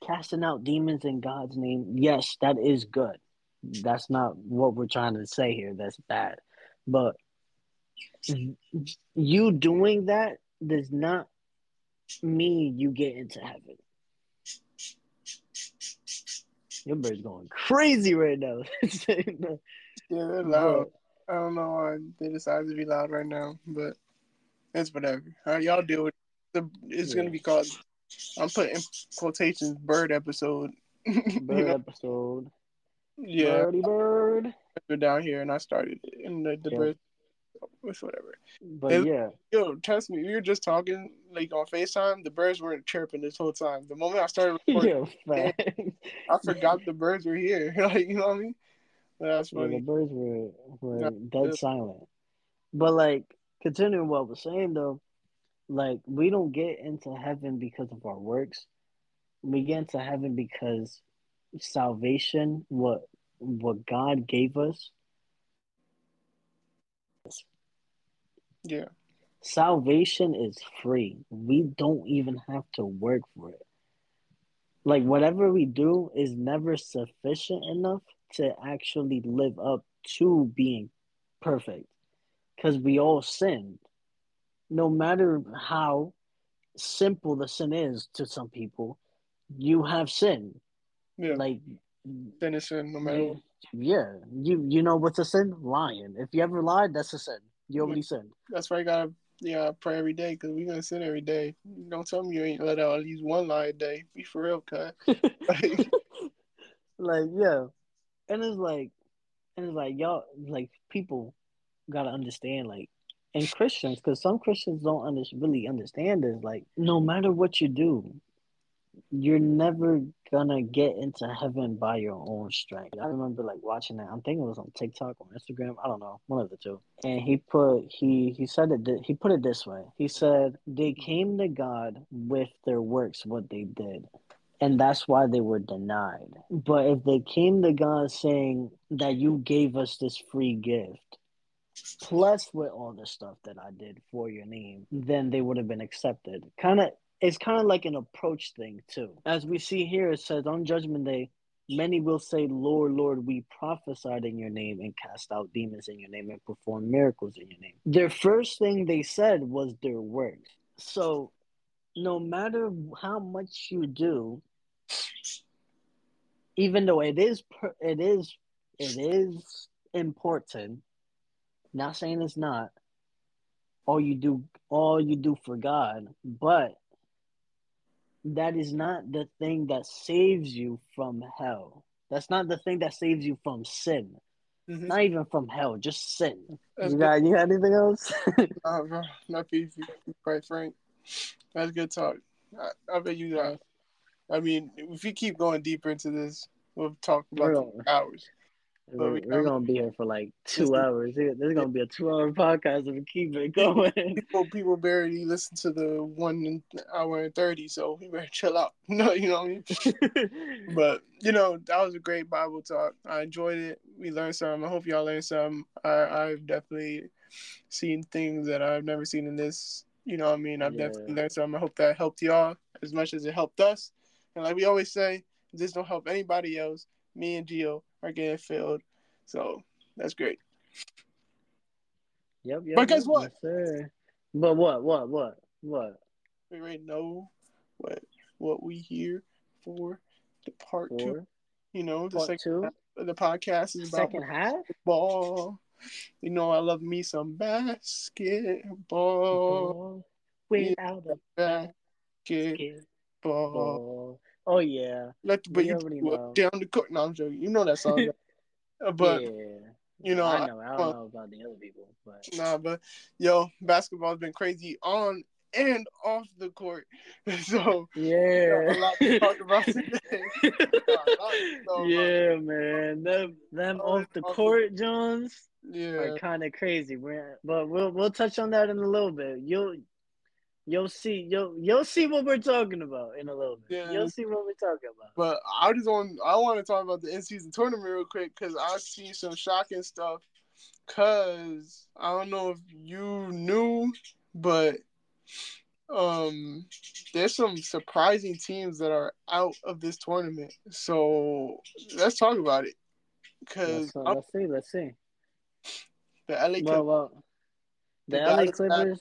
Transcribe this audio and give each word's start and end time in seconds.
casting 0.06 0.44
out 0.44 0.64
demons 0.64 1.06
in 1.06 1.22
God's 1.22 1.58
name, 1.58 1.96
yes, 1.98 2.38
that 2.42 2.60
is 2.60 2.86
good. 2.86 3.18
That's 3.64 4.12
not 4.12 4.38
what 4.38 4.76
we're 4.76 4.86
trying 4.86 5.16
to 5.16 5.26
say 5.26 5.56
here. 5.56 5.74
That's 5.76 5.98
bad. 6.08 6.36
But 6.86 7.16
you 9.16 9.52
doing 9.52 10.06
that 10.06 10.38
does 10.66 10.92
not 10.92 11.28
mean 12.22 12.78
you 12.78 12.92
get 12.92 13.16
into 13.16 13.40
heaven. 13.40 13.78
Your 16.86 16.96
bird's 16.96 17.22
going 17.22 17.48
crazy 17.50 18.14
right 18.14 18.38
now. 18.38 18.62
yeah, 18.84 19.56
they're 20.10 20.44
loud. 20.44 20.92
I 21.28 21.34
don't 21.34 21.56
know 21.56 21.72
why 21.72 21.98
they 22.20 22.30
decided 22.30 22.70
to 22.70 22.76
be 22.76 22.86
loud 22.86 23.10
right 23.10 23.26
now, 23.26 23.56
but 23.66 23.94
it's 24.74 24.94
whatever. 24.94 25.24
All 25.46 25.54
right, 25.54 25.64
y'all 25.64 25.82
deal 25.82 26.04
with 26.04 26.14
it. 26.54 26.64
It's 26.88 27.10
yeah. 27.10 27.16
gonna 27.16 27.30
be 27.30 27.40
called. 27.40 27.68
I'm 28.38 28.50
putting 28.50 28.82
quotations 29.18 29.78
bird 29.78 30.12
episode. 30.12 30.72
bird 31.42 31.70
episode. 31.70 32.50
Yeah. 33.18 33.64
Birdie 33.64 33.82
bird. 33.82 34.54
They're 34.88 34.98
down 34.98 35.22
here, 35.22 35.42
and 35.42 35.52
I 35.52 35.58
started 35.58 36.00
it, 36.04 36.26
and 36.26 36.46
the, 36.46 36.58
the 36.62 36.72
yeah. 36.72 36.78
bird. 36.78 36.98
Whatever. 37.82 38.36
But 38.62 39.06
yeah. 39.06 39.30
Yo, 39.52 39.76
trust 39.76 40.10
me, 40.10 40.24
we 40.24 40.34
were 40.34 40.42
just 40.42 40.64
talking 40.64 41.12
like 41.34 41.54
on 41.54 41.66
FaceTime. 41.66 42.24
The 42.24 42.32
birds 42.32 42.62
weren't 42.62 42.86
chirping 42.86 43.22
this 43.22 43.38
whole 43.38 43.52
time. 43.52 43.86
The 43.90 43.98
moment 43.98 44.24
I 44.24 44.28
started 44.28 44.60
recording, 44.68 45.12
yeah, 45.28 45.52
I 46.30 46.38
forgot 46.44 46.86
the 46.86 46.94
birds 46.94 47.26
were 47.26 47.36
here. 47.36 47.74
like 47.78 48.08
you 48.08 48.16
know 48.16 48.28
what 48.28 48.38
I 48.38 48.40
mean? 48.40 48.56
That's 49.20 49.50
funny. 49.50 49.74
Yeah, 49.74 49.80
the 49.80 49.86
birds 49.86 50.10
were 50.12 50.50
were 50.80 51.10
dead 51.10 51.58
silent. 51.58 52.08
But 52.74 52.94
like 52.94 53.26
continuing 53.62 54.08
what 54.08 54.28
we're 54.28 54.36
saying 54.36 54.74
though, 54.74 55.02
like 55.68 56.00
we 56.06 56.30
don't 56.30 56.52
get 56.52 56.80
into 56.80 57.14
heaven 57.14 57.60
because 57.60 57.92
of 57.92 58.06
our 58.06 58.18
works. 58.18 58.66
We 59.42 59.62
get 59.64 59.80
into 59.80 60.00
heaven 60.00 60.36
because 60.36 61.02
salvation, 61.60 62.66
what 62.70 63.02
what 63.40 63.86
God 63.86 64.28
gave 64.28 64.58
us. 64.58 64.92
Yeah. 68.64 68.86
Salvation 69.42 70.36
is 70.36 70.58
free. 70.84 71.18
We 71.30 71.64
don't 71.64 72.06
even 72.08 72.42
have 72.50 72.66
to 72.74 72.86
work 72.86 73.22
for 73.38 73.52
it. 73.52 73.66
Like 74.84 75.04
whatever 75.04 75.52
we 75.52 75.66
do 75.66 76.12
is 76.16 76.36
never 76.36 76.76
sufficient 76.76 77.64
enough 77.66 78.02
to 78.34 78.54
actually 78.66 79.22
live 79.24 79.58
up 79.60 79.86
to 80.18 80.52
being 80.56 80.90
perfect 81.42 81.86
because 82.60 82.78
we 82.78 83.00
all 83.00 83.22
sinned. 83.22 83.80
No 84.70 84.90
matter 84.90 85.42
how 85.56 86.14
simple 86.78 87.36
the 87.36 87.48
sin 87.48 87.74
is 87.74 88.08
to 88.14 88.26
some 88.26 88.50
people, 88.50 88.98
you 89.58 89.84
have 89.84 90.10
sin. 90.10 90.54
Yeah. 91.18 91.36
Like 91.36 91.60
sin 92.40 92.54
is 92.54 92.68
sin, 92.68 92.94
no 92.94 93.00
matter. 93.00 93.34
Yeah, 93.74 94.14
you 94.32 94.66
you 94.70 94.84
know 94.84 94.96
what's 94.96 95.20
a 95.20 95.26
sin? 95.26 95.54
Lying. 95.62 96.16
If 96.18 96.30
you 96.32 96.44
ever 96.44 96.62
lied, 96.62 96.94
that's 96.94 97.14
a 97.14 97.20
sin. 97.20 97.40
You 97.68 97.82
already 97.82 98.02
sinned. 98.02 98.32
That's 98.50 98.70
why 98.70 98.80
you 98.80 98.86
gotta 98.86 99.12
yeah 99.42 99.72
pray 99.80 99.98
every 99.98 100.14
day 100.14 100.34
because 100.34 100.52
we 100.52 100.66
gonna 100.66 100.84
sin 100.84 101.04
every 101.04 101.22
day. 101.22 101.56
Don't 101.90 102.08
tell 102.08 102.24
me 102.24 102.36
you 102.36 102.44
ain't 102.44 102.64
let 102.64 102.80
out 102.80 103.00
at 103.00 103.06
least 103.06 103.24
one 103.24 103.48
lie 103.48 103.68
a 103.68 103.74
day. 103.74 104.06
Be 104.16 104.24
for 104.24 104.44
real, 104.44 104.62
cut. 104.62 104.96
like, 105.08 105.90
like 106.98 107.30
yeah, 107.34 107.66
and 108.30 108.44
it's 108.44 108.58
like, 108.58 108.92
and 109.58 109.66
it's 109.66 109.76
like 109.76 109.96
y'all 109.98 110.24
like 110.48 110.70
people 110.90 111.34
gotta 111.90 112.10
understand 112.10 112.68
like 112.68 112.90
and 113.36 113.52
Christians, 113.52 113.98
because 113.98 114.22
some 114.22 114.40
Christians 114.40 114.84
don't 114.84 115.06
under, 115.06 115.22
really 115.36 115.68
understand 115.68 116.24
this. 116.24 116.38
Like, 116.42 116.66
no 116.78 117.00
matter 117.00 117.32
what 117.32 117.62
you 117.62 117.68
do, 117.68 118.16
you're 119.12 119.40
never 119.40 120.02
gonna 120.32 120.62
get 120.62 120.96
into 120.98 121.28
heaven 121.28 121.76
by 121.76 121.98
your 121.98 122.16
own 122.16 122.52
strength. 122.52 122.98
I 123.02 123.06
remember 123.06 123.44
like 123.44 123.60
watching 123.62 123.98
that. 123.98 124.08
I'm 124.12 124.22
thinking 124.22 124.44
it 124.44 124.48
was 124.48 124.58
on 124.58 124.72
TikTok 124.76 125.16
or 125.20 125.28
Instagram. 125.28 125.76
I 125.84 125.88
don't 125.88 126.00
know, 126.00 126.20
one 126.28 126.42
of 126.42 126.50
the 126.50 126.58
two. 126.58 126.82
And 127.04 127.22
he 127.22 127.38
put 127.38 127.86
he 127.90 128.34
he 128.38 128.46
said 128.46 128.72
it. 128.72 129.02
He 129.06 129.14
put 129.14 129.32
it 129.32 129.44
this 129.44 129.66
way. 129.66 129.84
He 129.98 130.08
said 130.08 130.58
they 130.68 130.94
came 130.94 131.38
to 131.38 131.48
God 131.48 132.06
with 132.12 132.50
their 132.66 132.82
works, 132.82 133.26
what 133.26 133.50
they 133.50 133.64
did. 133.64 134.06
And 134.62 134.80
that's 134.80 135.08
why 135.08 135.28
they 135.28 135.40
were 135.40 135.60
denied. 135.60 136.34
But 136.50 136.88
if 136.88 137.04
they 137.06 137.20
came 137.20 137.62
to 137.62 137.72
God 137.72 138.12
saying 138.12 138.72
that 138.92 139.16
you 139.16 139.38
gave 139.38 139.78
us 139.78 139.98
this 139.98 140.18
free 140.18 140.56
gift, 140.56 141.19
plus 142.02 142.50
with 142.54 142.72
all 142.72 142.94
the 142.94 143.06
stuff 143.06 143.38
that 143.44 143.58
I 143.60 143.72
did 143.72 144.02
for 144.12 144.30
your 144.30 144.46
name, 144.46 144.88
then 144.92 145.30
they 145.30 145.42
would 145.42 145.58
have 145.58 145.68
been 145.68 145.82
accepted. 145.82 146.44
Kind 146.60 146.80
of, 146.80 146.90
it's 147.22 147.38
kind 147.38 147.60
of 147.60 147.66
like 147.66 147.86
an 147.86 147.96
approach 147.96 148.54
thing 148.56 148.82
too. 148.88 149.18
As 149.26 149.46
we 149.46 149.60
see 149.60 149.86
here, 149.86 150.12
it 150.12 150.20
says 150.20 150.48
on 150.48 150.66
Judgment 150.66 151.06
Day, 151.06 151.30
many 151.70 152.02
will 152.02 152.20
say, 152.20 152.48
"Lord, 152.48 152.94
Lord, 152.94 153.26
we 153.26 153.46
prophesied 153.60 154.26
in 154.26 154.38
your 154.38 154.50
name 154.50 154.80
and 154.80 154.96
cast 154.98 155.32
out 155.32 155.54
demons 155.54 155.88
in 155.88 156.00
your 156.00 156.10
name 156.10 156.30
and 156.30 156.44
performed 156.46 156.90
miracles 156.90 157.38
in 157.38 157.50
your 157.50 157.60
name." 157.60 157.76
Their 157.86 158.10
first 158.10 158.60
thing 158.60 158.86
they 158.86 159.04
said 159.04 159.42
was 159.44 159.76
their 159.82 160.02
works. 160.02 160.50
So, 160.78 161.32
no 161.96 162.20
matter 162.20 162.72
how 163.02 163.20
much 163.20 163.68
you 163.70 163.86
do, 163.86 164.42
even 166.56 166.86
though 166.86 167.02
it 167.02 167.20
is, 167.20 167.44
it 167.80 168.00
is, 168.00 168.36
it 168.80 168.98
is 168.98 169.68
important 169.94 170.82
not 171.74 171.96
saying 171.96 172.22
it's 172.22 172.38
not. 172.38 172.72
All 173.86 174.00
you 174.00 174.16
do, 174.16 174.44
all 174.70 175.02
you 175.02 175.16
do 175.16 175.38
for 175.44 175.58
God, 175.58 176.08
but 176.24 176.76
that 178.26 178.56
is 178.56 178.74
not 178.74 179.12
the 179.12 179.28
thing 179.40 179.68
that 179.68 179.86
saves 179.86 180.56
you 180.56 180.80
from 180.96 181.24
hell. 181.38 181.84
That's 182.12 182.30
not 182.30 182.48
the 182.48 182.58
thing 182.58 182.80
that 182.80 182.94
saves 182.94 183.26
you 183.26 183.38
from 183.44 183.66
sin. 183.66 184.16
Mm-hmm. 184.70 184.88
Not 184.88 185.02
even 185.02 185.26
from 185.26 185.48
hell, 185.48 185.78
just 185.78 186.18
sin. 186.18 186.38
you 186.78 186.98
got, 186.98 187.24
you 187.24 187.34
got 187.34 187.52
anything 187.52 187.74
else? 187.74 188.12
uh, 188.64 188.84
bro, 188.84 189.02
not 189.28 189.48
easy, 189.52 189.82
quite 190.24 190.46
frank. 190.46 190.76
That's 191.56 191.72
good 191.72 191.90
talk. 191.90 192.18
I, 192.60 192.98
I 192.98 193.00
bet 193.00 193.18
you 193.18 193.36
guys. 193.36 193.58
I 194.30 194.40
mean, 194.40 194.70
if 194.78 195.04
you 195.04 195.12
keep 195.14 195.38
going 195.38 195.64
deeper 195.64 195.90
into 195.90 196.12
this, 196.12 196.48
we'll 196.76 196.96
talk 197.02 197.26
about 197.32 197.74
hours. 197.88 198.26
We're, 198.92 199.14
we, 199.14 199.22
are 199.32 199.44
gonna 199.44 199.66
be 199.66 199.74
here 199.74 199.92
for 199.96 200.06
like 200.06 200.32
two 200.46 200.76
hours. 200.76 201.14
There's 201.16 201.54
gonna 201.54 201.68
be 201.68 201.82
a 201.82 201.86
two-hour 201.86 202.32
podcast 202.32 202.88
if 202.88 202.96
we 202.96 203.02
keep 203.02 203.36
it 203.36 203.54
going. 203.54 203.92
People, 204.16 204.46
people 204.46 204.78
barely 204.78 205.26
listen 205.26 205.56
to 205.58 205.72
the 205.72 206.04
one 206.04 206.64
hour 206.94 207.24
and 207.24 207.36
thirty, 207.36 207.68
so 207.68 207.98
we 208.00 208.10
better 208.10 208.28
chill 208.32 208.58
out. 208.58 208.74
No, 208.88 209.14
you 209.14 209.30
know 209.30 209.44
what 209.44 210.02
I 210.06 210.20
mean. 210.20 210.76
but 210.76 211.04
you 211.22 211.32
know 211.32 211.58
that 211.66 211.80
was 211.80 211.94
a 211.94 212.00
great 212.00 212.30
Bible 212.30 212.62
talk. 212.62 212.96
I 213.06 213.22
enjoyed 213.22 213.58
it. 213.58 213.82
We 213.98 214.12
learned 214.12 214.36
some. 214.36 214.64
I 214.64 214.68
hope 214.68 214.86
y'all 214.86 215.06
learned 215.06 215.26
some. 215.26 215.66
I, 215.84 216.06
I've 216.06 216.48
definitely 216.48 217.10
seen 217.70 218.04
things 218.04 218.48
that 218.48 218.62
I've 218.62 218.86
never 218.86 219.06
seen 219.06 219.28
in 219.28 219.36
this. 219.36 219.86
You 220.06 220.18
know 220.18 220.26
what 220.26 220.34
I 220.34 220.38
mean. 220.38 220.62
I've 220.64 220.74
yeah. 220.74 220.88
definitely 220.88 221.14
learned 221.14 221.32
some. 221.32 221.54
I 221.54 221.60
hope 221.60 221.76
that 221.76 221.98
helped 221.98 222.22
y'all 222.22 222.56
as 222.82 222.94
much 222.94 223.14
as 223.14 223.26
it 223.26 223.34
helped 223.34 223.60
us. 223.60 223.92
And 224.36 224.44
like 224.44 224.56
we 224.56 224.66
always 224.66 224.92
say, 224.92 225.24
this 225.54 225.72
don't 225.72 225.88
help 225.88 226.08
anybody 226.08 226.58
else. 226.58 226.88
Me 227.16 227.36
and 227.36 227.46
Gio 227.46 227.82
are 228.04 228.12
getting 228.12 228.38
filled. 228.38 228.82
So 229.26 229.64
that's 229.98 230.14
great. 230.14 230.40
Yep, 232.44 232.62
yep. 232.66 232.76
But 232.76 232.88
guess 232.88 233.06
what? 233.06 233.32
Yes, 233.44 233.84
but 234.34 234.56
what, 234.56 234.84
what, 234.84 235.10
what, 235.10 235.38
what? 235.62 236.00
We 236.50 236.60
already 236.60 236.82
know 236.84 237.30
what 237.78 238.00
what 238.38 238.64
we 238.64 238.78
here 238.78 239.24
for 239.64 240.00
the 240.46 240.52
part 240.52 240.90
Four. 240.90 241.00
two. 241.00 241.28
You 241.74 241.84
know, 241.84 242.10
the 242.10 242.18
part 242.18 242.28
second 242.28 242.40
two? 242.44 242.62
half 242.64 242.74
of 242.98 243.08
the 243.08 243.14
podcast 243.14 243.76
is 243.76 243.90
about 243.90 244.12
second 244.12 244.24
half 244.24 244.56
ball. 244.86 245.60
You 246.22 246.30
know, 246.32 246.52
I 246.52 246.60
love 246.60 246.82
me 246.82 247.04
some 247.04 247.36
basketball. 247.36 250.06
Without 250.50 251.04
a 251.08 251.18
basketball. 252.28 252.86
Ball. 253.22 254.20
Oh 254.50 254.58
yeah. 254.58 255.12
Let 255.24 255.44
the, 255.44 255.52
but 255.52 255.66
you, 255.66 255.80
you 255.92 256.32
down 256.34 256.60
the 256.60 256.66
court. 256.66 256.92
No, 256.92 257.04
I'm 257.04 257.14
joking. 257.14 257.40
You 257.40 257.52
know 257.52 257.64
that 257.64 257.78
song. 257.78 258.10
Uh, 258.82 258.94
but 258.94 259.22
yeah. 259.22 259.30
you 260.02 260.16
know, 260.16 260.26
I 260.26 260.48
know. 260.48 260.62
I, 260.62 260.78
don't 260.78 260.96
know 260.96 261.10
about 261.14 261.30
the 261.30 261.44
other 261.44 261.58
people, 261.60 261.90
but 262.06 262.26
nah. 262.38 262.58
But 262.58 262.80
yo, 263.18 263.50
basketball's 263.60 264.20
been 264.20 264.32
crazy 264.32 264.78
on 264.82 265.22
and 265.54 265.86
off 266.06 266.26
the 266.38 266.48
court. 266.52 266.88
So 267.44 267.90
yeah, 267.94 268.72
a 268.72 268.80
lot 268.80 268.94
to 269.00 269.20
talk 269.20 269.42
about 269.42 269.64
today. 269.66 269.92
so 271.68 271.84
yeah, 271.84 272.38
man. 272.38 273.04
Them 273.04 273.36
them 273.52 273.82
off 273.82 274.06
the 274.14 274.22
court, 274.22 274.76
Jones. 274.76 275.50
Yeah, 275.70 275.96
are 275.96 276.18
kind 276.18 276.46
of 276.46 276.54
crazy, 276.54 276.96
man. 276.96 277.36
But 277.44 277.68
we'll 277.68 277.92
we'll 277.92 278.12
touch 278.12 278.40
on 278.40 278.52
that 278.52 278.70
in 278.70 278.78
a 278.78 278.88
little 278.88 279.12
bit. 279.12 279.40
You'll 279.44 279.76
You'll 280.70 280.88
see. 280.88 281.26
You'll 281.28 281.56
you'll 281.60 281.84
see 281.84 282.06
what 282.06 282.26
we're 282.26 282.38
talking 282.38 282.84
about 282.84 283.18
in 283.20 283.28
a 283.28 283.34
little 283.34 283.58
bit. 283.68 283.76
Yeah. 283.76 283.92
You'll 283.92 284.10
see 284.10 284.26
what 284.26 284.46
we're 284.46 284.54
talking 284.54 284.92
about. 284.96 285.16
But 285.16 285.40
I 285.60 285.74
just 285.74 285.88
want 285.88 286.12
I 286.24 286.36
want 286.36 286.60
to 286.60 286.64
talk 286.64 286.84
about 286.84 287.02
the 287.02 287.10
in 287.10 287.24
season 287.24 287.50
tournament 287.52 287.90
real 287.90 288.06
quick 288.06 288.34
because 288.38 288.56
I 288.56 288.78
see 288.78 289.12
some 289.12 289.34
shocking 289.36 289.82
stuff. 289.82 290.22
Cause 290.88 291.88
I 291.98 292.12
don't 292.12 292.30
know 292.30 292.52
if 292.52 292.60
you 292.70 293.30
knew, 293.32 293.92
but 294.36 294.78
um, 295.92 296.68
there's 297.16 297.36
some 297.36 297.58
surprising 297.58 298.36
teams 298.36 298.78
that 298.78 298.92
are 298.92 299.14
out 299.32 299.56
of 299.64 299.82
this 299.82 299.98
tournament. 299.98 300.54
So 300.70 301.58
let's 301.96 302.20
talk 302.20 302.38
about 302.38 302.66
it. 302.66 302.76
Cause 303.50 303.92
let's, 303.96 304.16
let's 304.16 304.32
see. 304.32 304.48
Let's 304.48 304.72
see. 304.72 304.92
The 306.28 306.36
LA 306.36 306.48
Clippers. 306.48 306.64
Well, 306.64 306.86
well, 306.86 307.24
the, 308.08 308.18
the 308.18 308.24
LA 308.24 308.52
Clippers. 308.52 309.00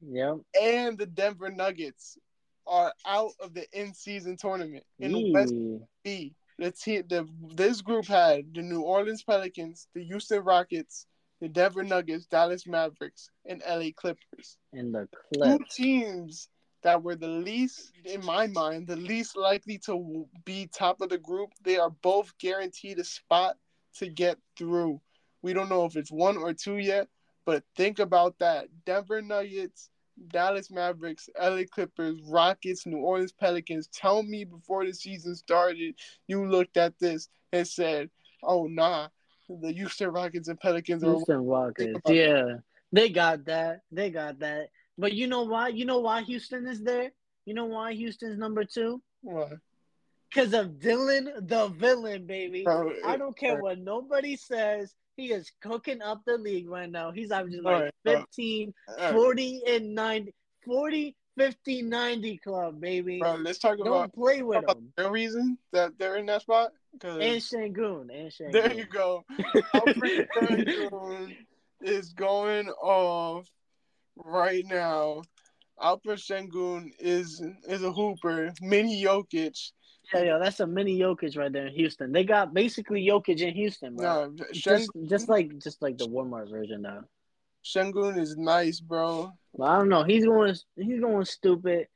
Yep. 0.00 0.36
And 0.60 0.98
the 0.98 1.06
Denver 1.06 1.50
Nuggets 1.50 2.18
are 2.66 2.92
out 3.06 3.32
of 3.40 3.54
the 3.54 3.66
in-season 3.72 4.36
tournament 4.36 4.84
in 4.98 5.12
the 5.12 5.32
West 5.32 5.54
B. 6.02 6.34
The 6.58 6.70
team, 6.70 7.04
the 7.08 7.28
this 7.54 7.82
group 7.82 8.06
had 8.06 8.54
the 8.54 8.62
New 8.62 8.80
Orleans 8.80 9.22
Pelicans, 9.22 9.88
the 9.94 10.02
Houston 10.04 10.42
Rockets, 10.42 11.06
the 11.40 11.48
Denver 11.48 11.84
Nuggets, 11.84 12.26
Dallas 12.26 12.66
Mavericks, 12.66 13.28
and 13.44 13.62
LA 13.68 13.90
Clippers. 13.94 14.56
And 14.72 14.94
the 14.94 15.08
Clips. 15.34 15.76
Two 15.76 15.82
teams 15.82 16.48
that 16.82 17.02
were 17.02 17.16
the 17.16 17.28
least, 17.28 17.92
in 18.04 18.24
my 18.24 18.46
mind, 18.46 18.86
the 18.86 18.96
least 18.96 19.36
likely 19.36 19.78
to 19.86 20.26
be 20.44 20.68
top 20.72 21.00
of 21.00 21.10
the 21.10 21.18
group. 21.18 21.50
They 21.62 21.76
are 21.78 21.90
both 21.90 22.32
guaranteed 22.38 22.98
a 22.98 23.04
spot 23.04 23.56
to 23.98 24.08
get 24.08 24.38
through. 24.56 25.00
We 25.42 25.52
don't 25.52 25.68
know 25.68 25.84
if 25.84 25.96
it's 25.96 26.12
one 26.12 26.36
or 26.36 26.54
two 26.54 26.78
yet, 26.78 27.08
but 27.46 27.62
think 27.76 27.98
about 28.00 28.38
that. 28.40 28.66
Denver 28.84 29.22
Nuggets, 29.22 29.88
Dallas 30.28 30.70
Mavericks, 30.70 31.30
LA 31.40 31.62
Clippers, 31.70 32.20
Rockets, 32.26 32.84
New 32.86 32.98
Orleans 32.98 33.32
Pelicans. 33.32 33.88
Tell 33.88 34.22
me 34.22 34.44
before 34.44 34.84
the 34.84 34.92
season 34.92 35.34
started, 35.34 35.94
you 36.26 36.46
looked 36.46 36.76
at 36.76 36.98
this 36.98 37.28
and 37.52 37.66
said, 37.66 38.10
oh, 38.42 38.66
nah, 38.66 39.08
the 39.48 39.72
Houston 39.72 40.10
Rockets 40.10 40.48
and 40.48 40.60
Pelicans 40.60 41.04
are. 41.04 41.14
Houston 41.14 41.46
Rockets, 41.46 42.00
yeah. 42.08 42.32
That. 42.32 42.62
They 42.92 43.08
got 43.08 43.44
that. 43.46 43.82
They 43.92 44.10
got 44.10 44.40
that. 44.40 44.68
But 44.98 45.12
you 45.12 45.26
know 45.26 45.42
why? 45.42 45.68
You 45.68 45.84
know 45.84 46.00
why 46.00 46.22
Houston 46.22 46.66
is 46.66 46.82
there? 46.82 47.12
You 47.44 47.54
know 47.54 47.66
why 47.66 47.92
Houston's 47.92 48.38
number 48.38 48.64
two? 48.64 49.02
Why? 49.22 49.52
Because 50.28 50.52
of 50.54 50.80
Dillon 50.80 51.30
the 51.42 51.68
villain, 51.68 52.26
baby. 52.26 52.64
Bro, 52.64 52.94
I 53.04 53.16
don't 53.16 53.36
care 53.36 53.60
what 53.60 53.78
nobody 53.78 54.36
says. 54.36 54.94
He 55.16 55.32
is 55.32 55.50
cooking 55.62 56.02
up 56.02 56.22
the 56.26 56.36
league 56.36 56.68
right 56.68 56.90
now. 56.90 57.10
He's 57.10 57.30
averaging 57.30 57.62
like 57.62 57.92
right, 58.06 58.16
uh, 58.16 58.20
15, 58.20 58.74
right. 58.98 59.12
40, 59.12 59.62
and 59.66 59.94
90, 59.94 60.34
40, 60.64 61.16
50, 61.38 61.82
90 61.82 62.36
club, 62.38 62.80
baby. 62.80 63.20
Bro, 63.20 63.36
let's 63.36 63.58
talk 63.58 63.78
Don't 63.78 63.86
about 63.86 64.12
play 64.12 64.42
with 64.42 64.58
about 64.58 64.76
them. 64.76 64.92
The 64.96 65.10
reason 65.10 65.58
that 65.72 65.98
they're 65.98 66.16
in 66.16 66.26
that 66.26 66.42
spot. 66.42 66.70
And 67.02 67.20
Sengun. 67.20 68.08
And 68.12 68.30
Sengun. 68.30 68.52
There 68.52 68.72
you 68.72 68.86
go. 68.86 69.24
Sengun 69.74 71.36
is 71.82 72.12
going 72.12 72.68
off 72.68 73.46
right 74.16 74.64
now. 74.66 75.22
Alperen 75.80 76.18
Sengun 76.18 76.90
is 76.98 77.42
is 77.68 77.82
a 77.82 77.92
hooper. 77.92 78.52
Mini 78.60 79.02
Jokic. 79.02 79.72
Yeah, 80.14 80.22
yeah, 80.22 80.38
that's 80.38 80.60
a 80.60 80.66
mini 80.66 80.98
Jokic 80.98 81.36
right 81.36 81.52
there 81.52 81.66
in 81.66 81.74
Houston. 81.74 82.12
They 82.12 82.24
got 82.24 82.54
basically 82.54 83.06
Jokic 83.06 83.40
in 83.40 83.54
Houston, 83.54 83.96
bro. 83.96 84.26
No, 84.26 84.44
just, 84.52 84.90
just 85.06 85.28
like 85.28 85.58
just 85.58 85.82
like 85.82 85.98
the 85.98 86.06
Walmart 86.06 86.50
version 86.50 86.82
now. 86.82 87.04
Sengun 87.64 88.18
is 88.18 88.36
nice, 88.36 88.78
bro. 88.78 89.32
I 89.60 89.78
don't 89.78 89.88
know. 89.88 90.04
He's 90.04 90.24
going 90.24 90.54
he's 90.76 91.00
going 91.00 91.24
stupid. 91.24 91.88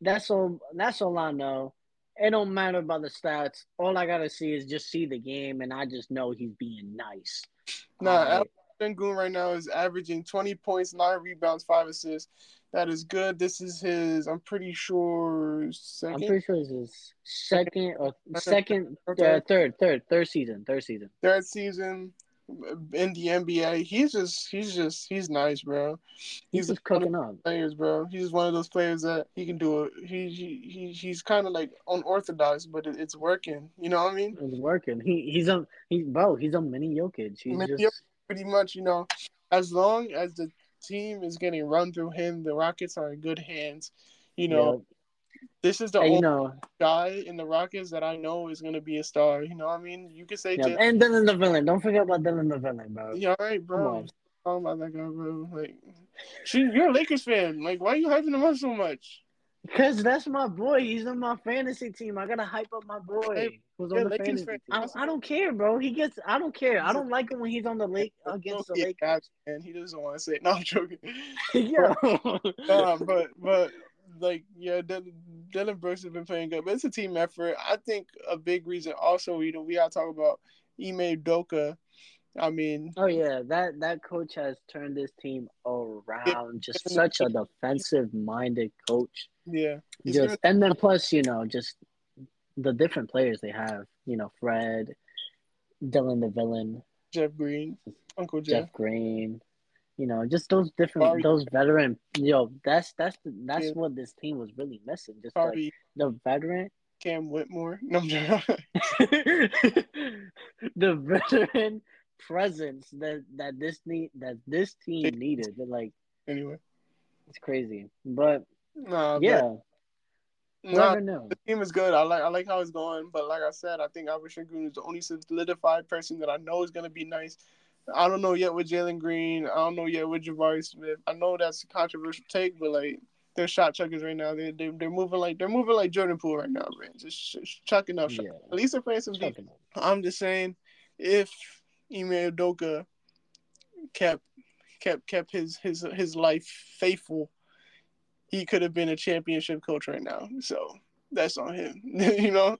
That's 0.00 0.30
all 0.30 0.58
that's 0.74 1.02
all 1.02 1.18
I 1.18 1.32
know. 1.32 1.74
It 2.16 2.30
don't 2.30 2.54
matter 2.54 2.78
about 2.78 3.02
the 3.02 3.10
stats. 3.10 3.64
All 3.76 3.96
I 3.98 4.06
gotta 4.06 4.30
see 4.30 4.54
is 4.54 4.64
just 4.64 4.90
see 4.90 5.06
the 5.06 5.18
game 5.18 5.60
and 5.60 5.72
I 5.72 5.84
just 5.84 6.10
know 6.10 6.30
he's 6.30 6.54
being 6.58 6.96
nice. 6.96 7.42
Nah, 8.00 8.38
right. 8.38 8.46
Sengun 8.80 9.16
right 9.16 9.30
now 9.30 9.50
is 9.50 9.68
averaging 9.68 10.24
twenty 10.24 10.54
points, 10.54 10.94
nine 10.94 11.20
rebounds, 11.20 11.64
five 11.64 11.88
assists. 11.88 12.30
That 12.72 12.88
is 12.88 13.04
good. 13.04 13.38
This 13.38 13.60
is 13.60 13.80
his. 13.80 14.26
I'm 14.26 14.40
pretty 14.40 14.72
sure. 14.74 15.68
Second. 15.72 16.22
I'm 16.22 16.28
pretty 16.28 16.44
sure 16.44 16.56
it's 16.56 16.70
his 16.70 17.14
second 17.24 17.96
or 17.98 18.14
second, 18.36 18.98
uh, 19.08 19.40
third, 19.48 19.78
third, 19.78 20.02
third 20.10 20.28
season. 20.28 20.64
Third 20.66 20.84
season. 20.84 21.10
Third 21.22 21.44
season 21.46 22.12
in 22.92 23.12
the 23.12 23.26
NBA. 23.26 23.84
He's 23.84 24.12
just, 24.12 24.48
he's 24.50 24.74
just, 24.74 25.06
he's 25.08 25.28
nice, 25.28 25.62
bro. 25.62 25.98
He's, 26.16 26.42
he's 26.50 26.68
just 26.68 26.84
cooking 26.84 27.14
up 27.14 27.42
players, 27.42 27.74
bro. 27.74 28.06
He's 28.06 28.22
just 28.22 28.32
one 28.32 28.46
of 28.46 28.54
those 28.54 28.68
players 28.68 29.02
that 29.02 29.26
he 29.34 29.44
can 29.46 29.58
do 29.58 29.84
it. 29.84 29.92
He, 30.06 30.28
he, 30.28 30.70
he 30.70 30.92
he's 30.92 31.22
kind 31.22 31.46
of 31.46 31.52
like 31.52 31.70
unorthodox, 31.86 32.66
but 32.66 32.86
it, 32.86 32.96
it's 32.98 33.16
working. 33.16 33.68
You 33.80 33.90
know 33.90 34.02
what 34.04 34.12
I 34.12 34.16
mean? 34.16 34.36
It's 34.40 34.58
working. 34.58 35.00
He, 35.00 35.30
he's 35.30 35.48
a, 35.48 35.66
he, 35.88 36.02
bro. 36.02 36.36
He's 36.36 36.54
a 36.54 36.60
mini 36.60 36.94
Jokic. 36.94 37.38
He's 37.38 37.56
mini 37.56 37.76
just 37.78 38.02
pretty 38.26 38.44
much. 38.44 38.74
You 38.74 38.82
know, 38.82 39.06
as 39.50 39.72
long 39.72 40.10
as 40.12 40.34
the 40.34 40.50
team 40.82 41.22
is 41.22 41.36
getting 41.36 41.64
run 41.64 41.92
through 41.92 42.10
him. 42.10 42.42
The 42.42 42.54
Rockets 42.54 42.96
are 42.96 43.12
in 43.12 43.20
good 43.20 43.38
hands. 43.38 43.92
You 44.36 44.48
know, 44.48 44.72
yep. 44.72 44.82
this 45.62 45.80
is 45.80 45.90
the 45.90 46.00
only 46.00 46.20
know. 46.20 46.54
guy 46.78 47.22
in 47.26 47.36
the 47.36 47.44
Rockets 47.44 47.90
that 47.90 48.04
I 48.04 48.16
know 48.16 48.48
is 48.48 48.60
gonna 48.60 48.80
be 48.80 48.98
a 48.98 49.04
star. 49.04 49.42
You 49.42 49.54
know 49.54 49.66
what 49.66 49.80
I 49.80 49.82
mean? 49.82 50.10
You 50.12 50.26
could 50.26 50.38
say 50.38 50.56
yep. 50.56 50.76
and 50.78 51.00
Dillon 51.00 51.24
the 51.24 51.36
villain. 51.36 51.64
Don't 51.64 51.80
forget 51.80 52.02
about 52.02 52.22
Dillon 52.22 52.48
the 52.48 52.58
villain, 52.58 52.94
bro. 52.94 53.14
Yeah, 53.14 53.34
all 53.38 53.46
right, 53.46 53.64
bro. 53.64 54.04
About 54.46 54.78
that 54.78 54.94
guy, 54.94 55.00
bro. 55.00 55.48
Like, 55.52 55.76
she, 56.44 56.60
you're 56.60 56.88
a 56.88 56.92
Lakers 56.92 57.24
fan. 57.24 57.62
Like, 57.62 57.82
why 57.82 57.92
are 57.92 57.96
you 57.96 58.08
hyping 58.08 58.34
him 58.34 58.42
up 58.42 58.56
so 58.56 58.72
much? 58.72 59.22
Because 59.62 60.02
that's 60.02 60.26
my 60.26 60.46
boy. 60.46 60.80
He's 60.80 61.06
on 61.06 61.18
my 61.18 61.36
fantasy 61.36 61.90
team. 61.90 62.16
I 62.16 62.26
gotta 62.26 62.44
hype 62.44 62.68
up 62.74 62.84
my 62.86 62.98
boy 63.00 63.58
who's 63.76 63.92
on 63.92 64.04
the 64.04 64.16
fantasy. 64.16 64.44
Fan. 64.44 64.58
I, 64.70 64.86
I, 64.94 65.06
don't 65.06 65.22
care, 65.22 65.52
bro. 65.52 65.78
He 65.78 65.90
gets. 65.90 66.18
I 66.24 66.38
don't 66.38 66.54
care. 66.54 66.82
I 66.82 66.92
don't 66.92 67.08
like 67.08 67.30
him 67.30 67.40
when 67.40 67.50
he's 67.50 67.66
on 67.66 67.78
the 67.78 67.86
lake 67.88 68.12
against 68.26 68.68
the 68.68 68.74
lake. 68.74 68.98
And 69.46 69.62
he 69.62 69.72
doesn't 69.72 70.00
want 70.00 70.16
to 70.16 70.20
say 70.20 70.34
it. 70.34 70.42
No, 70.42 70.52
I'm 70.52 70.62
joking. 70.62 70.98
yeah. 71.54 71.94
but, 72.02 73.06
but 73.06 73.28
but 73.38 73.70
like 74.20 74.44
yeah, 74.56 74.80
Dillon 74.80 75.76
Brooks 75.76 76.02
has 76.02 76.12
been 76.12 76.24
playing 76.24 76.50
good, 76.50 76.64
but 76.64 76.74
it's 76.74 76.84
a 76.84 76.90
team 76.90 77.16
effort. 77.16 77.56
I 77.58 77.76
think 77.76 78.08
a 78.28 78.36
big 78.36 78.66
reason 78.66 78.92
also 79.00 79.40
you 79.40 79.52
know 79.52 79.62
we 79.62 79.74
gotta 79.74 79.90
talk 79.90 80.10
about 80.10 80.40
Ime 80.80 81.16
Udoka. 81.16 81.76
I 82.40 82.50
mean, 82.50 82.92
oh 82.96 83.06
yeah, 83.06 83.42
that 83.46 83.80
that 83.80 84.02
coach 84.02 84.34
has 84.34 84.56
turned 84.70 84.96
this 84.96 85.10
team 85.20 85.48
around. 85.66 86.62
Just 86.62 86.88
such 86.90 87.20
a 87.20 87.28
defensive 87.28 88.12
minded 88.14 88.72
coach. 88.88 89.28
Yeah. 89.46 89.78
Just 90.06 90.38
and 90.42 90.62
then 90.62 90.74
plus, 90.74 91.12
you 91.12 91.22
know, 91.22 91.44
just 91.44 91.76
the 92.56 92.72
different 92.72 93.10
players 93.10 93.40
they 93.40 93.50
have. 93.50 93.84
You 94.06 94.16
know, 94.16 94.32
Fred, 94.40 94.94
Dillon 95.86 96.20
the 96.20 96.28
villain, 96.28 96.82
Jeff 97.12 97.34
Green, 97.36 97.78
Uncle 98.16 98.40
Jeff, 98.40 98.64
Jeff 98.64 98.72
Green. 98.72 99.40
You 99.96 100.06
know, 100.06 100.24
just 100.26 100.48
those 100.48 100.70
different, 100.78 101.24
those 101.24 101.44
veteran. 101.50 101.98
You 102.16 102.30
know, 102.32 102.52
that's 102.64 102.92
that's 102.92 103.16
the, 103.24 103.34
that's 103.46 103.66
yeah. 103.66 103.72
what 103.72 103.96
this 103.96 104.12
team 104.12 104.38
was 104.38 104.50
really 104.56 104.80
missing. 104.86 105.16
Just 105.22 105.36
like 105.36 105.72
the 105.96 106.16
veteran. 106.24 106.70
Cam 107.00 107.30
Whitmore. 107.30 107.78
No, 107.82 108.00
the 109.00 109.80
veteran 110.76 111.80
presence 112.18 112.88
that 112.98 113.24
that 113.36 113.58
this 113.58 113.80
need 113.86 114.10
that 114.16 114.36
this 114.46 114.74
team 114.74 115.18
needed. 115.18 115.54
But 115.56 115.68
like 115.68 115.92
anyway, 116.26 116.56
it's 117.28 117.38
crazy, 117.38 117.88
but 118.04 118.44
no, 118.74 119.18
yeah. 119.22 119.54
No, 120.64 120.94
the 120.94 121.38
team 121.46 121.62
is 121.62 121.70
good. 121.70 121.94
I 121.94 122.02
like 122.02 122.22
I 122.22 122.28
like 122.28 122.46
how 122.46 122.60
it's 122.60 122.70
going, 122.70 123.10
but 123.12 123.28
like 123.28 123.42
I 123.42 123.50
said, 123.52 123.80
I 123.80 123.86
think 123.88 124.08
Alperen 124.08 124.36
Sengun 124.36 124.66
is 124.66 124.74
the 124.74 124.82
only 124.82 125.00
solidified 125.00 125.88
person 125.88 126.18
that 126.18 126.28
I 126.28 126.36
know 126.38 126.62
is 126.64 126.70
gonna 126.70 126.90
be 126.90 127.04
nice. 127.04 127.38
I 127.94 128.08
don't 128.08 128.20
know 128.20 128.34
yet 128.34 128.52
with 128.52 128.68
Jalen 128.68 128.98
Green. 128.98 129.46
I 129.46 129.54
don't 129.54 129.76
know 129.76 129.86
yet 129.86 130.08
with 130.08 130.24
Jabari 130.24 130.64
Smith. 130.64 130.98
I 131.06 131.12
know 131.14 131.36
that's 131.38 131.62
a 131.62 131.68
controversial 131.68 132.24
take, 132.28 132.58
but 132.58 132.70
like 132.70 132.98
they're 133.36 133.48
shot 133.48 133.72
chuckers 133.72 134.02
right 134.02 134.16
now. 134.16 134.34
They 134.34 134.50
they 134.50 134.70
they're 134.70 134.90
moving 134.90 135.20
like 135.20 135.38
they're 135.38 135.48
moving 135.48 135.76
like 135.76 135.92
Jordan 135.92 136.18
Poole 136.18 136.38
right 136.38 136.50
now, 136.50 136.68
man. 136.80 136.90
Just, 136.96 137.64
chucking 137.64 137.98
up. 137.98 138.10
Yeah. 138.10 138.30
At 138.50 138.56
least 138.56 138.72
they're 138.72 138.82
playing 138.82 139.00
some 139.00 139.14
deep. 139.14 139.38
I'm 139.76 140.02
just 140.02 140.18
saying, 140.18 140.56
if 140.98 141.30
Ime 141.94 142.30
Udoka 142.30 142.84
kept 143.94 144.22
kept 144.80 145.06
kept 145.06 145.32
his 145.32 145.56
his 145.56 145.84
his 145.94 146.14
life 146.14 146.46
faithful 146.78 147.30
he 148.28 148.44
could 148.44 148.62
have 148.62 148.74
been 148.74 148.90
a 148.90 148.96
championship 148.96 149.62
coach 149.64 149.88
right 149.88 150.02
now. 150.02 150.28
So 150.40 150.74
that's 151.10 151.38
on 151.38 151.54
him, 151.54 151.80
you 151.84 152.30
know. 152.30 152.58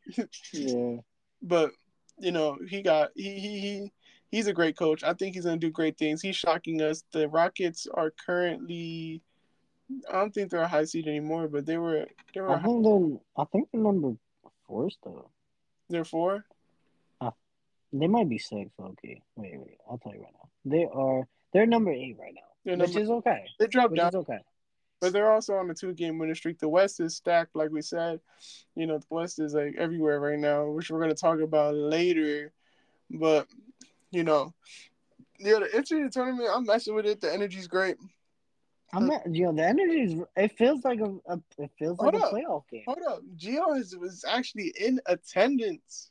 Yeah. 0.53 0.97
But 1.43 1.73
you 2.19 2.33
know, 2.33 2.59
he 2.69 2.83
got 2.83 3.11
he 3.15 3.39
he 3.39 3.61
he 3.61 3.93
he's 4.31 4.47
a 4.47 4.53
great 4.53 4.77
coach. 4.77 5.05
I 5.05 5.13
think 5.13 5.35
he's 5.35 5.45
gonna 5.45 5.59
do 5.59 5.71
great 5.71 5.99
things. 5.99 6.23
He's 6.23 6.37
shocking 6.37 6.83
us. 6.83 7.05
The 7.13 7.29
Rockets 7.29 7.87
are 7.93 8.11
currently 8.11 9.23
I 10.11 10.15
don't 10.15 10.35
think 10.35 10.51
they're 10.51 10.61
a 10.61 10.69
high 10.69 10.85
seed 10.85 11.07
anymore, 11.07 11.49
but 11.49 11.67
they 11.67 11.79
were 11.79 12.07
they 12.35 12.41
were 12.41 12.51
I 12.51 12.63
think 12.63 12.85
they're 12.85 13.19
I 13.37 13.45
think 13.45 13.69
they're 13.73 13.83
number 13.83 14.15
four 14.67 14.91
still. 14.91 15.31
They're 15.89 16.05
four? 16.05 16.45
They 17.93 18.07
might 18.07 18.29
be 18.29 18.39
six, 18.39 18.71
okay. 18.79 19.23
Wait, 19.37 19.55
wait, 19.59 19.79
I'll 19.89 19.99
tell 19.99 20.13
you 20.13 20.21
right 20.21 20.33
now. 20.33 20.49
They 20.65 20.87
are 20.93 21.27
they're 21.53 21.67
number 21.67 21.91
eight 21.91 22.17
right 22.21 22.35
now. 22.35 22.43
They're 22.65 22.77
which 22.77 22.95
number, 22.95 23.03
is 23.03 23.11
okay. 23.11 23.45
They 23.59 23.67
dropped 23.67 23.95
down. 23.95 24.15
okay 24.15 24.39
but 25.01 25.13
they're 25.13 25.33
also 25.33 25.55
on 25.55 25.71
a 25.71 25.75
two 25.75 25.93
game 25.95 26.19
winning 26.19 26.35
streak. 26.35 26.59
The 26.59 26.69
West 26.69 27.01
is 27.01 27.17
stacked, 27.17 27.55
like 27.55 27.71
we 27.71 27.83
said. 27.83 28.21
You 28.75 28.87
know, 28.87 28.99
the 28.99 29.07
West 29.11 29.39
is 29.39 29.55
like 29.55 29.75
everywhere 29.79 30.21
right 30.21 30.39
now, 30.39 30.67
which 30.67 30.91
we're 30.91 31.01
gonna 31.01 31.15
talk 31.15 31.41
about 31.41 31.75
later. 31.75 32.53
But 33.11 33.47
you 34.11 34.25
know, 34.25 34.55
yeah, 35.39 35.61
the 35.61 35.69
entry 35.75 36.09
tournament, 36.11 36.49
I'm 36.53 36.65
messing 36.65 36.95
with 36.95 37.07
it. 37.07 37.21
The 37.21 37.33
energy's 37.33 37.69
great. 37.69 37.97
I'm 38.95 39.07
not, 39.07 39.35
you 39.35 39.45
know, 39.45 39.53
the 39.53 39.67
energy 39.67 40.01
is. 40.01 40.21
It 40.37 40.57
feels 40.57 40.83
like 40.85 41.01
a, 41.01 41.15
a 41.27 41.41
it 41.59 41.71
feels 41.79 41.99
like 41.99 42.15
Hold 42.15 42.23
a 42.23 42.27
up. 42.27 42.33
playoff 42.33 42.63
game. 42.71 42.85
Hold 42.87 42.99
up, 43.07 43.21
Gio 43.37 43.79
is, 43.79 43.97
was 43.97 44.25
actually 44.27 44.73
in 44.81 44.99
attendance 45.07 46.11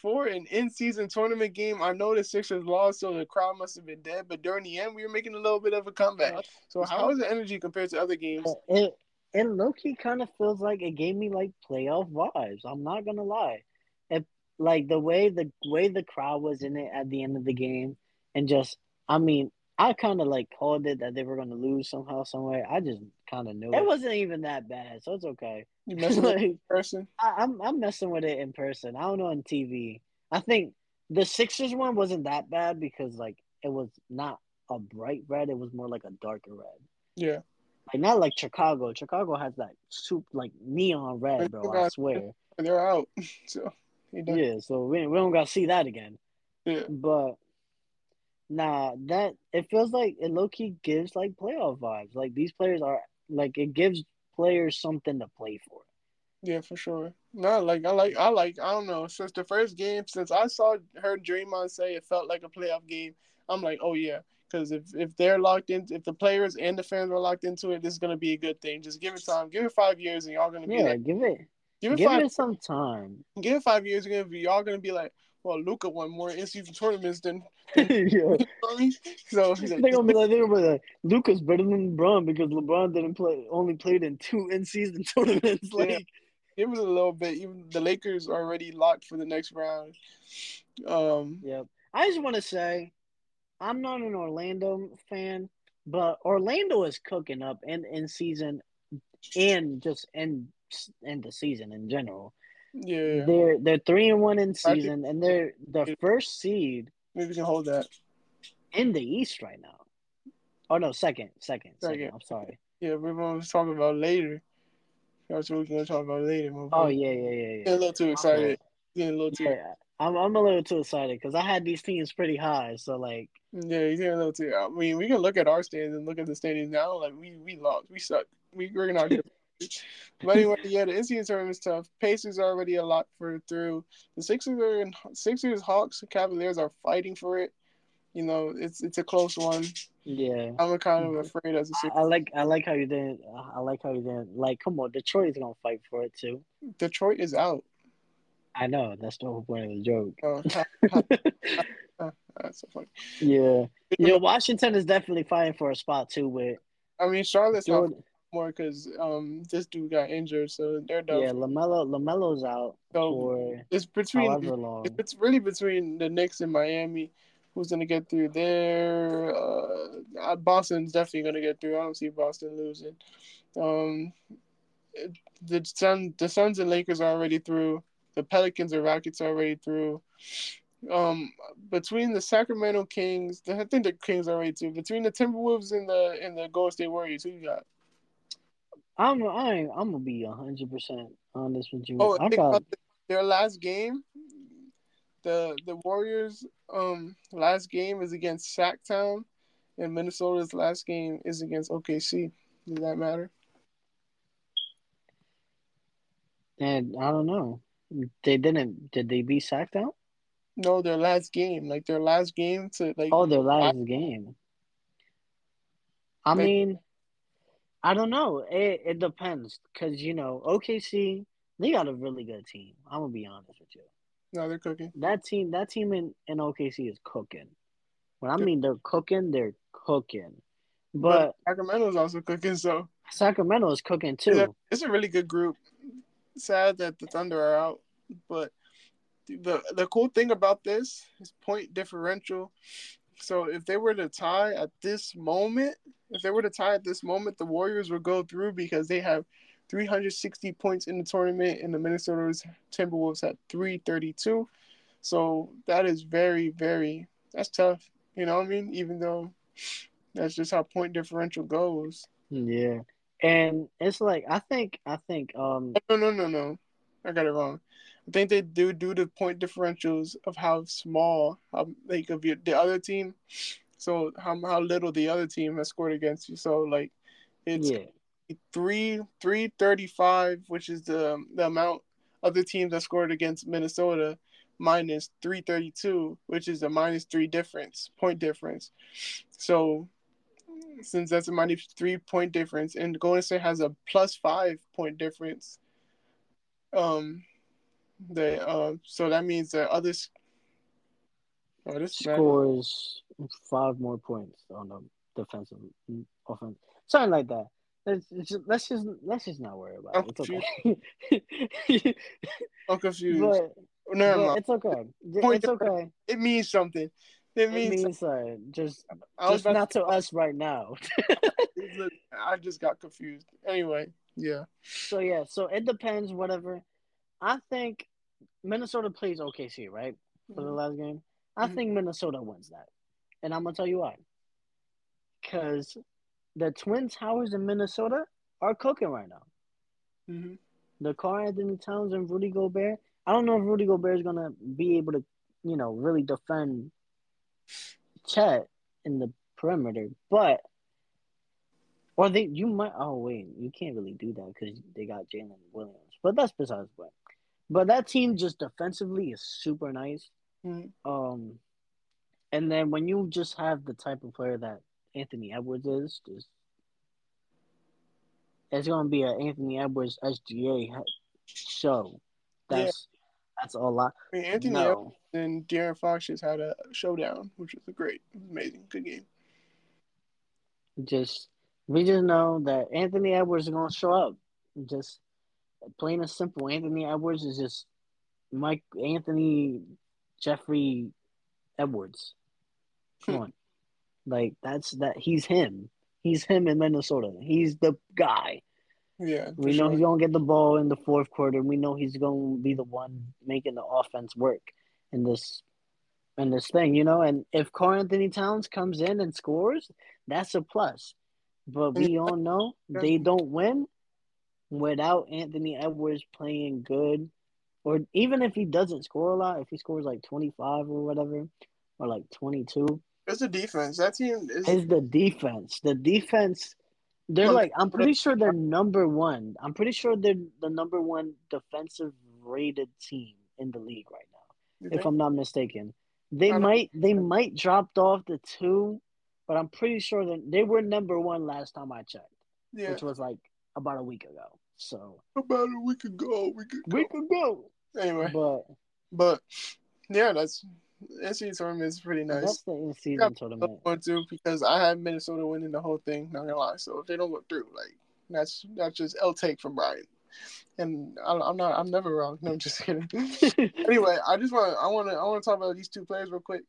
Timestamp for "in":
16.62-16.76, 26.50-26.58, 28.38-28.52, 65.68-65.86, 76.30-76.46, 84.02-84.16, 84.50-84.64, 97.66-97.84, 97.84-98.08, 100.14-100.48, 101.02-101.20, 101.72-101.90, 104.38-104.54, 108.72-108.92, 134.82-134.92, 225.92-226.14, 226.26-226.38, 250.86-250.98, 337.34-337.44, 348.84-348.98, 396.48-396.58, 400.56-400.68, 404.92-405.04, 406.18-406.30, 408.80-409.00, 433.38-433.50, 452.52-452.74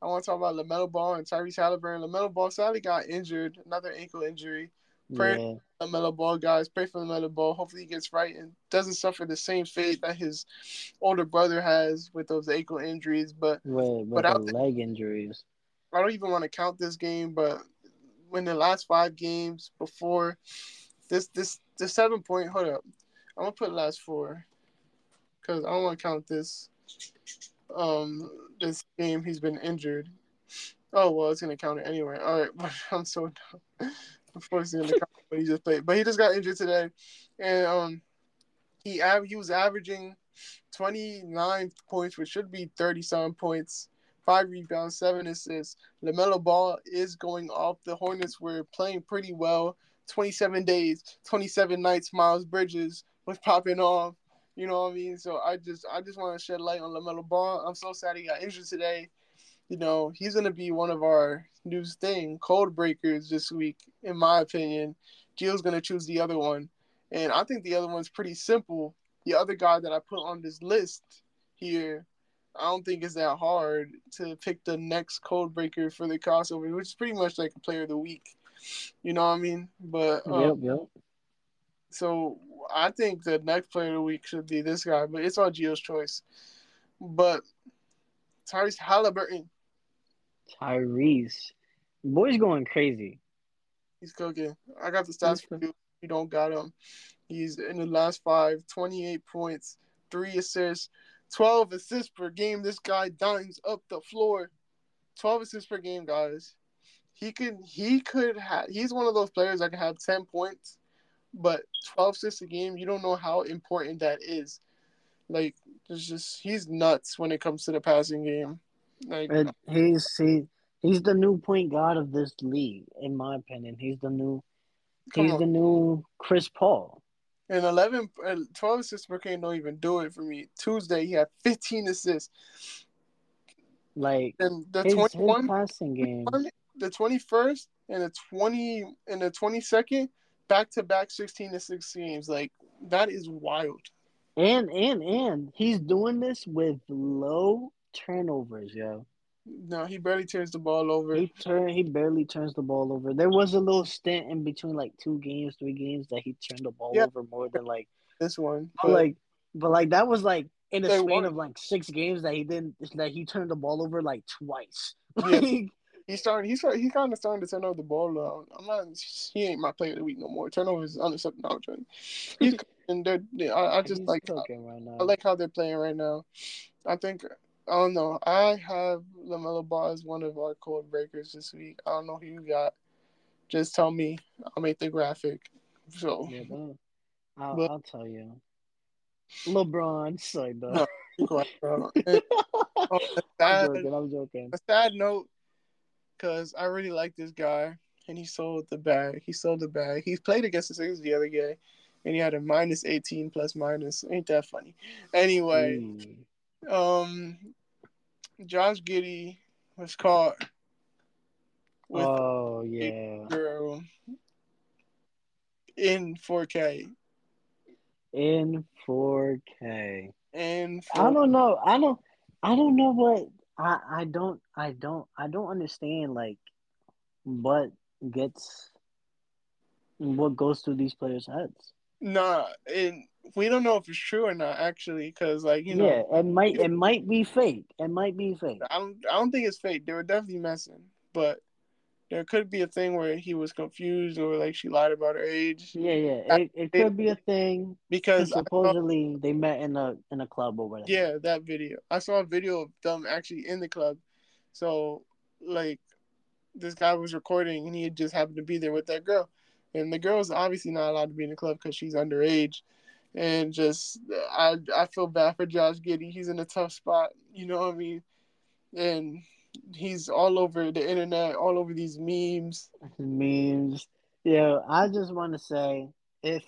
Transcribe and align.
I 0.00 0.06
want 0.06 0.24
to 0.24 0.30
talk 0.30 0.38
about 0.38 0.54
LaMelo 0.54 0.90
Ball 0.90 1.16
and 1.16 1.26
Tyrese 1.26 1.56
Halliburton. 1.56 2.00
LaMelo 2.00 2.32
Ball 2.32 2.50
sadly 2.50 2.80
got 2.80 3.10
injured, 3.10 3.58
another 3.66 3.92
ankle 3.92 4.22
injury. 4.22 4.70
Pray 5.14 5.38
yeah. 5.38 5.54
for 5.78 5.86
LaMelo 5.86 6.14
Ball, 6.14 6.38
guys. 6.38 6.68
Pray 6.68 6.86
for 6.86 7.00
LaMelo 7.00 7.32
Ball. 7.32 7.54
Hopefully 7.54 7.82
he 7.82 7.88
gets 7.88 8.12
right 8.12 8.36
and 8.36 8.52
doesn't 8.70 8.94
suffer 8.94 9.24
the 9.24 9.36
same 9.36 9.64
fate 9.64 10.00
that 10.02 10.16
his 10.16 10.44
older 11.00 11.24
brother 11.24 11.60
has 11.60 12.10
with 12.12 12.28
those 12.28 12.48
ankle 12.48 12.78
injuries. 12.78 13.32
But 13.32 13.60
with 13.64 14.24
the 14.46 14.52
leg 14.52 14.78
injuries. 14.78 15.44
I 15.92 16.00
don't 16.00 16.12
even 16.12 16.30
want 16.30 16.42
to 16.42 16.50
count 16.50 16.78
this 16.78 16.96
game, 16.96 17.32
but 17.32 17.62
when 18.28 18.44
the 18.44 18.54
last 18.54 18.86
five 18.86 19.16
games 19.16 19.70
before 19.78 20.36
this 21.08 21.28
this 21.28 21.60
the 21.78 21.88
seven 21.88 22.22
point 22.22 22.50
hold 22.50 22.68
up. 22.68 22.84
I'm 23.36 23.44
gonna 23.44 23.52
put 23.52 23.72
last 23.72 24.00
four 24.02 24.44
because 25.40 25.64
I 25.64 25.70
don't 25.70 25.84
want 25.84 25.98
to 25.98 26.02
count 26.02 26.26
this. 26.26 26.68
Um 27.74 28.30
this 28.60 28.84
game 28.98 29.24
he's 29.24 29.40
been 29.40 29.58
injured. 29.58 30.08
Oh 30.92 31.10
well, 31.10 31.30
it's 31.30 31.40
gonna 31.40 31.56
count 31.56 31.80
it 31.80 31.86
anyway. 31.86 32.18
All 32.18 32.40
right, 32.40 32.50
but 32.56 32.72
I'm 32.92 33.04
so 33.04 33.30
dumb. 33.80 33.92
It's 34.52 34.72
gonna 34.72 34.88
count 34.88 35.02
what 35.28 35.40
he 35.40 35.46
just 35.46 35.64
played, 35.64 35.84
but 35.86 35.96
he 35.96 36.04
just 36.04 36.18
got 36.18 36.34
injured 36.34 36.56
today, 36.56 36.90
and 37.38 37.66
um, 37.66 38.02
he 38.84 39.02
av- 39.02 39.24
he 39.24 39.36
was 39.36 39.50
averaging 39.50 40.16
29 40.76 41.72
points, 41.88 42.18
which 42.18 42.28
should 42.28 42.50
be 42.50 42.70
37 42.76 43.34
points, 43.34 43.88
five 44.24 44.48
rebounds, 44.50 44.98
seven 44.98 45.26
assists. 45.26 45.76
LaMelo 46.04 46.42
Ball 46.42 46.78
is 46.86 47.16
going 47.16 47.48
off. 47.50 47.78
The 47.84 47.96
Hornets 47.96 48.40
were 48.40 48.64
playing 48.74 49.02
pretty 49.02 49.32
well. 49.32 49.76
27 50.08 50.64
days, 50.64 51.02
27 51.24 51.80
nights. 51.80 52.12
Miles 52.12 52.44
Bridges 52.44 53.04
was 53.26 53.38
popping 53.38 53.80
off. 53.80 54.14
You 54.56 54.66
know 54.66 54.84
what 54.84 54.92
I 54.92 54.94
mean? 54.94 55.18
So 55.18 55.38
I 55.38 55.56
just 55.56 55.86
I 55.92 56.00
just 56.00 56.18
want 56.18 56.38
to 56.38 56.44
shed 56.44 56.60
light 56.60 56.80
on 56.80 56.90
LaMelo 56.90 57.26
Ball. 57.26 57.64
I'm 57.66 57.74
so 57.74 57.92
sad 57.92 58.16
he 58.16 58.26
got 58.26 58.42
injured 58.42 58.66
today. 58.66 59.08
You 59.68 59.76
know, 59.76 60.10
he's 60.14 60.34
gonna 60.34 60.50
be 60.50 60.70
one 60.70 60.90
of 60.90 61.02
our 61.02 61.46
new 61.64 61.84
thing, 61.84 62.38
code 62.38 62.74
breakers 62.74 63.28
this 63.28 63.52
week, 63.52 63.76
in 64.02 64.16
my 64.16 64.40
opinion. 64.40 64.94
Gio's 65.38 65.62
gonna 65.62 65.80
choose 65.80 66.06
the 66.06 66.20
other 66.20 66.38
one. 66.38 66.68
And 67.10 67.32
I 67.32 67.44
think 67.44 67.62
the 67.64 67.74
other 67.74 67.88
one's 67.88 68.08
pretty 68.08 68.34
simple. 68.34 68.94
The 69.24 69.34
other 69.34 69.54
guy 69.54 69.80
that 69.80 69.92
I 69.92 69.98
put 69.98 70.18
on 70.18 70.42
this 70.42 70.62
list 70.62 71.02
here, 71.54 72.06
I 72.56 72.64
don't 72.64 72.84
think 72.84 73.02
it's 73.02 73.14
that 73.14 73.36
hard 73.36 73.92
to 74.12 74.36
pick 74.36 74.64
the 74.64 74.76
next 74.76 75.20
code 75.20 75.54
breaker 75.54 75.90
for 75.90 76.06
the 76.06 76.18
crossover, 76.18 76.74
which 76.74 76.88
is 76.88 76.94
pretty 76.94 77.14
much 77.14 77.38
like 77.38 77.52
a 77.56 77.60
player 77.60 77.82
of 77.82 77.88
the 77.88 77.96
week. 77.96 78.36
You 79.02 79.12
know 79.12 79.22
what 79.22 79.34
I 79.34 79.38
mean? 79.38 79.68
But 79.80 80.26
um, 80.26 80.42
yep, 80.42 80.56
yep. 80.60 80.78
So 81.90 82.38
I 82.74 82.90
think 82.90 83.22
the 83.22 83.38
next 83.38 83.70
player 83.70 83.88
of 83.88 83.94
the 83.94 84.02
week 84.02 84.26
should 84.26 84.46
be 84.46 84.62
this 84.62 84.84
guy, 84.84 85.06
but 85.06 85.24
it's 85.24 85.38
all 85.38 85.50
Gio's 85.50 85.80
choice. 85.80 86.22
But 87.00 87.42
Tyrese 88.50 88.78
Halliburton. 88.78 89.48
Tyrese. 90.60 91.52
Boy's 92.04 92.38
going 92.38 92.64
crazy. 92.64 93.20
He's 94.00 94.12
cooking. 94.12 94.56
I 94.82 94.90
got 94.90 95.06
the 95.06 95.12
stats 95.12 95.46
for 95.46 95.58
you. 95.60 95.74
You 96.02 96.08
don't 96.08 96.30
got 96.30 96.52
him. 96.52 96.72
He's 97.26 97.58
in 97.58 97.76
the 97.76 97.86
last 97.86 98.22
five, 98.22 98.62
28 98.72 99.26
points, 99.26 99.76
three 100.10 100.36
assists, 100.38 100.88
12 101.34 101.72
assists 101.72 102.10
per 102.10 102.30
game. 102.30 102.62
This 102.62 102.78
guy 102.78 103.08
dimes 103.08 103.60
up 103.68 103.82
the 103.90 104.00
floor. 104.00 104.50
12 105.20 105.42
assists 105.42 105.68
per 105.68 105.78
game, 105.78 106.04
guys. 106.06 106.54
He 107.14 107.32
could 107.32 107.58
he 107.64 108.00
could 108.00 108.38
have 108.38 108.66
he's 108.68 108.94
one 108.94 109.06
of 109.06 109.14
those 109.14 109.30
players 109.30 109.58
that 109.58 109.70
can 109.70 109.80
have 109.80 109.98
10 109.98 110.24
points 110.26 110.78
but 111.34 111.62
12 111.94 112.16
assists 112.16 112.42
a 112.42 112.46
game, 112.46 112.76
you 112.76 112.86
don't 112.86 113.02
know 113.02 113.16
how 113.16 113.42
important 113.42 114.00
that 114.00 114.18
is. 114.22 114.60
Like, 115.28 115.56
there's 115.88 116.06
just 116.06 116.40
he's 116.42 116.68
nuts 116.68 117.18
when 117.18 117.32
it 117.32 117.40
comes 117.40 117.64
to 117.64 117.72
the 117.72 117.80
passing 117.80 118.24
game. 118.24 118.60
Like, 119.06 119.30
he's 119.68 120.08
he, 120.16 120.46
he's 120.80 121.02
the 121.02 121.14
new 121.14 121.38
point 121.38 121.70
guard 121.70 121.96
of 121.96 122.12
this 122.12 122.34
league, 122.42 122.86
in 123.00 123.16
my 123.16 123.36
opinion. 123.36 123.76
He's 123.78 123.98
the 124.00 124.10
new 124.10 124.42
he's 125.14 125.32
on. 125.32 125.40
the 125.40 125.46
new 125.46 126.04
Chris 126.18 126.48
Paul. 126.48 127.02
And 127.50 127.64
11, 127.64 128.10
uh, 128.26 128.36
12 128.54 128.80
assists 128.80 129.06
per 129.06 129.18
game 129.18 129.40
don't 129.40 129.56
even 129.56 129.76
do 129.76 130.00
it 130.00 130.12
for 130.12 130.22
me. 130.22 130.48
Tuesday, 130.58 131.06
he 131.06 131.12
had 131.12 131.28
15 131.44 131.88
assists. 131.88 132.84
Like, 133.96 134.34
and 134.38 134.66
the 134.70 134.82
his, 134.82 134.94
21 134.94 135.40
his 135.40 135.48
passing 135.48 135.94
game, 135.94 136.26
the 136.76 136.90
21st 136.90 137.66
and 137.88 138.02
the 138.02 138.12
20 138.30 138.84
and 139.08 139.22
the 139.22 139.30
22nd, 139.30 140.08
back 140.48 140.70
to 140.70 140.82
back 140.82 141.10
16 141.10 141.52
to 141.52 141.60
6 141.60 141.94
games. 141.94 142.28
Like 142.28 142.52
that 142.88 143.10
is 143.10 143.28
wild. 143.28 143.80
And 144.36 144.70
and 144.70 145.02
and 145.02 145.52
he's 145.54 145.80
doing 145.80 146.20
this 146.20 146.46
with 146.46 146.78
low 146.88 147.72
turnovers, 148.06 148.72
yo. 148.74 149.06
No, 149.66 149.86
he 149.86 149.98
barely 149.98 150.26
turns 150.26 150.50
the 150.50 150.58
ball 150.58 150.90
over. 150.92 151.14
He 151.14 151.32
turn 151.40 151.68
he 151.68 151.82
barely 151.82 152.24
turns 152.24 152.54
the 152.54 152.62
ball 152.62 152.92
over. 152.92 153.14
There 153.14 153.30
was 153.30 153.54
a 153.54 153.60
little 153.60 153.84
stint 153.84 154.30
in 154.30 154.44
between 154.44 154.74
like 154.74 154.92
two 155.02 155.18
games, 155.20 155.56
three 155.58 155.72
games 155.72 156.08
that 156.08 156.20
he 156.20 156.36
turned 156.48 156.64
the 156.64 156.70
ball 156.70 156.92
yeah. 156.94 157.04
over 157.04 157.22
more 157.22 157.48
than 157.48 157.64
like 157.64 157.88
this 158.20 158.38
one. 158.38 158.70
But, 158.76 158.88
but 158.88 158.92
like 158.92 159.16
but 159.54 159.70
like 159.70 159.90
that 159.90 160.06
was 160.06 160.22
like 160.22 160.48
in 160.70 160.84
a 160.84 160.98
span 160.98 161.24
of 161.24 161.34
like 161.34 161.56
six 161.56 161.88
games 161.88 162.22
that 162.22 162.34
he 162.34 162.44
didn't 162.44 162.74
that 162.96 163.10
he 163.10 163.24
turned 163.24 163.50
the 163.50 163.56
ball 163.56 163.82
over 163.82 164.02
like 164.02 164.24
twice. 164.26 164.94
Yeah. 165.26 165.66
He's 166.08 166.20
starting. 166.20 166.48
He's 166.48 166.62
he 166.62 166.88
kind 166.88 167.12
of 167.12 167.18
starting 167.18 167.42
to 167.42 167.46
turn 167.46 167.66
over 167.66 167.74
the 167.74 167.82
ball. 167.82 168.46
I'm 168.58 168.64
not. 168.64 168.86
He 169.34 169.44
ain't 169.44 169.60
my 169.60 169.72
player 169.72 169.92
of 169.92 169.98
the 169.98 170.04
week 170.04 170.16
no 170.18 170.28
more. 170.28 170.48
Turnovers 170.48 170.92
is 170.92 170.98
unacceptable. 170.98 171.60
No, 171.68 171.76
he's 172.40 172.56
and 172.88 173.04
they're. 173.04 173.20
I, 173.54 173.76
I 173.76 173.82
just 173.82 174.00
he's 174.00 174.08
like. 174.08 174.22
Right 174.26 174.82
I 174.98 175.02
like 175.02 175.22
how 175.22 175.34
they're 175.34 175.48
playing 175.48 175.76
right 175.76 175.94
now. 175.94 176.24
I 176.86 176.96
think. 176.96 177.24
I 177.68 177.74
don't 177.74 177.94
know. 177.94 178.18
I 178.26 178.56
have 178.66 179.02
LaMelo 179.26 179.66
Ball 179.66 179.92
as 179.92 180.04
one 180.04 180.22
of 180.22 180.38
our 180.38 180.54
code 180.54 180.90
breakers 180.90 181.32
this 181.32 181.52
week. 181.52 181.78
I 181.86 181.90
don't 181.90 182.06
know 182.06 182.18
who 182.20 182.26
you 182.26 182.40
got. 182.40 182.74
Just 183.48 183.74
tell 183.74 183.90
me. 183.90 184.18
I'll 184.44 184.62
make 184.62 184.78
the 184.78 184.88
graphic. 184.88 185.40
So. 185.88 186.28
Yeah, 186.30 186.42
I'll, 187.38 187.56
but, 187.56 187.70
I'll 187.70 187.80
tell 187.80 188.06
you. 188.06 188.40
LeBron, 189.46 190.20
sorry, 190.20 190.54
no. 190.54 190.86
sad, 193.40 193.68
I'm 193.68 193.74
joking. 193.74 193.94
I'm 193.94 194.10
joking. 194.10 194.50
A 194.52 194.58
sad 194.70 194.92
note 194.94 195.28
because 196.16 196.54
I 196.58 196.64
really 196.64 196.90
like 196.90 197.14
this 197.16 197.32
guy, 197.32 197.76
and 198.08 198.16
he 198.16 198.24
sold 198.24 198.66
the 198.70 198.78
bag. 198.78 199.22
He 199.24 199.32
sold 199.32 199.60
the 199.60 199.68
bag. 199.68 200.02
He 200.04 200.16
played 200.16 200.44
against 200.44 200.68
the 200.68 200.74
Sixers 200.74 201.00
the 201.00 201.14
other 201.14 201.28
day, 201.28 201.56
and 202.04 202.14
he 202.14 202.20
had 202.20 202.34
a 202.34 202.40
minus 202.40 202.84
eighteen 202.84 203.30
plus 203.30 203.54
minus. 203.54 204.04
Ain't 204.10 204.26
that 204.28 204.46
funny? 204.46 204.74
Anyway, 205.12 205.78
mm. 205.80 206.16
Um, 206.66 207.38
Josh 208.44 208.82
Giddey 208.82 209.38
was 209.76 209.96
caught. 209.96 210.36
oh 211.90 212.62
yeah. 212.62 213.24
Girl 213.28 213.82
in 215.78 216.16
4K. 216.16 216.88
In 218.12 218.64
4K. 218.86 220.12
And 220.34 220.82
I 220.94 221.12
don't 221.12 221.30
know. 221.30 221.58
I 221.64 221.78
don't. 221.78 221.98
I 222.42 222.54
don't 222.54 222.76
know 222.76 222.92
what. 222.92 223.28
I. 223.58 224.00
I 224.00 224.04
don't. 224.04 224.40
I 224.56 224.72
don't. 224.72 225.06
I 225.16 225.28
don't 225.28 225.48
understand. 225.48 226.14
Like, 226.14 226.38
what 227.24 227.70
gets. 228.10 228.70
What 229.98 230.36
goes 230.36 230.60
through 230.60 230.76
these 230.76 230.94
players' 230.94 231.26
heads? 231.26 231.72
Nah, 232.00 232.46
and 232.72 233.04
we 233.34 233.48
don't 233.48 233.62
know 233.62 233.76
if 233.76 233.88
it's 233.88 233.98
true 233.98 234.26
or 234.26 234.34
not. 234.34 234.58
Actually, 234.58 235.08
because 235.08 235.44
like 235.44 235.66
you 235.66 235.74
know, 235.74 235.86
yeah, 235.86 236.18
it 236.18 236.26
might. 236.26 236.58
It 236.58 236.70
might 236.70 237.08
be 237.08 237.24
fake. 237.24 237.66
It 237.78 237.90
might 237.90 238.16
be 238.16 238.34
fake. 238.34 238.60
I 238.70 238.78
don't. 238.78 238.96
I 239.10 239.14
don't 239.14 239.30
think 239.30 239.46
it's 239.46 239.58
fake. 239.58 239.86
They 239.86 239.92
were 239.92 240.02
definitely 240.02 240.40
messing, 240.40 240.82
but 241.12 241.40
there 242.10 242.24
could 242.24 242.50
be 242.50 242.62
a 242.62 242.66
thing 242.66 242.94
where 242.94 243.16
he 243.16 243.34
was 243.34 243.52
confused 243.52 244.18
or 244.18 244.36
like 244.36 244.54
she 244.54 244.68
lied 244.68 244.92
about 244.92 245.16
her 245.16 245.22
age. 245.22 245.72
Yeah, 245.74 245.92
yeah, 245.92 246.36
it, 246.36 246.50
it 246.54 246.72
could 246.72 246.96
be 246.96 247.08
a 247.08 247.14
thing 247.14 247.76
because 247.90 248.30
supposedly 248.30 249.16
they 249.20 249.32
met 249.32 249.60
in 249.60 249.76
a 249.76 249.96
in 250.10 250.20
a 250.20 250.26
club 250.26 250.58
or 250.58 250.68
whatever. 250.68 250.90
Yeah, 250.90 251.18
that 251.22 251.42
video. 251.42 251.78
I 251.90 251.98
saw 251.98 252.20
a 252.20 252.24
video 252.24 252.62
of 252.62 252.70
them 252.82 253.04
actually 253.08 253.46
in 253.46 253.60
the 253.60 253.68
club. 253.68 253.98
So 254.52 255.02
like 255.40 255.80
this 256.54 256.74
guy 256.74 256.94
was 256.94 257.14
recording 257.14 257.66
and 257.66 257.76
he 257.76 257.84
had 257.84 257.96
just 257.96 258.14
happened 258.14 258.36
to 258.36 258.42
be 258.42 258.58
there 258.58 258.72
with 258.72 258.86
that 258.86 259.04
girl, 259.04 259.28
and 259.74 259.92
the 259.92 259.98
girl's 259.98 260.30
obviously 260.30 260.70
not 260.70 260.90
allowed 260.90 261.10
to 261.10 261.14
be 261.14 261.24
in 261.24 261.30
the 261.30 261.36
club 261.36 261.58
because 261.62 261.76
she's 261.76 261.94
underage. 261.94 262.62
And 263.18 263.52
just 263.52 263.98
I 264.30 264.56
I 264.74 264.86
feel 264.86 265.08
bad 265.08 265.36
for 265.36 265.44
Josh 265.44 265.76
Giddey. 265.80 266.12
He's 266.12 266.28
in 266.28 266.38
a 266.38 266.44
tough 266.44 266.72
spot. 266.72 267.10
You 267.32 267.46
know 267.46 267.58
what 267.58 267.74
I 267.74 267.76
mean? 267.76 268.02
And 268.76 269.18
he's 269.74 270.08
all 270.08 270.38
over 270.38 270.70
the 270.70 270.88
internet, 270.88 271.34
all 271.34 271.58
over 271.58 271.74
these 271.74 271.98
memes. 271.98 272.70
Memes. 272.98 273.88
Yeah, 274.22 274.58
I 274.68 274.86
just 274.86 275.12
want 275.12 275.32
to 275.32 275.38
say 275.40 275.88
if 276.22 276.44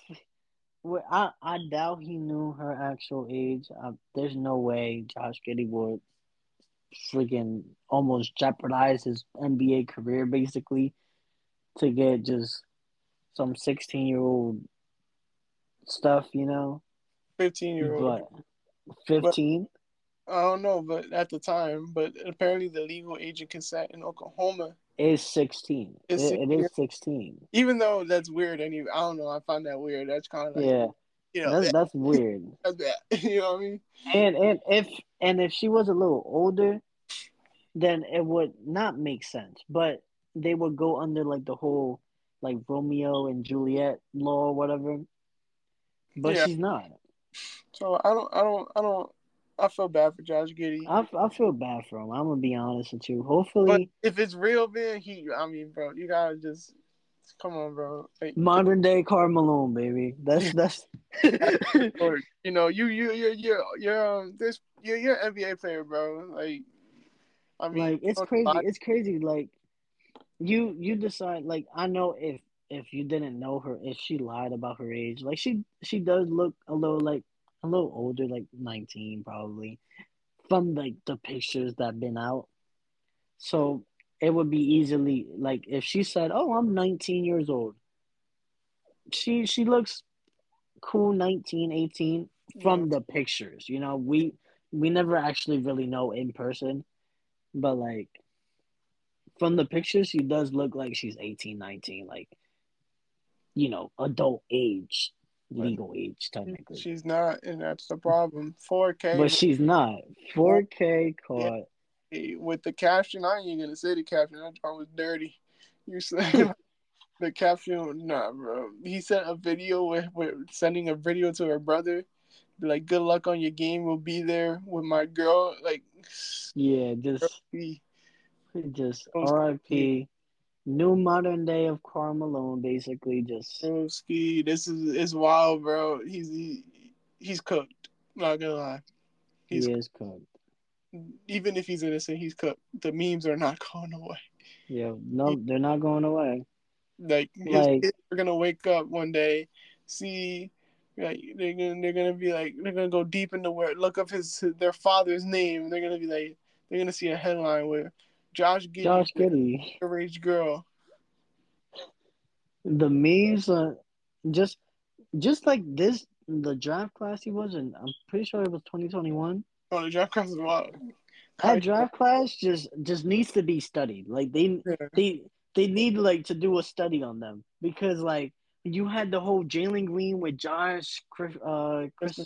well, 0.84 1.04
I 1.10 1.30
I 1.42 1.58
doubt 1.68 2.04
he 2.04 2.16
knew 2.16 2.52
her 2.52 2.72
actual 2.72 3.26
age. 3.28 3.68
Uh, 3.82 3.92
there's 4.14 4.36
no 4.36 4.58
way 4.58 5.04
Josh 5.08 5.40
Giddey 5.46 5.68
would 5.68 6.00
freaking 7.12 7.62
almost 7.88 8.36
jeopardize 8.36 9.04
his 9.04 9.24
NBA 9.36 9.88
career 9.88 10.26
basically 10.26 10.92
to 11.78 11.90
get 11.90 12.24
just 12.24 12.62
some 13.34 13.56
16 13.56 14.06
year 14.06 14.18
old 14.18 14.60
stuff, 15.86 16.26
you 16.32 16.46
know. 16.46 16.82
15 17.38 17.76
year 17.76 17.94
old. 17.94 18.26
15? 19.06 19.66
I 20.28 20.42
don't 20.42 20.62
know, 20.62 20.80
but 20.80 21.12
at 21.12 21.28
the 21.28 21.38
time, 21.38 21.86
but 21.92 22.12
apparently 22.24 22.68
the 22.68 22.82
legal 22.82 23.16
age 23.18 23.40
of 23.40 23.48
consent 23.48 23.90
in 23.92 24.02
Oklahoma 24.04 24.76
is 24.96 25.22
16. 25.22 25.96
Is 26.08 26.30
it, 26.30 26.40
it 26.40 26.52
is 26.52 26.70
16. 26.76 27.48
Even 27.52 27.78
though 27.78 28.04
that's 28.04 28.30
weird, 28.30 28.60
and 28.60 28.88
I 28.94 29.00
don't 29.00 29.16
know, 29.16 29.28
I 29.28 29.40
find 29.46 29.66
that 29.66 29.80
weird. 29.80 30.08
That's 30.08 30.28
kind 30.28 30.48
of 30.48 30.56
like, 30.56 30.66
yeah, 30.66 30.86
you 31.32 31.42
know, 31.42 31.60
that's, 31.60 31.72
that's 31.72 31.90
weird. 31.94 32.44
That's 32.64 32.76
bad. 32.76 32.94
You 33.22 33.40
know 33.40 33.52
what 33.52 33.58
I 33.58 33.60
mean? 33.60 33.80
And 34.14 34.36
and 34.36 34.60
if 34.68 34.88
and 35.20 35.40
if 35.40 35.52
she 35.52 35.68
was 35.68 35.88
a 35.88 35.94
little 35.94 36.22
older, 36.24 36.80
then 37.74 38.04
it 38.04 38.24
would 38.24 38.52
not 38.64 38.98
make 38.98 39.24
sense. 39.24 39.60
But 39.68 40.02
they 40.34 40.54
would 40.54 40.76
go 40.76 41.00
under 41.00 41.24
like 41.24 41.44
the 41.44 41.56
whole 41.56 42.00
like 42.42 42.58
Romeo 42.68 43.26
and 43.26 43.44
Juliet 43.44 43.98
law 44.14 44.48
or 44.48 44.54
whatever. 44.54 44.98
But 46.16 46.36
yeah. 46.36 46.46
she's 46.46 46.58
not. 46.58 46.90
So 47.72 48.00
I 48.02 48.11
don't, 48.11 48.28
I 48.34 48.42
don't, 48.42 48.68
I 48.76 48.80
don't. 48.82 49.11
I 49.58 49.68
feel 49.68 49.88
bad 49.88 50.14
for 50.16 50.22
Josh 50.22 50.48
Giddey. 50.50 50.86
I, 50.88 51.06
I 51.18 51.28
feel 51.28 51.52
bad 51.52 51.86
for 51.86 52.00
him. 52.00 52.11
I'm 52.11 52.24
gonna 52.28 52.40
be 52.40 52.54
honest 52.54 52.92
with 52.94 53.08
you. 53.08 53.22
Hopefully, 53.22 53.90
but 54.02 54.08
if 54.08 54.18
it's 54.18 54.34
real, 54.34 54.68
man, 54.68 55.00
he. 55.00 55.26
I 55.36 55.46
mean, 55.46 55.70
bro, 55.70 55.92
you 55.92 56.08
gotta 56.08 56.36
just 56.36 56.72
come 57.40 57.56
on, 57.56 57.74
bro. 57.74 58.08
Like, 58.20 58.36
Modern 58.36 58.80
day 58.80 59.02
Karl 59.02 59.28
Malone, 59.28 59.74
baby. 59.74 60.14
That's 60.22 60.52
that's. 60.54 60.86
you 61.22 62.50
know, 62.50 62.68
you 62.68 62.86
you 62.86 63.12
you 63.12 63.34
you're 63.36 63.64
you're 63.78 64.06
um 64.06 64.34
this 64.38 64.61
you're 64.82 64.96
you're 64.96 65.16
an 65.16 65.34
NBA 65.34 65.61
player, 65.61 65.84
bro. 65.84 66.26
Like, 66.30 66.62
I 67.58 67.68
mean, 67.68 67.92
like 67.92 68.00
it's 68.02 68.20
crazy. 68.20 68.50
It's 68.62 68.78
crazy. 68.78 69.18
Like, 69.18 69.50
you 70.38 70.74
you 70.78 70.96
decide. 70.96 71.44
Like, 71.44 71.66
I 71.74 71.86
know 71.86 72.16
if 72.18 72.40
if 72.70 72.92
you 72.92 73.04
didn't 73.04 73.38
know 73.38 73.58
her, 73.58 73.78
if 73.82 73.98
she 73.98 74.16
lied 74.16 74.52
about 74.52 74.78
her 74.78 74.92
age, 74.92 75.22
like 75.22 75.38
she 75.38 75.64
she 75.82 75.98
does 75.98 76.28
look 76.30 76.54
a 76.68 76.74
little 76.74 77.00
like 77.00 77.24
a 77.62 77.66
little 77.66 77.92
older, 77.94 78.26
like 78.26 78.44
19 78.58 79.24
probably, 79.24 79.78
from 80.48 80.74
like 80.74 80.94
the 81.04 81.16
pictures 81.16 81.74
that 81.78 82.00
been 82.00 82.16
out. 82.16 82.48
So 83.38 83.84
it 84.20 84.32
would 84.32 84.50
be 84.50 84.76
easily 84.76 85.26
like 85.36 85.64
if 85.66 85.84
she 85.84 86.04
said, 86.04 86.30
"Oh, 86.32 86.54
I'm 86.54 86.74
19 86.74 87.24
years 87.24 87.50
old." 87.50 87.74
She 89.12 89.46
she 89.46 89.64
looks 89.64 90.02
cool 90.80 91.12
19, 91.12 91.72
18 91.72 92.30
from 92.62 92.88
the 92.88 93.00
pictures. 93.00 93.68
You 93.68 93.80
know, 93.80 93.96
we 93.96 94.34
we 94.72 94.90
never 94.90 95.16
actually 95.16 95.58
really 95.58 95.86
know 95.86 96.12
in 96.12 96.32
person, 96.32 96.84
but 97.52 97.74
like 97.74 98.08
from 99.40 99.56
the 99.56 99.64
pictures 99.64 100.08
she 100.08 100.18
does 100.18 100.52
look 100.52 100.74
like 100.74 100.94
she's 100.94 101.16
18, 101.18 101.58
19 101.58 102.06
like 102.06 102.28
you 103.55 103.68
know, 103.68 103.90
adult 103.98 104.42
age 104.51 105.12
legal 105.51 105.92
age 105.96 106.30
technically. 106.32 106.78
She's 106.78 107.05
not, 107.05 107.42
and 107.42 107.61
that's 107.61 107.86
the 107.86 107.96
problem. 107.96 108.55
4K, 108.70 109.18
but 109.18 109.30
she's 109.30 109.59
not. 109.59 110.01
4K 110.34 111.16
caught 111.26 111.66
yeah. 112.11 112.36
with 112.38 112.62
the 112.62 112.72
caption. 112.72 113.24
I 113.24 113.38
ain't 113.44 113.61
gonna 113.61 113.76
say 113.76 113.94
the 113.94 114.03
caption. 114.03 114.38
That 114.38 114.55
joint 114.62 114.78
was 114.78 114.88
dirty. 114.94 115.36
You 115.86 116.01
said 116.01 116.55
the 117.20 117.32
caption, 117.32 118.07
nah, 118.07 118.32
bro. 118.32 118.68
He 118.84 119.01
sent 119.01 119.28
a 119.28 119.34
video 119.34 119.84
with, 119.84 120.07
with 120.14 120.34
sending 120.51 120.88
a 120.88 120.94
video 120.94 121.32
to 121.32 121.46
her 121.46 121.59
brother. 121.59 122.05
Like, 122.62 122.86
good 122.86 123.03
luck 123.03 123.26
on 123.26 123.40
your 123.40 123.51
game. 123.51 123.84
We'll 123.84 123.96
be 123.96 124.22
there 124.22 124.61
with 124.66 124.84
my 124.84 125.07
girl. 125.07 125.57
Like, 125.62 125.82
yeah, 126.55 126.94
just, 127.01 127.42
just 128.72 129.09
RIP 129.14 130.09
new 130.70 130.96
modern 130.96 131.44
day 131.44 131.66
of 131.66 131.82
Karl 131.82 132.14
Malone, 132.14 132.60
basically 132.60 133.22
just. 133.22 133.64
Ski, 133.88 134.42
this 134.42 134.68
is 134.68 134.94
it's 134.94 135.14
wild, 135.14 135.62
bro. 135.62 136.00
He's 136.06 136.28
he, 136.28 136.64
he's 137.18 137.40
cooked. 137.40 137.88
Not 138.16 138.40
gonna 138.40 138.54
lie, 138.54 138.82
he's 139.46 139.66
he 139.66 139.72
is 139.72 139.88
cooked. 139.92 140.22
Even 141.28 141.57
if 141.57 141.66
he's 141.66 141.82
innocent, 141.82 142.18
he's 142.18 142.34
cooked. 142.34 142.61
The 142.80 142.92
memes 142.92 143.26
are 143.26 143.36
not 143.36 143.58
going 143.72 143.92
away. 143.92 144.18
Yeah, 144.68 144.92
no, 145.04 145.36
they're 145.45 145.58
not 145.58 145.80
going 145.80 146.04
away. 146.04 146.45
Like, 146.99 147.30
like 147.36 147.82
kids 147.82 147.92
are 148.12 148.16
gonna 148.16 148.36
wake 148.36 148.66
up 148.66 148.86
one 148.86 149.11
day, 149.12 149.49
see, 149.86 150.50
like 150.96 151.20
they're 151.36 151.54
gonna 151.54 151.80
they're 151.80 151.92
gonna 151.92 152.12
be 152.12 152.32
like 152.32 152.54
they're 152.62 152.72
gonna 152.72 152.88
go 152.88 153.04
deep 153.04 153.32
into 153.32 153.50
where 153.50 153.74
look 153.74 153.99
up 153.99 154.11
his 154.11 154.45
their 154.58 154.72
father's 154.72 155.24
name. 155.24 155.70
They're 155.70 155.80
gonna 155.80 155.99
be 155.99 156.07
like 156.07 156.36
they're 156.68 156.78
gonna 156.78 156.92
see 156.92 157.08
a 157.08 157.16
headline 157.16 157.68
where 157.68 157.92
Josh 158.34 158.66
Giddey. 158.68 158.82
Josh 158.82 159.08
Giddey. 159.16 159.78
Underage 159.82 160.20
girl. 160.20 160.64
The 162.64 162.90
memes 162.90 163.48
are 163.48 163.76
just 164.30 164.58
just 165.18 165.46
like 165.46 165.62
this 165.64 166.07
the 166.28 166.54
draft 166.54 166.94
class 166.94 167.22
he 167.22 167.30
was 167.30 167.54
in, 167.54 167.74
I'm 167.80 167.92
pretty 168.08 168.24
sure 168.24 168.42
it 168.42 168.50
was 168.50 168.62
twenty 168.64 168.88
twenty 168.88 169.12
one. 169.12 169.44
Oh 169.72 169.82
the 169.82 169.90
draft 169.90 170.12
class 170.12 170.28
is 170.28 170.36
wild. 170.36 170.76
That 171.42 171.62
draft 171.62 171.94
class 171.94 172.34
just 172.34 172.68
just 172.82 173.04
needs 173.04 173.32
to 173.32 173.42
be 173.42 173.61
studied. 173.61 174.08
Like 174.08 174.32
they 174.32 174.61
yeah. 174.66 174.86
they 174.94 175.22
they 175.54 175.66
need 175.66 175.96
like 175.96 176.26
to 176.26 176.34
do 176.34 176.58
a 176.58 176.62
study 176.62 177.02
on 177.02 177.18
them 177.18 177.44
because 177.62 178.00
like 178.00 178.32
you 178.64 178.86
had 178.86 179.11
the 179.11 179.20
whole 179.20 179.42
Jalen 179.42 179.86
Green 179.86 180.20
with 180.20 180.36
Josh, 180.36 181.02
Chris, 181.08 181.34
uh, 181.36 181.86
Chris, 181.96 182.20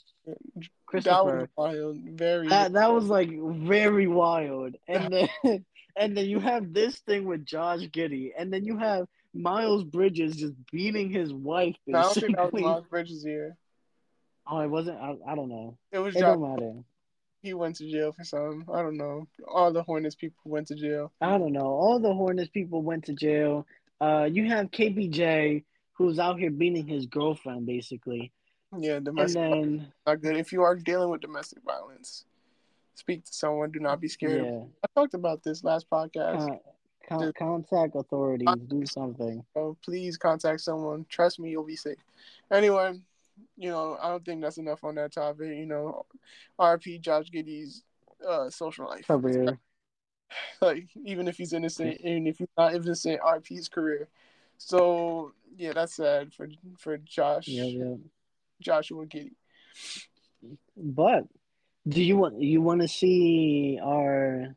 Christopher. 0.86 1.14
That 1.14 1.24
was 1.24 1.48
wild. 1.56 1.98
Very. 2.05 2.48
That, 2.48 2.72
that 2.72 2.93
was 2.93 3.05
like 3.06 3.31
very 3.31 4.09
wild, 4.09 4.74
and 4.89 5.12
then 5.44 5.64
and 5.97 6.16
then 6.16 6.27
you 6.27 6.41
have 6.41 6.73
this 6.73 6.99
thing 7.01 7.25
with 7.25 7.45
Josh 7.45 7.81
Giddey, 7.81 8.33
and 8.37 8.53
then 8.53 8.65
you 8.65 8.79
have 8.79 9.07
Miles 9.33 9.85
Bridges 9.85 10.37
just 10.37 10.55
beating 10.71 11.11
his 11.11 11.33
wife. 11.33 11.77
No, 11.87 11.99
I 11.99 12.03
don't 12.03 12.15
think 12.15 12.37
that 12.37 12.53
was 12.53 12.62
Miles 12.62 12.87
Bridges 12.89 13.23
here. 13.23 13.57
Oh, 14.47 14.61
it 14.61 14.69
wasn't. 14.69 14.99
I, 14.99 15.16
I 15.27 15.35
don't 15.35 15.49
know. 15.49 15.77
It 15.93 15.99
was. 15.99 16.15
It 16.15 16.21
Josh. 16.21 16.37
don't 16.37 16.51
matter. 16.51 16.73
He 17.43 17.53
went 17.53 17.77
to 17.77 17.91
jail 17.91 18.12
for 18.12 18.25
something. 18.25 18.65
I 18.73 18.83
don't 18.83 18.97
know. 18.97 19.29
All 19.47 19.71
the 19.73 19.83
Hornets 19.83 20.15
people 20.15 20.41
went 20.45 20.69
to 20.69 20.75
jail. 20.75 21.12
I 21.21 21.37
don't 21.37 21.53
know. 21.53 21.66
All 21.66 22.01
the 22.01 22.15
Hornets 22.15 22.51
people 22.51 22.83
went 22.83 23.05
to 23.05 23.12
jail. 23.12 23.66
Uh, 24.01 24.29
you 24.31 24.49
have 24.49 24.71
KPJ 24.71 25.62
who's 25.93 26.19
out 26.19 26.39
here 26.39 26.51
beating 26.51 26.87
his 26.87 27.07
girlfriend, 27.07 27.66
basically. 27.66 28.33
Yeah, 28.77 28.99
domestic. 28.99 29.37
And 29.37 29.53
then, 29.53 29.93
not 30.07 30.21
good. 30.21 30.37
If 30.37 30.53
you 30.53 30.62
are 30.62 30.75
dealing 30.75 31.11
with 31.11 31.21
domestic 31.21 31.62
violence, 31.65 32.25
speak 32.95 33.25
to 33.25 33.33
someone. 33.33 33.71
Do 33.71 33.81
not 33.81 34.01
be 34.01 34.09
scared. 34.09 34.45
Yeah. 34.45 34.62
I 34.83 35.01
talked 35.01 35.15
about 35.15 35.43
this 35.43 35.65
last 35.65 35.89
podcast. 35.91 36.47
Con- 37.09 37.21
con- 37.21 37.33
contact 37.39 37.97
authorities. 37.97 38.49
do 38.69 38.85
something. 38.87 39.45
Oh, 39.55 39.77
please 39.85 40.16
contact 40.16 40.61
someone. 40.61 41.07
Trust 41.09 41.39
me, 41.39 41.51
you'll 41.51 41.65
be 41.65 41.77
safe. 41.77 41.99
Anyway, 42.51 43.01
you 43.57 43.71
know, 43.71 43.99
I 44.01 44.09
don't 44.09 44.25
think 44.25 44.43
that's 44.43 44.59
enough 44.59 44.85
on 44.85 44.95
that 44.97 45.12
topic. 45.12 45.49
You 45.49 45.66
know, 45.66 46.07
RP 46.59 47.01
Josh 47.01 47.31
Giddey's 47.31 47.83
uh, 48.27 48.51
social 48.51 48.87
life. 48.87 49.07
Career. 49.07 49.59
Like 50.61 50.89
even 51.05 51.29
if 51.29 51.37
he's 51.37 51.53
innocent, 51.53 52.01
even 52.01 52.27
if 52.27 52.39
he's 52.39 52.49
not 52.59 52.75
innocent, 52.75 53.21
RP's 53.21 53.69
career. 53.69 54.09
So 54.59 55.33
yeah, 55.57 55.75
that's 55.75 55.95
sad 55.95 56.33
for 56.33 56.49
for 56.79 56.97
Josh. 56.99 57.47
Yeah, 57.47 57.65
yeah. 57.65 57.95
Joshua 58.61 59.07
Giddy. 59.07 59.37
But 60.77 61.25
do 61.86 62.02
you 62.02 62.16
want 62.16 62.40
you 62.40 62.62
want 62.62 62.81
to 62.81 62.89
see 62.89 63.78
our 63.82 64.56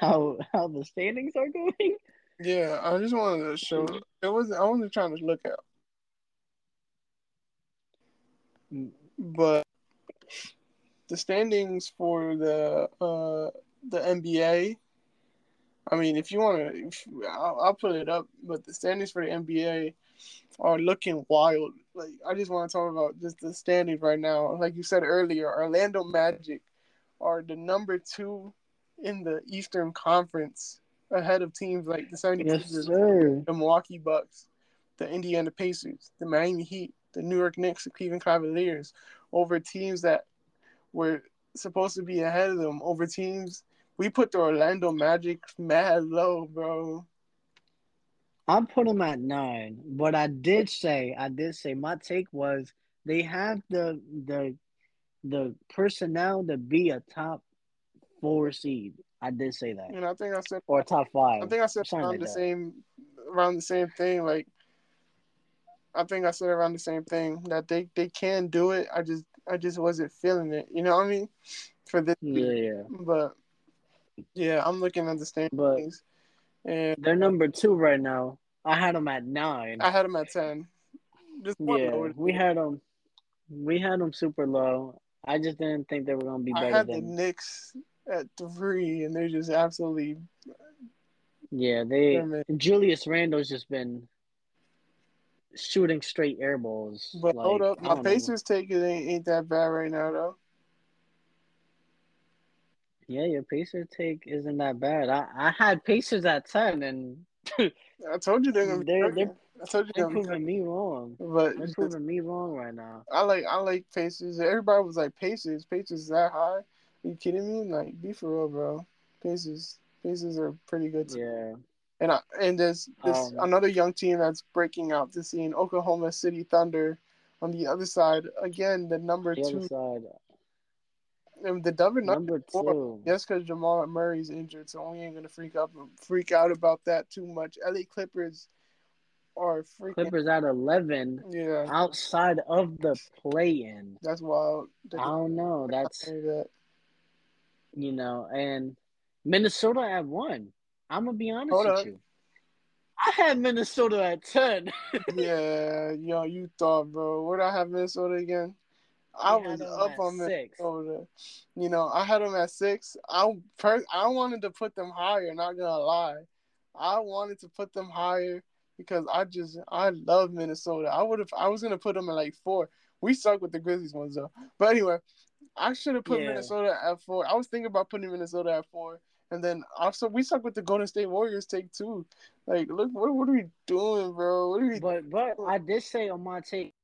how 0.00 0.38
how 0.52 0.68
the 0.68 0.84
standings 0.84 1.34
are 1.36 1.48
going? 1.48 1.96
Yeah, 2.40 2.80
I 2.82 2.98
just 2.98 3.14
wanted 3.14 3.50
to 3.50 3.56
show. 3.56 3.86
It 4.22 4.26
was 4.26 4.50
I 4.50 4.64
wasn't 4.64 4.92
trying 4.92 5.16
to 5.16 5.24
look 5.24 5.40
mm. 8.72 8.90
but 9.18 9.62
the 11.08 11.16
standings 11.16 11.92
for 11.96 12.36
the 12.36 12.88
uh 13.00 13.50
the 13.88 13.98
NBA. 13.98 14.76
I 15.90 15.96
mean, 15.96 16.16
if 16.16 16.30
you 16.30 16.38
want 16.38 16.92
to, 16.92 17.26
I'll, 17.28 17.58
I'll 17.60 17.74
put 17.74 17.96
it 17.96 18.08
up. 18.08 18.26
But 18.42 18.64
the 18.64 18.72
standings 18.72 19.10
for 19.10 19.24
the 19.24 19.32
NBA 19.32 19.94
are 20.58 20.78
looking 20.78 21.24
wild. 21.28 21.72
Like 21.94 22.10
I 22.26 22.34
just 22.34 22.50
want 22.50 22.70
to 22.70 22.76
talk 22.76 22.90
about 22.90 23.20
just 23.20 23.40
the 23.40 23.54
standings 23.54 24.00
right 24.00 24.18
now. 24.18 24.56
Like 24.56 24.76
you 24.76 24.82
said 24.82 25.02
earlier, 25.02 25.46
Orlando 25.52 26.04
Magic 26.04 26.62
are 27.20 27.42
the 27.42 27.56
number 27.56 27.98
two 27.98 28.52
in 29.02 29.22
the 29.22 29.40
Eastern 29.46 29.92
Conference, 29.92 30.80
ahead 31.10 31.42
of 31.42 31.52
teams 31.54 31.86
like 31.86 32.10
the 32.10 32.16
76ers, 32.16 32.46
yes, 32.46 33.44
the 33.46 33.52
Milwaukee 33.52 33.98
Bucks, 33.98 34.46
the 34.98 35.08
Indiana 35.08 35.50
Pacers, 35.50 36.12
the 36.20 36.26
Miami 36.26 36.62
Heat, 36.62 36.94
the 37.14 37.22
New 37.22 37.36
York 37.36 37.58
Knicks, 37.58 37.84
the 37.84 37.90
Cleveland 37.90 38.24
Cavaliers, 38.24 38.92
over 39.32 39.58
teams 39.58 40.02
that 40.02 40.24
were 40.92 41.22
supposed 41.56 41.96
to 41.96 42.02
be 42.02 42.20
ahead 42.20 42.50
of 42.50 42.58
them, 42.58 42.80
over 42.82 43.06
teams. 43.06 43.64
We 43.96 44.08
put 44.08 44.32
the 44.32 44.38
Orlando 44.38 44.92
Magic 44.92 45.42
mad 45.58 46.04
low, 46.04 46.46
bro. 46.46 47.06
I 48.50 48.60
put 48.62 48.86
them 48.86 49.00
at 49.00 49.20
nine, 49.20 49.78
but 49.84 50.16
I 50.16 50.26
did 50.26 50.68
say, 50.68 51.14
I 51.16 51.28
did 51.28 51.54
say, 51.54 51.74
my 51.74 51.94
take 51.94 52.26
was 52.32 52.72
they 53.06 53.22
have 53.22 53.62
the 53.70 54.00
the 54.26 54.56
the 55.22 55.54
personnel 55.72 56.44
to 56.44 56.56
be 56.56 56.90
a 56.90 57.00
top 57.14 57.44
four 58.20 58.50
seed. 58.50 58.94
I 59.22 59.30
did 59.30 59.54
say 59.54 59.74
that. 59.74 59.90
And 59.94 60.04
I 60.04 60.14
think 60.14 60.34
I 60.34 60.40
said 60.40 60.62
or 60.66 60.82
top 60.82 61.12
five. 61.12 61.44
I 61.44 61.46
think 61.46 61.62
I 61.62 61.66
said 61.66 61.84
around 61.92 62.08
like 62.08 62.18
the 62.18 62.24
that. 62.24 62.32
same 62.32 62.74
around 63.32 63.54
the 63.54 63.62
same 63.62 63.86
thing. 63.88 64.24
Like 64.24 64.48
I 65.94 66.02
think 66.02 66.26
I 66.26 66.32
said 66.32 66.48
around 66.48 66.72
the 66.72 66.80
same 66.80 67.04
thing 67.04 67.44
that 67.50 67.68
they 67.68 67.88
they 67.94 68.08
can 68.08 68.48
do 68.48 68.72
it. 68.72 68.88
I 68.92 69.02
just 69.02 69.24
I 69.48 69.58
just 69.58 69.78
wasn't 69.78 70.10
feeling 70.10 70.52
it. 70.52 70.66
You 70.74 70.82
know 70.82 70.96
what 70.96 71.06
I 71.06 71.08
mean? 71.08 71.28
For 71.88 72.00
this. 72.00 72.16
Yeah, 72.20 72.50
yeah. 72.50 72.82
But 72.88 73.36
yeah, 74.34 74.60
I'm 74.66 74.80
looking 74.80 75.08
at 75.08 75.18
the 75.20 75.26
standings. 75.26 76.02
And 76.64 76.96
they're 76.98 77.16
number 77.16 77.48
two 77.48 77.74
right 77.74 78.00
now. 78.00 78.39
I 78.64 78.78
had 78.78 78.94
them 78.94 79.08
at 79.08 79.24
nine. 79.24 79.80
I 79.80 79.90
had 79.90 80.04
them 80.04 80.16
at 80.16 80.30
ten. 80.30 80.66
Just 81.42 81.56
yeah, 81.60 81.90
we 82.16 82.32
had 82.32 82.56
them. 82.56 82.80
We 83.50 83.78
had 83.78 84.00
them 84.00 84.12
super 84.12 84.46
low. 84.46 85.00
I 85.26 85.38
just 85.38 85.58
didn't 85.58 85.88
think 85.88 86.06
they 86.06 86.14
were 86.14 86.24
gonna 86.24 86.44
be 86.44 86.52
better. 86.52 86.66
I 86.66 86.70
had 86.70 86.86
than... 86.86 87.06
the 87.06 87.22
Knicks 87.22 87.72
at 88.10 88.26
three, 88.38 89.04
and 89.04 89.14
they're 89.14 89.28
just 89.28 89.50
absolutely. 89.50 90.18
Yeah, 91.50 91.84
they 91.84 92.22
Julius 92.56 93.06
Randle's 93.06 93.48
just 93.48 93.68
been 93.68 94.06
shooting 95.56 96.02
straight 96.02 96.38
air 96.40 96.58
balls. 96.58 97.16
But 97.20 97.34
like, 97.34 97.44
hold 97.44 97.62
up, 97.62 97.82
my 97.82 98.02
Pacers 98.02 98.42
take 98.42 98.70
it 98.70 98.84
ain't, 98.84 99.08
ain't 99.08 99.24
that 99.26 99.48
bad 99.48 99.66
right 99.66 99.90
now 99.90 100.12
though. 100.12 100.36
Yeah, 103.08 103.24
your 103.24 103.42
Pacers 103.42 103.88
take 103.90 104.24
isn't 104.26 104.58
that 104.58 104.78
bad. 104.78 105.08
I, 105.08 105.26
I 105.36 105.50
had 105.50 105.84
Pacers 105.84 106.24
at 106.24 106.48
ten, 106.48 106.84
and 106.84 107.24
I 107.58 108.18
told 108.18 108.46
you 108.46 108.52
they're 108.52 108.66
gonna 108.66 108.84
they're, 108.84 109.12
they're 109.12 109.34
I 109.62 109.66
told 109.66 109.86
you 109.86 109.92
they're 109.94 110.08
proving 110.08 110.44
me 110.44 110.60
wrong. 110.60 111.16
But 111.18 111.58
they're 111.58 111.68
proving 111.74 112.06
me 112.06 112.20
wrong 112.20 112.52
right 112.52 112.74
now. 112.74 113.04
I 113.12 113.22
like 113.22 113.44
I 113.48 113.56
like 113.56 113.84
Pacers. 113.94 114.40
Everybody 114.40 114.84
was 114.84 114.96
like 114.96 115.14
Pacers. 115.16 115.64
Pacers 115.64 116.02
is 116.02 116.08
that 116.08 116.32
high? 116.32 116.38
Are 116.38 116.64
you 117.02 117.16
kidding 117.16 117.46
me? 117.46 117.72
Like 117.72 118.00
be 118.00 118.12
for 118.12 118.34
real, 118.34 118.48
bro. 118.48 118.86
Pacers. 119.22 119.78
Pacers 120.02 120.38
are 120.38 120.54
pretty 120.66 120.88
good. 120.88 121.08
Too. 121.08 121.18
Yeah. 121.18 121.54
And 122.02 122.12
I, 122.12 122.20
and 122.40 122.58
there's 122.58 122.88
this 123.04 123.18
um, 123.18 123.34
another 123.40 123.68
young 123.68 123.92
team 123.92 124.18
that's 124.18 124.42
breaking 124.54 124.92
out 124.92 125.12
to 125.12 125.22
see 125.22 125.52
Oklahoma 125.52 126.12
City 126.12 126.44
Thunder 126.44 126.98
on 127.42 127.50
the 127.50 127.66
other 127.66 127.84
side. 127.84 128.24
Again, 128.42 128.88
the 128.88 128.98
number 128.98 129.34
the 129.34 129.42
two. 129.42 129.62
Side. 129.68 130.04
And 131.42 131.64
the 131.64 131.72
number, 131.72 132.00
number 132.02 132.42
four, 132.50 132.72
two. 132.72 133.02
Yes, 133.06 133.24
because 133.24 133.44
Jamal 133.44 133.86
Murray's 133.86 134.30
injured, 134.30 134.68
so 134.68 134.90
we 134.90 134.98
ain't 134.98 135.14
gonna 135.14 135.28
freak 135.28 135.56
up 135.56 135.70
freak 136.06 136.32
out 136.32 136.50
about 136.50 136.80
that 136.84 137.10
too 137.10 137.26
much. 137.26 137.56
LA 137.66 137.80
Clippers 137.88 138.48
are 139.36 139.64
freaking 139.80 139.94
Clippers 139.94 140.26
at 140.26 140.44
eleven. 140.44 141.22
Yeah. 141.30 141.66
Outside 141.70 142.40
of 142.46 142.78
the 142.78 142.96
play 143.22 143.50
in. 143.50 143.96
That's 144.02 144.20
wild. 144.20 144.68
I 144.92 145.02
don't 145.02 145.34
know. 145.34 145.66
That's 145.70 146.04
that. 146.04 146.46
you 147.74 147.92
know, 147.92 148.28
and 148.32 148.76
Minnesota 149.24 149.80
at 149.80 150.04
one. 150.04 150.48
I'm 150.88 151.04
gonna 151.04 151.16
be 151.16 151.30
honest 151.30 151.52
Hold 151.52 151.66
with 151.66 151.78
up. 151.78 151.86
you. 151.86 152.00
I 152.98 153.12
had 153.12 153.38
Minnesota 153.38 154.04
at 154.04 154.24
ten. 154.24 154.70
yeah, 155.14 155.92
yo, 155.92 156.24
you 156.24 156.50
thought, 156.58 156.92
bro. 156.92 157.22
Where'd 157.22 157.40
I 157.40 157.52
have 157.52 157.70
Minnesota 157.70 158.14
again? 158.14 158.54
I 159.18 159.36
was 159.36 159.60
up 159.60 159.98
on 159.98 160.18
Minnesota. 160.18 161.06
Six. 161.08 161.44
You 161.56 161.68
know, 161.68 161.88
I 161.88 162.04
had 162.04 162.22
them 162.22 162.34
at 162.34 162.50
six. 162.50 162.96
I 163.08 163.32
per- 163.58 163.84
I 163.92 164.08
wanted 164.08 164.42
to 164.42 164.50
put 164.50 164.74
them 164.74 164.90
higher. 164.90 165.34
Not 165.34 165.56
gonna 165.56 165.78
lie, 165.78 166.22
I 166.78 166.98
wanted 167.00 167.40
to 167.40 167.48
put 167.48 167.72
them 167.72 167.88
higher 167.88 168.42
because 168.76 169.06
I 169.12 169.24
just 169.24 169.58
I 169.68 169.90
love 169.90 170.32
Minnesota. 170.32 170.88
I 170.88 171.02
would 171.02 171.18
have 171.18 171.28
I 171.36 171.48
was 171.48 171.62
gonna 171.62 171.78
put 171.78 171.94
them 171.94 172.08
at 172.08 172.14
like 172.14 172.34
four. 172.44 172.70
We 173.00 173.14
suck 173.14 173.42
with 173.42 173.52
the 173.52 173.58
Grizzlies 173.58 173.94
ones 173.94 174.14
though. 174.14 174.30
But 174.58 174.70
anyway, 174.70 174.98
I 175.56 175.72
should 175.72 175.94
have 175.94 176.04
put 176.04 176.20
yeah. 176.20 176.28
Minnesota 176.28 176.76
at 176.82 177.00
four. 177.02 177.26
I 177.26 177.34
was 177.34 177.48
thinking 177.48 177.66
about 177.66 177.90
putting 177.90 178.10
Minnesota 178.10 178.52
at 178.52 178.66
four. 178.66 179.00
And 179.32 179.44
then 179.44 179.62
also 179.78 180.08
we 180.08 180.22
suck 180.22 180.42
with 180.42 180.54
the 180.54 180.62
Golden 180.62 180.86
State 180.86 181.08
Warriors 181.08 181.46
take 181.46 181.72
two. 181.72 182.04
Like, 182.46 182.68
look, 182.68 182.90
what, 182.92 183.14
what 183.14 183.28
are 183.28 183.32
we 183.32 183.44
doing, 183.66 184.12
bro? 184.12 184.50
What 184.50 184.62
are 184.62 184.66
we? 184.66 184.80
But 184.80 185.08
but 185.08 185.36
I 185.46 185.58
did 185.58 185.82
say 185.82 186.08
on 186.08 186.22
my 186.22 186.40
take, 186.40 186.74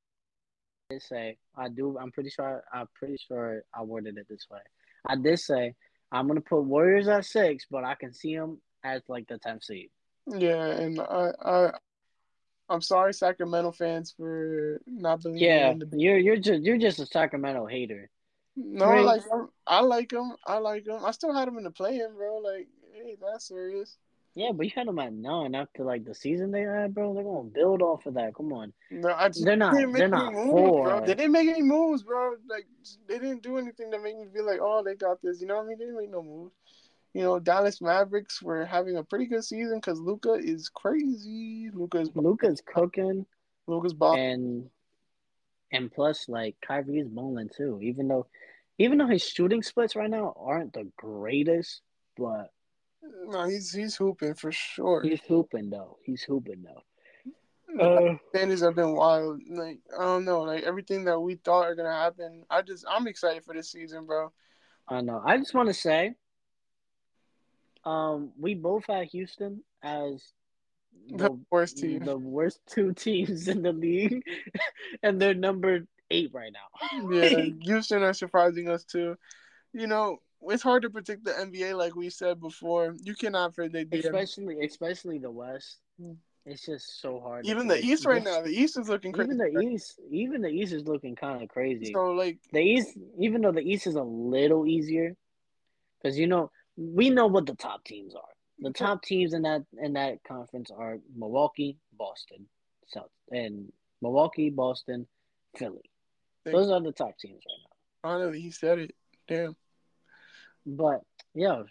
did 0.88 1.02
say 1.02 1.36
I 1.56 1.68
do. 1.68 1.98
I'm 1.98 2.10
pretty 2.12 2.30
sure. 2.30 2.64
I'm 2.72 2.86
pretty 2.94 3.16
sure 3.16 3.62
I 3.74 3.82
worded 3.82 4.18
it 4.18 4.26
this 4.28 4.46
way. 4.50 4.60
I 5.06 5.16
did 5.16 5.38
say 5.38 5.74
I'm 6.12 6.28
gonna 6.28 6.40
put 6.40 6.62
Warriors 6.62 7.08
at 7.08 7.24
six, 7.24 7.66
but 7.70 7.84
I 7.84 7.94
can 7.94 8.12
see 8.12 8.36
them 8.36 8.58
as 8.84 9.02
like 9.08 9.26
the 9.28 9.38
tenth 9.38 9.64
seed. 9.64 9.90
Yeah, 10.26 10.64
and 10.66 11.00
I 11.00 11.30
I 11.42 11.70
I'm 12.68 12.82
sorry, 12.82 13.14
Sacramento 13.14 13.72
fans, 13.72 14.14
for 14.16 14.80
not 14.86 15.22
believing. 15.22 15.46
Yeah, 15.48 15.74
the- 15.74 15.88
you're 15.98 16.18
you're 16.18 16.36
just 16.36 16.62
you're 16.62 16.78
just 16.78 17.00
a 17.00 17.06
Sacramento 17.06 17.66
hater. 17.66 18.10
No, 18.56 18.86
I 18.86 19.00
like 19.00 19.24
them. 19.28 19.48
I 19.66 19.80
like 19.80 20.08
them. 20.08 20.34
I 20.46 20.58
like 20.58 20.84
them. 20.84 21.04
I 21.04 21.10
still 21.10 21.34
had 21.34 21.46
them 21.46 21.58
in 21.58 21.64
the 21.64 21.70
play-in, 21.70 22.14
bro. 22.14 22.38
Like, 22.38 22.68
hey, 22.94 23.16
that's 23.20 23.48
serious. 23.48 23.98
Yeah, 24.36 24.52
but 24.52 24.66
you 24.66 24.72
had 24.76 24.86
them 24.86 24.98
at 24.98 25.14
nine 25.14 25.54
after 25.54 25.82
like 25.82 26.04
the 26.04 26.14
season 26.14 26.50
they 26.50 26.60
had, 26.60 26.94
bro. 26.94 27.14
They're 27.14 27.24
gonna 27.24 27.48
build 27.48 27.80
off 27.80 28.04
of 28.04 28.14
that. 28.14 28.34
Come 28.34 28.52
on. 28.52 28.70
No, 28.90 29.08
I 29.08 29.28
just 29.28 29.46
they're 29.46 29.56
not. 29.56 29.74
They're 29.74 30.08
not 30.08 30.34
moves, 30.34 30.50
four. 30.50 30.84
Bro. 30.84 31.00
They 31.00 31.14
didn't 31.14 31.32
make 31.32 31.48
any 31.48 31.62
moves, 31.62 32.02
bro. 32.02 32.34
Like 32.46 32.66
they 33.08 33.18
didn't 33.18 33.42
do 33.42 33.56
anything 33.56 33.90
to 33.92 33.98
make 33.98 34.18
me 34.18 34.26
feel 34.34 34.44
like, 34.44 34.58
oh, 34.60 34.82
they 34.84 34.94
got 34.94 35.22
this. 35.22 35.40
You 35.40 35.46
know 35.46 35.56
what 35.56 35.64
I 35.64 35.68
mean? 35.68 35.78
They 35.78 35.86
didn't 35.86 35.98
make 35.98 36.10
no 36.10 36.22
moves. 36.22 36.52
You 37.14 37.22
know, 37.22 37.38
Dallas 37.38 37.80
Mavericks 37.80 38.42
were 38.42 38.66
having 38.66 38.98
a 38.98 39.02
pretty 39.02 39.24
good 39.24 39.42
season 39.42 39.78
because 39.78 39.98
Luka 39.98 40.34
is 40.34 40.68
crazy. 40.68 41.70
Luka's 41.72 42.10
Luka's 42.14 42.60
cooking. 42.60 43.24
Luka's 43.66 43.94
balling. 43.94 44.20
And 44.20 44.70
and 45.72 45.90
plus, 45.90 46.28
like 46.28 46.56
Kyrie's 46.60 47.08
balling 47.08 47.48
too. 47.56 47.78
Even 47.80 48.08
though, 48.08 48.26
even 48.76 48.98
though 48.98 49.06
his 49.06 49.22
shooting 49.22 49.62
splits 49.62 49.96
right 49.96 50.10
now 50.10 50.34
aren't 50.36 50.74
the 50.74 50.90
greatest, 50.98 51.80
but 52.18 52.52
no, 53.26 53.48
he's 53.48 53.72
he's 53.72 53.96
hooping 53.96 54.34
for 54.34 54.52
sure. 54.52 55.02
He's 55.02 55.20
hooping 55.26 55.70
though. 55.70 55.98
He's 56.02 56.22
hooping 56.22 56.62
though. 56.62 56.82
Uh, 57.78 58.16
have 58.32 58.74
been 58.74 58.94
wild. 58.94 59.40
Like 59.50 59.80
I 59.98 60.02
don't 60.02 60.24
know, 60.24 60.42
like 60.42 60.64
everything 60.64 61.04
that 61.04 61.20
we 61.20 61.34
thought 61.36 61.66
are 61.66 61.74
gonna 61.74 61.92
happen. 61.92 62.44
I 62.48 62.62
just 62.62 62.84
I'm 62.88 63.06
excited 63.06 63.44
for 63.44 63.54
this 63.54 63.70
season, 63.70 64.06
bro. 64.06 64.32
I 64.88 65.00
know. 65.00 65.20
I 65.24 65.36
just 65.36 65.54
want 65.54 65.68
to 65.68 65.74
say 65.74 66.14
um, 67.84 68.32
we 68.38 68.54
both 68.54 68.84
had 68.88 69.06
Houston 69.08 69.62
as 69.82 70.32
the, 71.08 71.28
the 71.28 71.40
worst 71.50 71.78
team, 71.78 72.04
the 72.04 72.16
worst 72.16 72.60
two 72.66 72.92
teams 72.96 73.48
in 73.48 73.62
the 73.62 73.72
league, 73.72 74.22
and 75.02 75.20
they're 75.20 75.34
number 75.34 75.86
eight 76.10 76.30
right 76.32 76.52
now. 76.52 77.10
yeah, 77.10 77.46
Houston 77.62 78.02
are 78.02 78.12
surprising 78.12 78.68
us 78.68 78.84
too. 78.84 79.16
You 79.72 79.86
know, 79.86 80.18
it's 80.42 80.62
hard 80.62 80.82
to 80.82 80.90
predict 80.90 81.24
the 81.24 81.32
NBA, 81.32 81.76
like 81.76 81.94
we 81.94 82.10
said 82.10 82.40
before. 82.40 82.94
You 83.02 83.14
cannot 83.14 83.54
predict, 83.54 83.90
the 83.90 83.98
especially 83.98 84.64
especially 84.64 85.18
the 85.18 85.30
West. 85.30 85.78
It's 86.44 86.64
just 86.64 87.00
so 87.00 87.18
hard. 87.20 87.44
Even 87.46 87.66
the 87.66 87.78
East 87.78 88.06
right 88.06 88.22
now, 88.22 88.40
the 88.40 88.50
East 88.50 88.78
is 88.78 88.88
looking 88.88 89.12
crazy. 89.12 89.32
Even 89.32 89.38
the 89.38 89.58
East, 89.60 90.00
even 90.10 90.42
the 90.42 90.48
East 90.48 90.72
is 90.72 90.84
looking 90.84 91.16
kind 91.16 91.42
of 91.42 91.48
crazy. 91.48 91.92
So 91.92 92.12
like 92.12 92.38
the 92.52 92.60
East, 92.60 92.96
even 93.18 93.40
though 93.40 93.52
the 93.52 93.60
East 93.60 93.86
is 93.88 93.96
a 93.96 94.02
little 94.02 94.66
easier, 94.66 95.16
because 96.00 96.16
you 96.16 96.28
know 96.28 96.50
we 96.76 97.10
know 97.10 97.26
what 97.26 97.46
the 97.46 97.54
top 97.54 97.84
teams 97.84 98.14
are. 98.14 98.22
The 98.60 98.70
top 98.70 99.02
teams 99.02 99.34
in 99.34 99.42
that 99.42 99.64
in 99.82 99.94
that 99.94 100.22
conference 100.22 100.70
are 100.70 100.98
Milwaukee, 101.14 101.78
Boston, 101.98 102.46
South, 102.86 103.10
and 103.30 103.72
Milwaukee, 104.00 104.50
Boston, 104.50 105.06
Philly. 105.56 105.90
Those 106.44 106.70
are 106.70 106.80
the 106.80 106.92
top 106.92 107.18
teams 107.18 107.42
right 107.44 107.62
now. 107.64 108.10
I 108.10 108.18
know 108.20 108.30
he 108.30 108.52
said 108.52 108.78
it. 108.78 108.94
Damn. 109.26 109.56
But 110.66 111.02
yeah, 111.34 111.62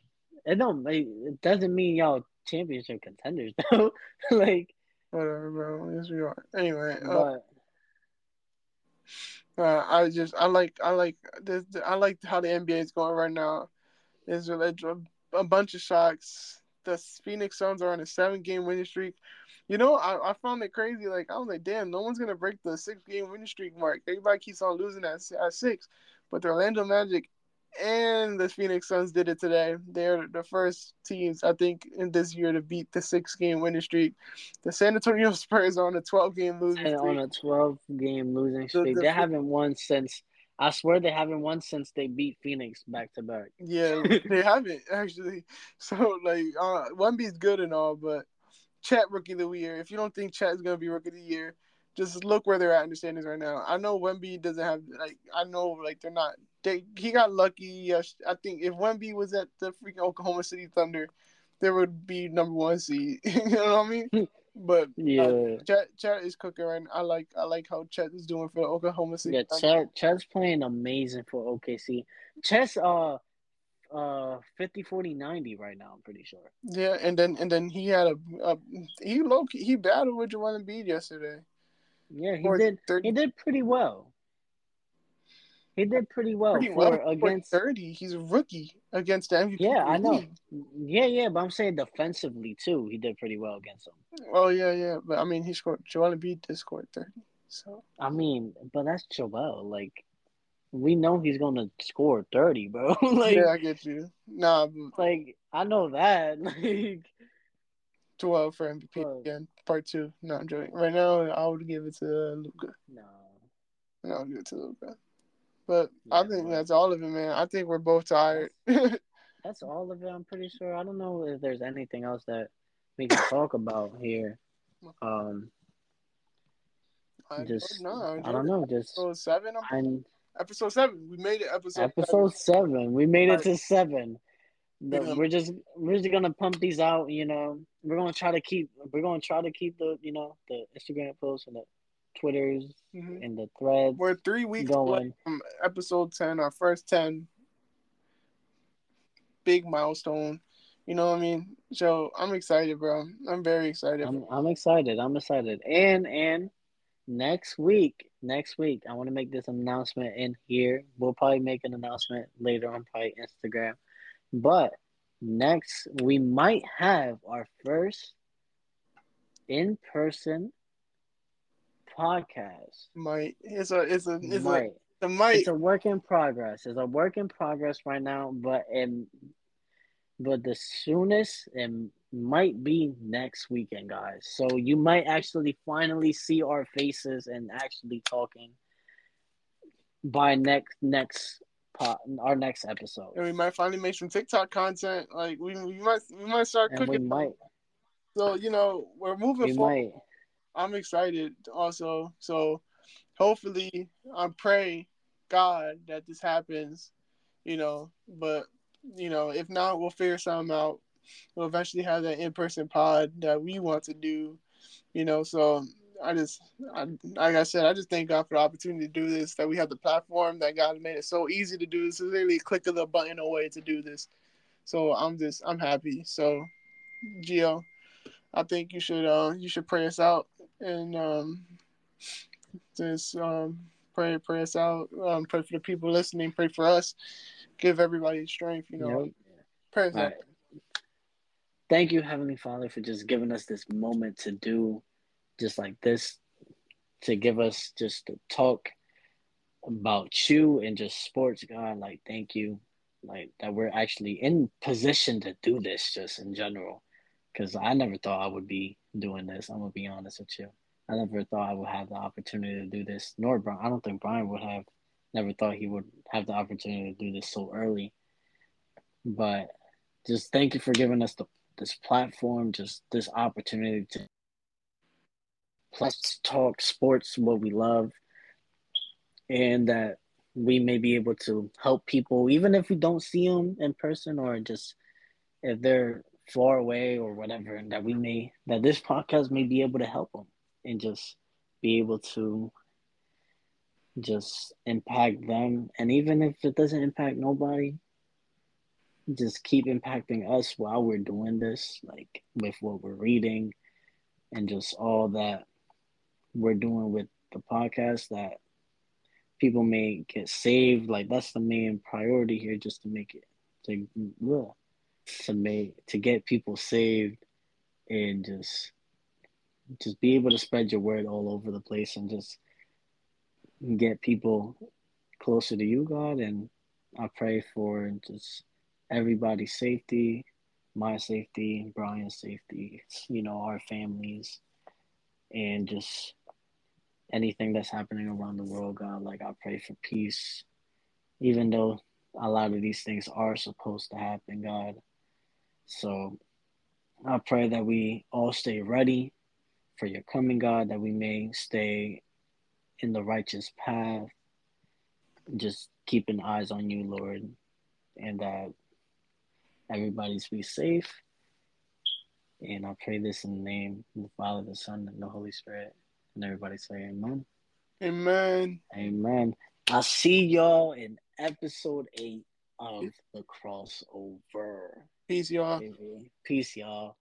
it 0.45 0.55
don't. 0.55 0.88
It 0.88 1.41
doesn't 1.41 1.76
mean 1.76 1.97
y'all 1.97 2.23
championship 2.47 3.01
contenders 3.01 3.53
though. 3.72 3.91
like 4.31 4.73
whatever, 5.11 5.51
bro. 5.51 5.97
Yes, 5.97 6.09
we 6.09 6.22
are. 6.22 6.45
Anyway, 6.57 6.97
uh, 7.03 7.07
but 7.07 7.45
uh, 9.57 9.61
uh, 9.61 9.85
I 9.88 10.09
just 10.09 10.34
I 10.35 10.45
like 10.45 10.77
I 10.84 10.91
like 10.91 11.17
this. 11.41 11.65
I 11.85 11.95
like 11.95 12.19
how 12.23 12.39
the 12.39 12.47
NBA 12.47 12.81
is 12.81 12.91
going 12.91 13.13
right 13.13 13.31
now. 13.31 13.69
There's 14.26 14.49
a, 14.49 14.73
a 15.34 15.43
bunch 15.43 15.76
of 15.76 15.81
shocks. 15.81 16.61
The 16.85 16.97
Phoenix 17.23 17.57
Suns 17.57 17.81
are 17.81 17.91
on 17.91 17.99
a 17.99 18.05
seven 18.05 18.41
game 18.41 18.65
winning 18.65 18.85
streak. 18.85 19.15
You 19.67 19.80
know, 19.80 19.95
I, 19.95 20.30
I 20.30 20.34
found 20.34 20.61
it 20.63 20.73
crazy. 20.73 21.07
Like 21.07 21.31
I 21.31 21.38
was 21.38 21.47
like, 21.47 21.63
damn, 21.63 21.89
no 21.89 22.01
one's 22.01 22.19
gonna 22.19 22.35
break 22.35 22.57
the 22.63 22.77
six 22.77 23.01
game 23.07 23.30
winning 23.30 23.47
streak 23.47 23.77
mark. 23.77 24.01
Everybody 24.07 24.39
keeps 24.39 24.61
on 24.61 24.77
losing 24.77 25.03
at 25.03 25.22
at 25.43 25.53
six, 25.53 25.88
but 26.31 26.41
the 26.41 26.49
Orlando 26.49 26.85
Magic 26.85 27.30
and 27.81 28.39
the 28.39 28.49
Phoenix 28.49 28.88
Suns 28.88 29.11
did 29.11 29.30
it 29.30 29.39
today. 29.39 29.76
They're 29.88 30.27
the 30.27 30.43
first 30.43 30.93
teams, 31.06 31.43
I 31.43 31.53
think, 31.53 31.88
in 31.97 32.11
this 32.11 32.35
year 32.35 32.52
to 32.52 32.61
beat 32.61 32.91
the 32.91 33.02
six 33.02 33.35
game 33.35 33.60
winning 33.60 33.81
streak. 33.81 34.14
The 34.64 34.72
San 34.72 34.95
Antonio 34.95 35.31
Spurs 35.34 35.77
are 35.77 35.88
on 35.88 35.95
a 35.95 36.02
12 36.02 36.35
game 36.35 36.60
losing 36.60 36.85
and 36.85 36.97
streak. 36.97 37.18
On 37.18 37.19
a 37.19 37.27
12 37.27 37.80
game 37.97 38.35
losing 38.35 38.68
streak. 38.68 38.85
The, 38.85 38.93
the, 38.95 39.02
they 39.02 39.14
haven't 39.14 39.45
won 39.45 39.76
since, 39.76 40.23
I 40.57 40.72
swear 40.72 40.99
they 40.99 41.11
haven't 41.11 41.41
won 41.41 41.61
since 41.61 41.91
they 41.91 42.07
beat 42.07 42.38
Phoenix 42.41 42.84
back 42.88 43.14
to 43.14 43.22
back. 43.22 43.52
Yeah, 43.60 44.02
they 44.30 44.41
haven't, 44.41 44.81
actually. 44.91 45.43
So, 45.80 46.19
like, 46.23 46.45
uh, 46.60 46.85
Wemby's 46.93 47.38
good 47.38 47.60
and 47.60 47.73
all, 47.73 47.95
but 47.95 48.26
Chet 48.81 49.10
Rookie 49.11 49.34
of 49.34 49.39
the 49.39 49.52
Year. 49.52 49.80
If 49.80 49.91
you 49.91 49.97
don't 49.97 50.14
think 50.14 50.34
Chet 50.34 50.53
is 50.53 50.61
going 50.61 50.76
to 50.76 50.80
be 50.80 50.89
Rookie 50.89 51.10
of 51.10 51.15
the 51.15 51.22
Year, 51.22 51.56
just 51.95 52.23
look 52.23 52.45
where 52.45 52.60
they're 52.60 52.73
at 52.73 52.84
in 52.84 52.89
the 52.89 52.95
standings 52.95 53.26
right 53.26 53.39
now. 53.39 53.64
I 53.65 53.77
know 53.77 53.99
Wemby 53.99 54.41
doesn't 54.41 54.64
have 54.64 54.81
like 54.99 55.18
I 55.34 55.45
know 55.45 55.69
like 55.84 56.02
they're 56.02 56.11
not 56.11 56.34
they 56.65 56.83
he 56.97 57.11
got 57.11 57.31
lucky. 57.31 57.67
Yes, 57.67 58.15
I 58.27 58.33
think 58.41 58.61
if 58.63 58.73
Wemby 58.73 59.13
was 59.13 59.33
at 59.33 59.47
the 59.61 59.71
freaking 59.71 59.99
Oklahoma 59.99 60.43
City 60.43 60.67
Thunder, 60.73 61.07
there 61.61 61.73
would 61.73 62.05
be 62.05 62.27
number 62.27 62.53
one 62.53 62.79
seed. 62.79 63.19
you 63.23 63.49
know 63.49 63.77
what 63.77 63.85
I 63.85 63.89
mean? 63.89 64.27
But 64.55 64.89
yeah, 64.97 65.23
uh, 65.23 65.57
Chet, 65.65 65.97
Chet 65.97 66.23
is 66.23 66.35
cooking 66.35 66.65
right 66.65 66.81
now. 66.81 66.89
I 66.93 67.01
like 67.01 67.27
I 67.37 67.43
like 67.43 67.67
how 67.69 67.87
Chet 67.91 68.13
is 68.13 68.25
doing 68.25 68.49
for 68.53 68.63
Oklahoma 68.63 69.17
City. 69.17 69.37
Yeah, 69.37 69.57
Chet 69.59 69.95
Chet's 69.95 70.25
playing 70.25 70.63
amazing 70.63 71.25
for 71.29 71.57
OKC. 71.57 72.03
Chet's 72.43 72.77
uh 72.77 73.17
uh 73.93 74.37
50 74.57 74.81
40 74.81 75.13
90 75.13 75.55
right 75.57 75.77
now 75.77 75.91
i'm 75.93 76.01
pretty 76.01 76.23
sure 76.23 76.39
yeah 76.63 76.97
and 77.01 77.17
then 77.17 77.37
and 77.39 77.51
then 77.51 77.69
he 77.69 77.87
had 77.87 78.07
a, 78.07 78.15
a 78.43 78.57
he 78.99 79.21
low 79.21 79.45
he 79.51 79.75
battled 79.75 80.17
with 80.17 80.31
Joel 80.31 80.59
Embiid 80.59 80.87
yesterday 80.87 81.37
yeah 82.09 82.35
he 82.35 82.49
did 82.57 82.79
30. 82.87 83.07
he 83.07 83.11
did 83.13 83.37
pretty 83.37 83.61
well 83.61 84.11
he 85.76 85.85
did 85.85 86.10
pretty 86.10 86.35
well 86.35 86.53
pretty 86.53 86.69
for 86.69 86.76
well. 86.76 87.10
against 87.10 87.52
thirty. 87.52 87.91
He's 87.91 88.14
a 88.14 88.19
rookie 88.19 88.73
against 88.93 89.31
the 89.31 89.38
MVP. 89.38 89.57
Yeah, 89.60 89.84
I 89.84 89.97
know. 89.97 90.23
Yeah, 90.77 91.06
yeah, 91.06 91.30
but 91.30 91.41
I'm 91.41 91.52
saying 91.52 91.76
defensively 91.76 92.56
too. 92.64 92.88
He 92.89 92.97
did 92.97 93.18
pretty 93.18 93.38
well 93.38 93.56
against 93.56 93.85
them. 93.85 94.27
Oh 94.34 94.47
yeah, 94.47 94.72
yeah, 94.72 94.97
but 95.03 95.19
I 95.19 95.26
mean, 95.26 95.43
he 95.43 95.53
scored. 95.53 95.81
Joel 95.84 96.15
Embiid 96.15 96.41
did 96.47 96.57
score 96.57 96.85
thirty. 96.93 97.11
So 97.49 97.84
I 97.99 98.10
mean, 98.10 98.53
but 98.73 98.85
that's 98.85 99.06
Joel. 99.07 99.68
Like, 99.69 100.06
we 100.72 100.95
know 100.95 101.19
he's 101.19 101.38
gonna 101.38 101.69
score 101.81 102.26
thirty, 102.31 102.69
bro. 102.69 102.95
like, 103.02 103.35
yeah, 103.35 103.49
I 103.49 103.57
get 103.57 103.84
you. 103.84 104.10
Nah, 104.27 104.68
like 104.97 105.35
I 105.52 105.64
know 105.65 105.89
that. 105.89 106.38
Like, 106.61 107.06
twelve 108.18 108.56
for 108.56 108.73
MVP 108.73 109.19
again, 109.19 109.45
part 109.65 109.85
two. 109.85 110.14
No, 110.22 110.35
I'm 110.35 110.47
joking. 110.47 110.73
Right 110.73 110.93
now, 110.93 111.19
I 111.19 111.45
would 111.47 111.68
give 111.68 111.84
it 111.84 111.97
to 111.97 112.06
Luka. 112.06 112.73
No, 112.89 113.02
no, 114.06 114.15
I'll 114.15 114.26
give 114.26 114.38
it 114.38 114.45
to 114.47 114.56
Luka. 114.56 114.95
But 115.67 115.89
yeah, 116.05 116.21
I 116.21 116.27
think 116.27 116.49
that's 116.49 116.71
all 116.71 116.93
of 116.93 117.01
it, 117.01 117.07
man. 117.07 117.31
I 117.31 117.45
think 117.45 117.67
we're 117.67 117.77
both 117.79 118.09
tired. 118.09 118.51
that's 118.67 119.63
all 119.63 119.91
of 119.91 120.03
it. 120.03 120.07
I'm 120.07 120.23
pretty 120.23 120.49
sure. 120.49 120.75
I 120.75 120.83
don't 120.83 120.97
know 120.97 121.25
if 121.27 121.41
there's 121.41 121.61
anything 121.61 122.03
else 122.03 122.23
that 122.27 122.49
we 122.97 123.07
can 123.07 123.17
talk 123.29 123.53
about 123.53 123.93
here. 124.01 124.39
Um, 125.01 125.49
I 127.31 127.43
just 127.43 127.81
no, 127.81 128.21
I 128.23 128.31
don't 128.31 128.45
know. 128.45 128.65
Just 128.69 128.97
episode 128.97 129.17
seven. 129.17 129.55
I'm, 129.71 130.05
episode 130.39 130.69
seven. 130.69 131.07
We 131.09 131.17
made 131.17 131.41
it. 131.41 131.47
Episode 131.53 131.83
episode 131.83 132.33
seven. 132.35 132.71
seven. 132.71 132.93
We 132.93 133.05
made 133.05 133.29
it 133.29 133.41
to 133.43 133.57
seven. 133.57 134.19
The, 134.81 135.01
yeah. 135.01 135.13
We're 135.13 135.29
just 135.29 135.51
we're 135.75 135.97
just 135.97 136.11
gonna 136.11 136.33
pump 136.33 136.59
these 136.59 136.79
out. 136.79 137.09
You 137.09 137.25
know, 137.25 137.59
we're 137.81 137.97
gonna 137.97 138.13
try 138.13 138.31
to 138.31 138.41
keep 138.41 138.69
we're 138.91 139.01
gonna 139.01 139.19
try 139.19 139.41
to 139.41 139.51
keep 139.51 139.77
the 139.79 139.97
you 140.01 140.11
know 140.11 140.35
the 140.49 140.65
Instagram 140.77 141.17
posts 141.19 141.47
and 141.47 141.55
the 141.55 141.63
Twitters 142.19 142.65
mm-hmm. 142.95 143.23
and 143.23 143.37
the 143.37 143.49
threads. 143.57 143.97
We're 143.97 144.15
three 144.15 144.45
weeks 144.45 144.71
going. 144.71 145.13
from 145.23 145.41
episode 145.63 146.11
ten, 146.13 146.39
our 146.39 146.51
first 146.51 146.87
ten. 146.87 147.27
Big 149.43 149.65
milestone. 149.65 150.39
You 150.85 150.95
know 150.95 151.11
what 151.11 151.17
I 151.17 151.21
mean? 151.21 151.57
So 151.73 152.11
I'm 152.17 152.33
excited, 152.33 152.79
bro. 152.79 153.05
I'm 153.29 153.43
very 153.43 153.67
excited. 153.67 154.05
I'm, 154.05 154.25
I'm 154.29 154.47
excited. 154.47 154.99
I'm 154.99 155.15
excited. 155.15 155.61
And 155.61 156.07
and 156.07 156.49
next 157.07 157.57
week, 157.57 158.09
next 158.21 158.57
week, 158.57 158.83
I 158.89 158.93
want 158.93 159.07
to 159.07 159.13
make 159.13 159.31
this 159.31 159.47
announcement 159.47 160.15
in 160.15 160.35
here. 160.47 160.83
We'll 160.97 161.13
probably 161.13 161.39
make 161.39 161.61
an 161.63 161.73
announcement 161.73 162.27
later 162.39 162.71
on 162.71 162.85
probably 162.91 163.15
Instagram. 163.19 163.73
But 164.33 164.73
next 165.21 165.87
we 166.03 166.19
might 166.19 166.63
have 166.77 167.17
our 167.27 167.47
first 167.63 168.13
in 169.47 169.77
person 169.93 170.51
podcast. 171.97 172.88
Might 172.95 173.35
it's 173.41 173.72
a 173.72 173.81
it's 173.81 174.07
a 174.07 174.19
it's 174.22 174.43
might. 174.43 174.72
a 175.01 175.09
might. 175.09 175.38
It's 175.38 175.47
a 175.47 175.53
work 175.53 175.85
in 175.85 175.99
progress. 175.99 176.65
It's 176.65 176.77
a 176.77 176.85
work 176.85 177.17
in 177.17 177.27
progress 177.27 177.80
right 177.85 178.01
now, 178.01 178.31
but 178.34 178.65
it, 178.69 178.89
but 180.19 180.43
the 180.43 180.55
soonest 180.55 181.49
it 181.53 181.72
might 182.11 182.63
be 182.63 182.93
next 183.01 183.49
weekend, 183.49 183.89
guys. 183.89 184.27
So 184.35 184.57
you 184.57 184.77
might 184.77 185.03
actually 185.05 185.57
finally 185.65 186.13
see 186.13 186.41
our 186.41 186.65
faces 186.65 187.27
and 187.27 187.51
actually 187.51 188.01
talking 188.05 188.51
by 190.03 190.35
next 190.35 190.77
next 190.81 191.41
pot 191.77 191.99
our 192.19 192.35
next 192.35 192.65
episode. 192.65 193.13
And 193.15 193.26
we 193.26 193.31
might 193.31 193.55
finally 193.55 193.80
make 193.80 193.95
some 193.95 194.09
TikTok 194.09 194.51
content. 194.51 195.07
Like 195.13 195.39
we, 195.39 195.55
we 195.63 195.80
might 195.80 196.01
we 196.17 196.26
might 196.26 196.47
start 196.47 196.72
and 196.72 196.80
cooking. 196.80 197.01
We 197.01 197.07
might. 197.07 197.31
So 198.17 198.35
you 198.35 198.49
know 198.49 198.88
we're 198.97 199.17
moving 199.17 199.47
we 199.47 199.53
forward. 199.53 199.91
Might. 199.93 200.01
I'm 200.56 200.73
excited 200.76 201.34
also. 201.53 202.14
So 202.19 202.61
hopefully 203.18 203.90
I'm 204.15 204.34
praying 204.34 204.86
God 205.30 205.76
that 205.88 206.06
this 206.07 206.22
happens, 206.22 206.91
you 207.44 207.57
know, 207.57 207.91
but 208.07 208.45
you 208.95 209.10
know, 209.10 209.30
if 209.30 209.49
not, 209.49 209.80
we'll 209.80 209.90
figure 209.90 210.18
something 210.18 210.56
out. 210.56 210.80
We'll 211.36 211.48
eventually 211.48 211.84
have 211.84 212.03
that 212.03 212.19
in 212.19 212.34
person 212.34 212.68
pod 212.68 213.11
that 213.19 213.41
we 213.41 213.60
want 213.60 213.84
to 213.86 213.94
do, 213.94 214.38
you 214.94 215.06
know. 215.06 215.23
So 215.23 215.65
I 216.03 216.14
just, 216.14 216.41
I, 216.73 216.88
like 217.03 217.36
I 217.36 217.44
said, 217.44 217.65
I 217.65 217.73
just 217.73 217.90
thank 217.90 218.10
God 218.10 218.27
for 218.27 218.36
the 218.36 218.41
opportunity 218.41 218.86
to 218.86 218.91
do 218.91 219.10
this. 219.10 219.36
That 219.36 219.49
we 219.49 219.57
have 219.57 219.69
the 219.69 219.76
platform 219.76 220.40
that 220.40 220.56
God 220.56 220.80
made 220.82 220.98
it 220.98 221.06
so 221.06 221.30
easy 221.30 221.57
to 221.57 221.65
do 221.65 221.86
this. 221.86 221.99
It's 221.99 222.11
literally 222.11 222.38
a 222.38 222.40
click 222.40 222.68
of 222.68 222.76
the 222.76 222.86
button 222.86 223.19
away 223.19 223.49
to 223.49 223.61
do 223.61 223.82
this. 223.82 224.07
So 224.65 224.94
I'm 224.95 225.18
just, 225.18 225.44
I'm 225.45 225.60
happy. 225.60 226.03
So, 226.06 226.44
Gio, 227.22 227.61
I 228.34 228.44
think 228.44 228.73
you 228.73 228.80
should, 228.80 229.06
uh, 229.06 229.34
you 229.38 229.48
should 229.48 229.68
pray 229.68 229.86
us 229.86 229.99
out 229.99 230.27
and 230.60 230.95
um, 230.95 231.45
just 232.77 233.15
um, 233.15 233.60
pray 233.94 234.18
pray 234.18 234.41
us 234.41 234.56
out. 234.56 234.90
Um, 235.06 235.26
pray 235.26 235.41
for 235.41 235.53
the 235.53 235.60
people 235.60 235.91
listening. 235.91 236.32
Pray 236.32 236.48
for 236.48 236.65
us. 236.65 236.95
Give 237.57 237.80
everybody 237.80 238.26
strength. 238.27 238.68
You 238.72 238.80
know, 238.80 239.03
yep. 239.03 239.14
pray. 239.72 240.11
Thank 241.69 241.91
you, 241.91 242.02
Heavenly 242.02 242.36
Father, 242.36 242.69
for 242.69 242.82
just 242.82 243.07
giving 243.07 243.32
us 243.32 243.45
this 243.45 243.65
moment 243.73 244.19
to 244.19 244.32
do 244.32 244.84
just 245.40 245.57
like 245.57 245.76
this, 245.82 246.18
to 247.02 247.15
give 247.15 247.40
us 247.40 247.73
just 247.77 248.06
to 248.06 248.19
talk 248.30 248.69
about 249.65 250.30
you 250.30 250.60
and 250.60 250.77
just 250.77 251.03
sports, 251.03 251.44
God. 251.44 251.80
Like, 251.80 252.02
thank 252.06 252.36
you, 252.36 252.60
like 253.03 253.32
that 253.40 253.53
we're 253.53 253.72
actually 253.73 254.14
in 254.22 254.49
position 254.61 255.22
to 255.22 255.36
do 255.41 255.60
this, 255.60 255.91
just 255.94 256.19
in 256.19 256.36
general 256.36 256.84
because 257.36 257.56
I 257.56 257.73
never 257.73 257.98
thought 257.98 258.23
I 258.23 258.27
would 258.27 258.48
be 258.48 258.77
doing 258.97 259.27
this. 259.27 259.49
I'm 259.49 259.59
gonna 259.59 259.72
be 259.72 259.88
honest 259.88 260.19
with 260.19 260.39
you. 260.39 260.49
I 260.89 260.95
never 260.95 261.23
thought 261.23 261.49
I 261.49 261.53
would 261.53 261.67
have 261.67 261.89
the 261.89 261.95
opportunity 261.95 262.55
to 262.55 262.67
do 262.67 262.84
this. 262.84 263.13
Nor 263.17 263.39
Brian. 263.39 263.59
I 263.61 263.69
don't 263.69 263.84
think 263.84 264.01
Brian 264.01 264.27
would 264.30 264.41
have. 264.41 264.63
Never 265.13 265.34
thought 265.34 265.55
he 265.55 265.67
would 265.67 265.85
have 266.11 266.26
the 266.26 266.34
opportunity 266.34 266.93
to 266.93 267.05
do 267.05 267.11
this 267.11 267.30
so 267.30 267.51
early. 267.53 267.93
But 269.05 269.47
just 270.05 270.31
thank 270.31 270.53
you 270.53 270.59
for 270.59 270.73
giving 270.73 271.01
us 271.01 271.13
the 271.15 271.26
this 271.57 271.73
platform, 271.73 272.51
just 272.51 272.84
this 272.91 273.09
opportunity 273.15 273.85
to 273.91 274.07
let's 275.80 276.19
talk 276.23 276.61
sports, 276.61 277.17
what 277.17 277.39
we 277.39 277.51
love, 277.51 277.91
and 279.30 279.69
that 279.69 279.97
we 280.34 280.59
may 280.59 280.77
be 280.77 280.95
able 280.95 281.15
to 281.15 281.49
help 281.61 281.85
people, 281.85 282.30
even 282.30 282.55
if 282.55 282.69
we 282.69 282.76
don't 282.76 283.01
see 283.01 283.27
them 283.27 283.55
in 283.59 283.73
person 283.73 284.19
or 284.19 284.39
just 284.39 284.76
if 285.41 285.61
they're 285.61 286.03
far 286.27 286.57
away 286.57 286.97
or 286.97 287.14
whatever, 287.14 287.56
and 287.56 287.72
that 287.72 287.84
we 287.84 287.93
may 287.93 288.34
that 288.47 288.61
this 288.61 288.80
podcast 288.80 289.31
may 289.31 289.43
be 289.43 289.61
able 289.61 289.80
to 289.80 289.85
help 289.85 290.11
them 290.11 290.26
and 290.64 290.81
just 290.81 291.15
be 291.61 291.77
able 291.80 291.99
to 291.99 292.52
just 293.99 294.53
impact 294.65 295.27
them. 295.27 295.69
And 295.77 295.91
even 295.91 296.22
if 296.22 296.35
it 296.43 296.56
doesn't 296.56 296.81
impact 296.81 297.18
nobody, 297.18 297.76
just 299.14 299.43
keep 299.43 299.65
impacting 299.65 300.30
us 300.30 300.56
while 300.57 300.84
we're 300.84 300.97
doing 300.97 301.39
this, 301.39 301.80
like 301.84 302.23
with 302.35 302.56
what 302.60 302.81
we're 302.81 302.93
reading 302.93 303.53
and 304.34 304.49
just 304.49 304.73
all 304.73 305.10
that 305.10 305.43
we're 306.34 306.56
doing 306.56 306.91
with 306.91 307.07
the 307.31 307.41
podcast 307.52 308.10
that 308.10 308.39
people 309.39 309.64
may 309.64 310.03
get 310.07 310.27
saved. 310.27 310.89
Like 310.89 311.07
that's 311.07 311.31
the 311.31 311.39
main 311.39 311.80
priority 311.84 312.39
here, 312.39 312.57
just 312.57 312.81
to 312.84 312.89
make 312.89 313.14
it 313.14 313.23
to 313.65 313.88
to 315.26 315.34
make 315.34 315.73
to 315.88 315.98
get 315.98 316.26
people 316.26 316.56
saved 316.56 317.18
and 317.90 318.26
just 318.26 318.72
just 319.82 319.99
be 319.99 320.15
able 320.15 320.32
to 320.32 320.38
spread 320.38 320.72
your 320.72 320.82
word 320.82 321.06
all 321.06 321.32
over 321.32 321.52
the 321.52 321.60
place 321.60 321.95
and 321.95 322.10
just 322.10 322.38
get 323.77 324.02
people 324.02 324.56
closer 325.19 325.56
to 325.56 325.64
you, 325.64 325.84
God. 325.84 326.19
And 326.19 326.49
I 326.99 327.10
pray 327.15 327.44
for 327.53 327.91
just 328.07 328.44
everybody's 328.91 329.57
safety, 329.57 330.26
my 330.76 330.98
safety, 330.98 331.72
Brian's 331.76 332.18
safety, 332.18 332.84
you 333.10 333.23
know, 333.23 333.41
our 333.41 333.60
families, 333.68 334.40
and 335.34 335.68
just 335.68 336.14
anything 337.11 337.53
that's 337.53 337.69
happening 337.69 338.07
around 338.07 338.38
the 338.38 338.44
world, 338.44 338.76
God. 338.76 339.02
Like, 339.02 339.22
I 339.22 339.32
pray 339.41 339.60
for 339.60 339.76
peace, 339.82 340.44
even 341.19 341.49
though 341.49 341.80
a 342.19 342.30
lot 342.30 342.53
of 342.53 342.61
these 342.61 342.84
things 342.84 343.07
are 343.14 343.36
supposed 343.36 343.91
to 343.91 343.98
happen, 343.98 344.41
God. 344.44 344.76
So 345.65 346.17
I 347.05 347.19
pray 347.25 347.49
that 347.49 347.65
we 347.65 348.05
all 348.11 348.33
stay 348.33 348.61
ready 348.61 349.13
for 349.77 349.85
your 349.85 350.03
coming, 350.03 350.39
God, 350.39 350.69
that 350.69 350.79
we 350.79 350.91
may 350.91 351.31
stay 351.33 352.01
in 352.79 352.93
the 352.93 353.03
righteous 353.03 353.51
path, 353.63 354.07
just 355.37 355.69
keeping 355.85 356.21
eyes 356.21 356.51
on 356.51 356.69
you, 356.69 356.83
Lord, 356.83 357.23
and 357.97 358.19
that 358.19 358.53
everybody's 359.71 360.27
be 360.27 360.41
safe. 360.41 360.91
And 362.41 362.65
I 362.65 362.73
pray 362.83 362.99
this 362.99 363.23
in 363.23 363.37
the 363.37 363.43
name 363.43 363.83
of 363.95 364.03
the 364.03 364.09
Father, 364.17 364.43
the 364.47 364.55
Son, 364.55 364.87
and 364.91 365.01
the 365.01 365.07
Holy 365.07 365.31
Spirit. 365.31 365.73
And 366.15 366.23
everybody 366.23 366.57
say 366.57 366.75
amen. 366.75 367.25
Amen. 367.83 368.59
Amen. 368.75 369.35
I'll 369.69 369.83
see 369.83 370.25
y'all 370.25 370.73
in 370.73 370.97
episode 371.19 371.87
eight 371.97 372.23
of 372.59 372.85
the 373.13 373.23
crossover. 373.23 374.69
Peace, 375.07 375.30
y'all. 375.30 375.61
Peace, 376.23 376.56
y'all. 376.57 376.95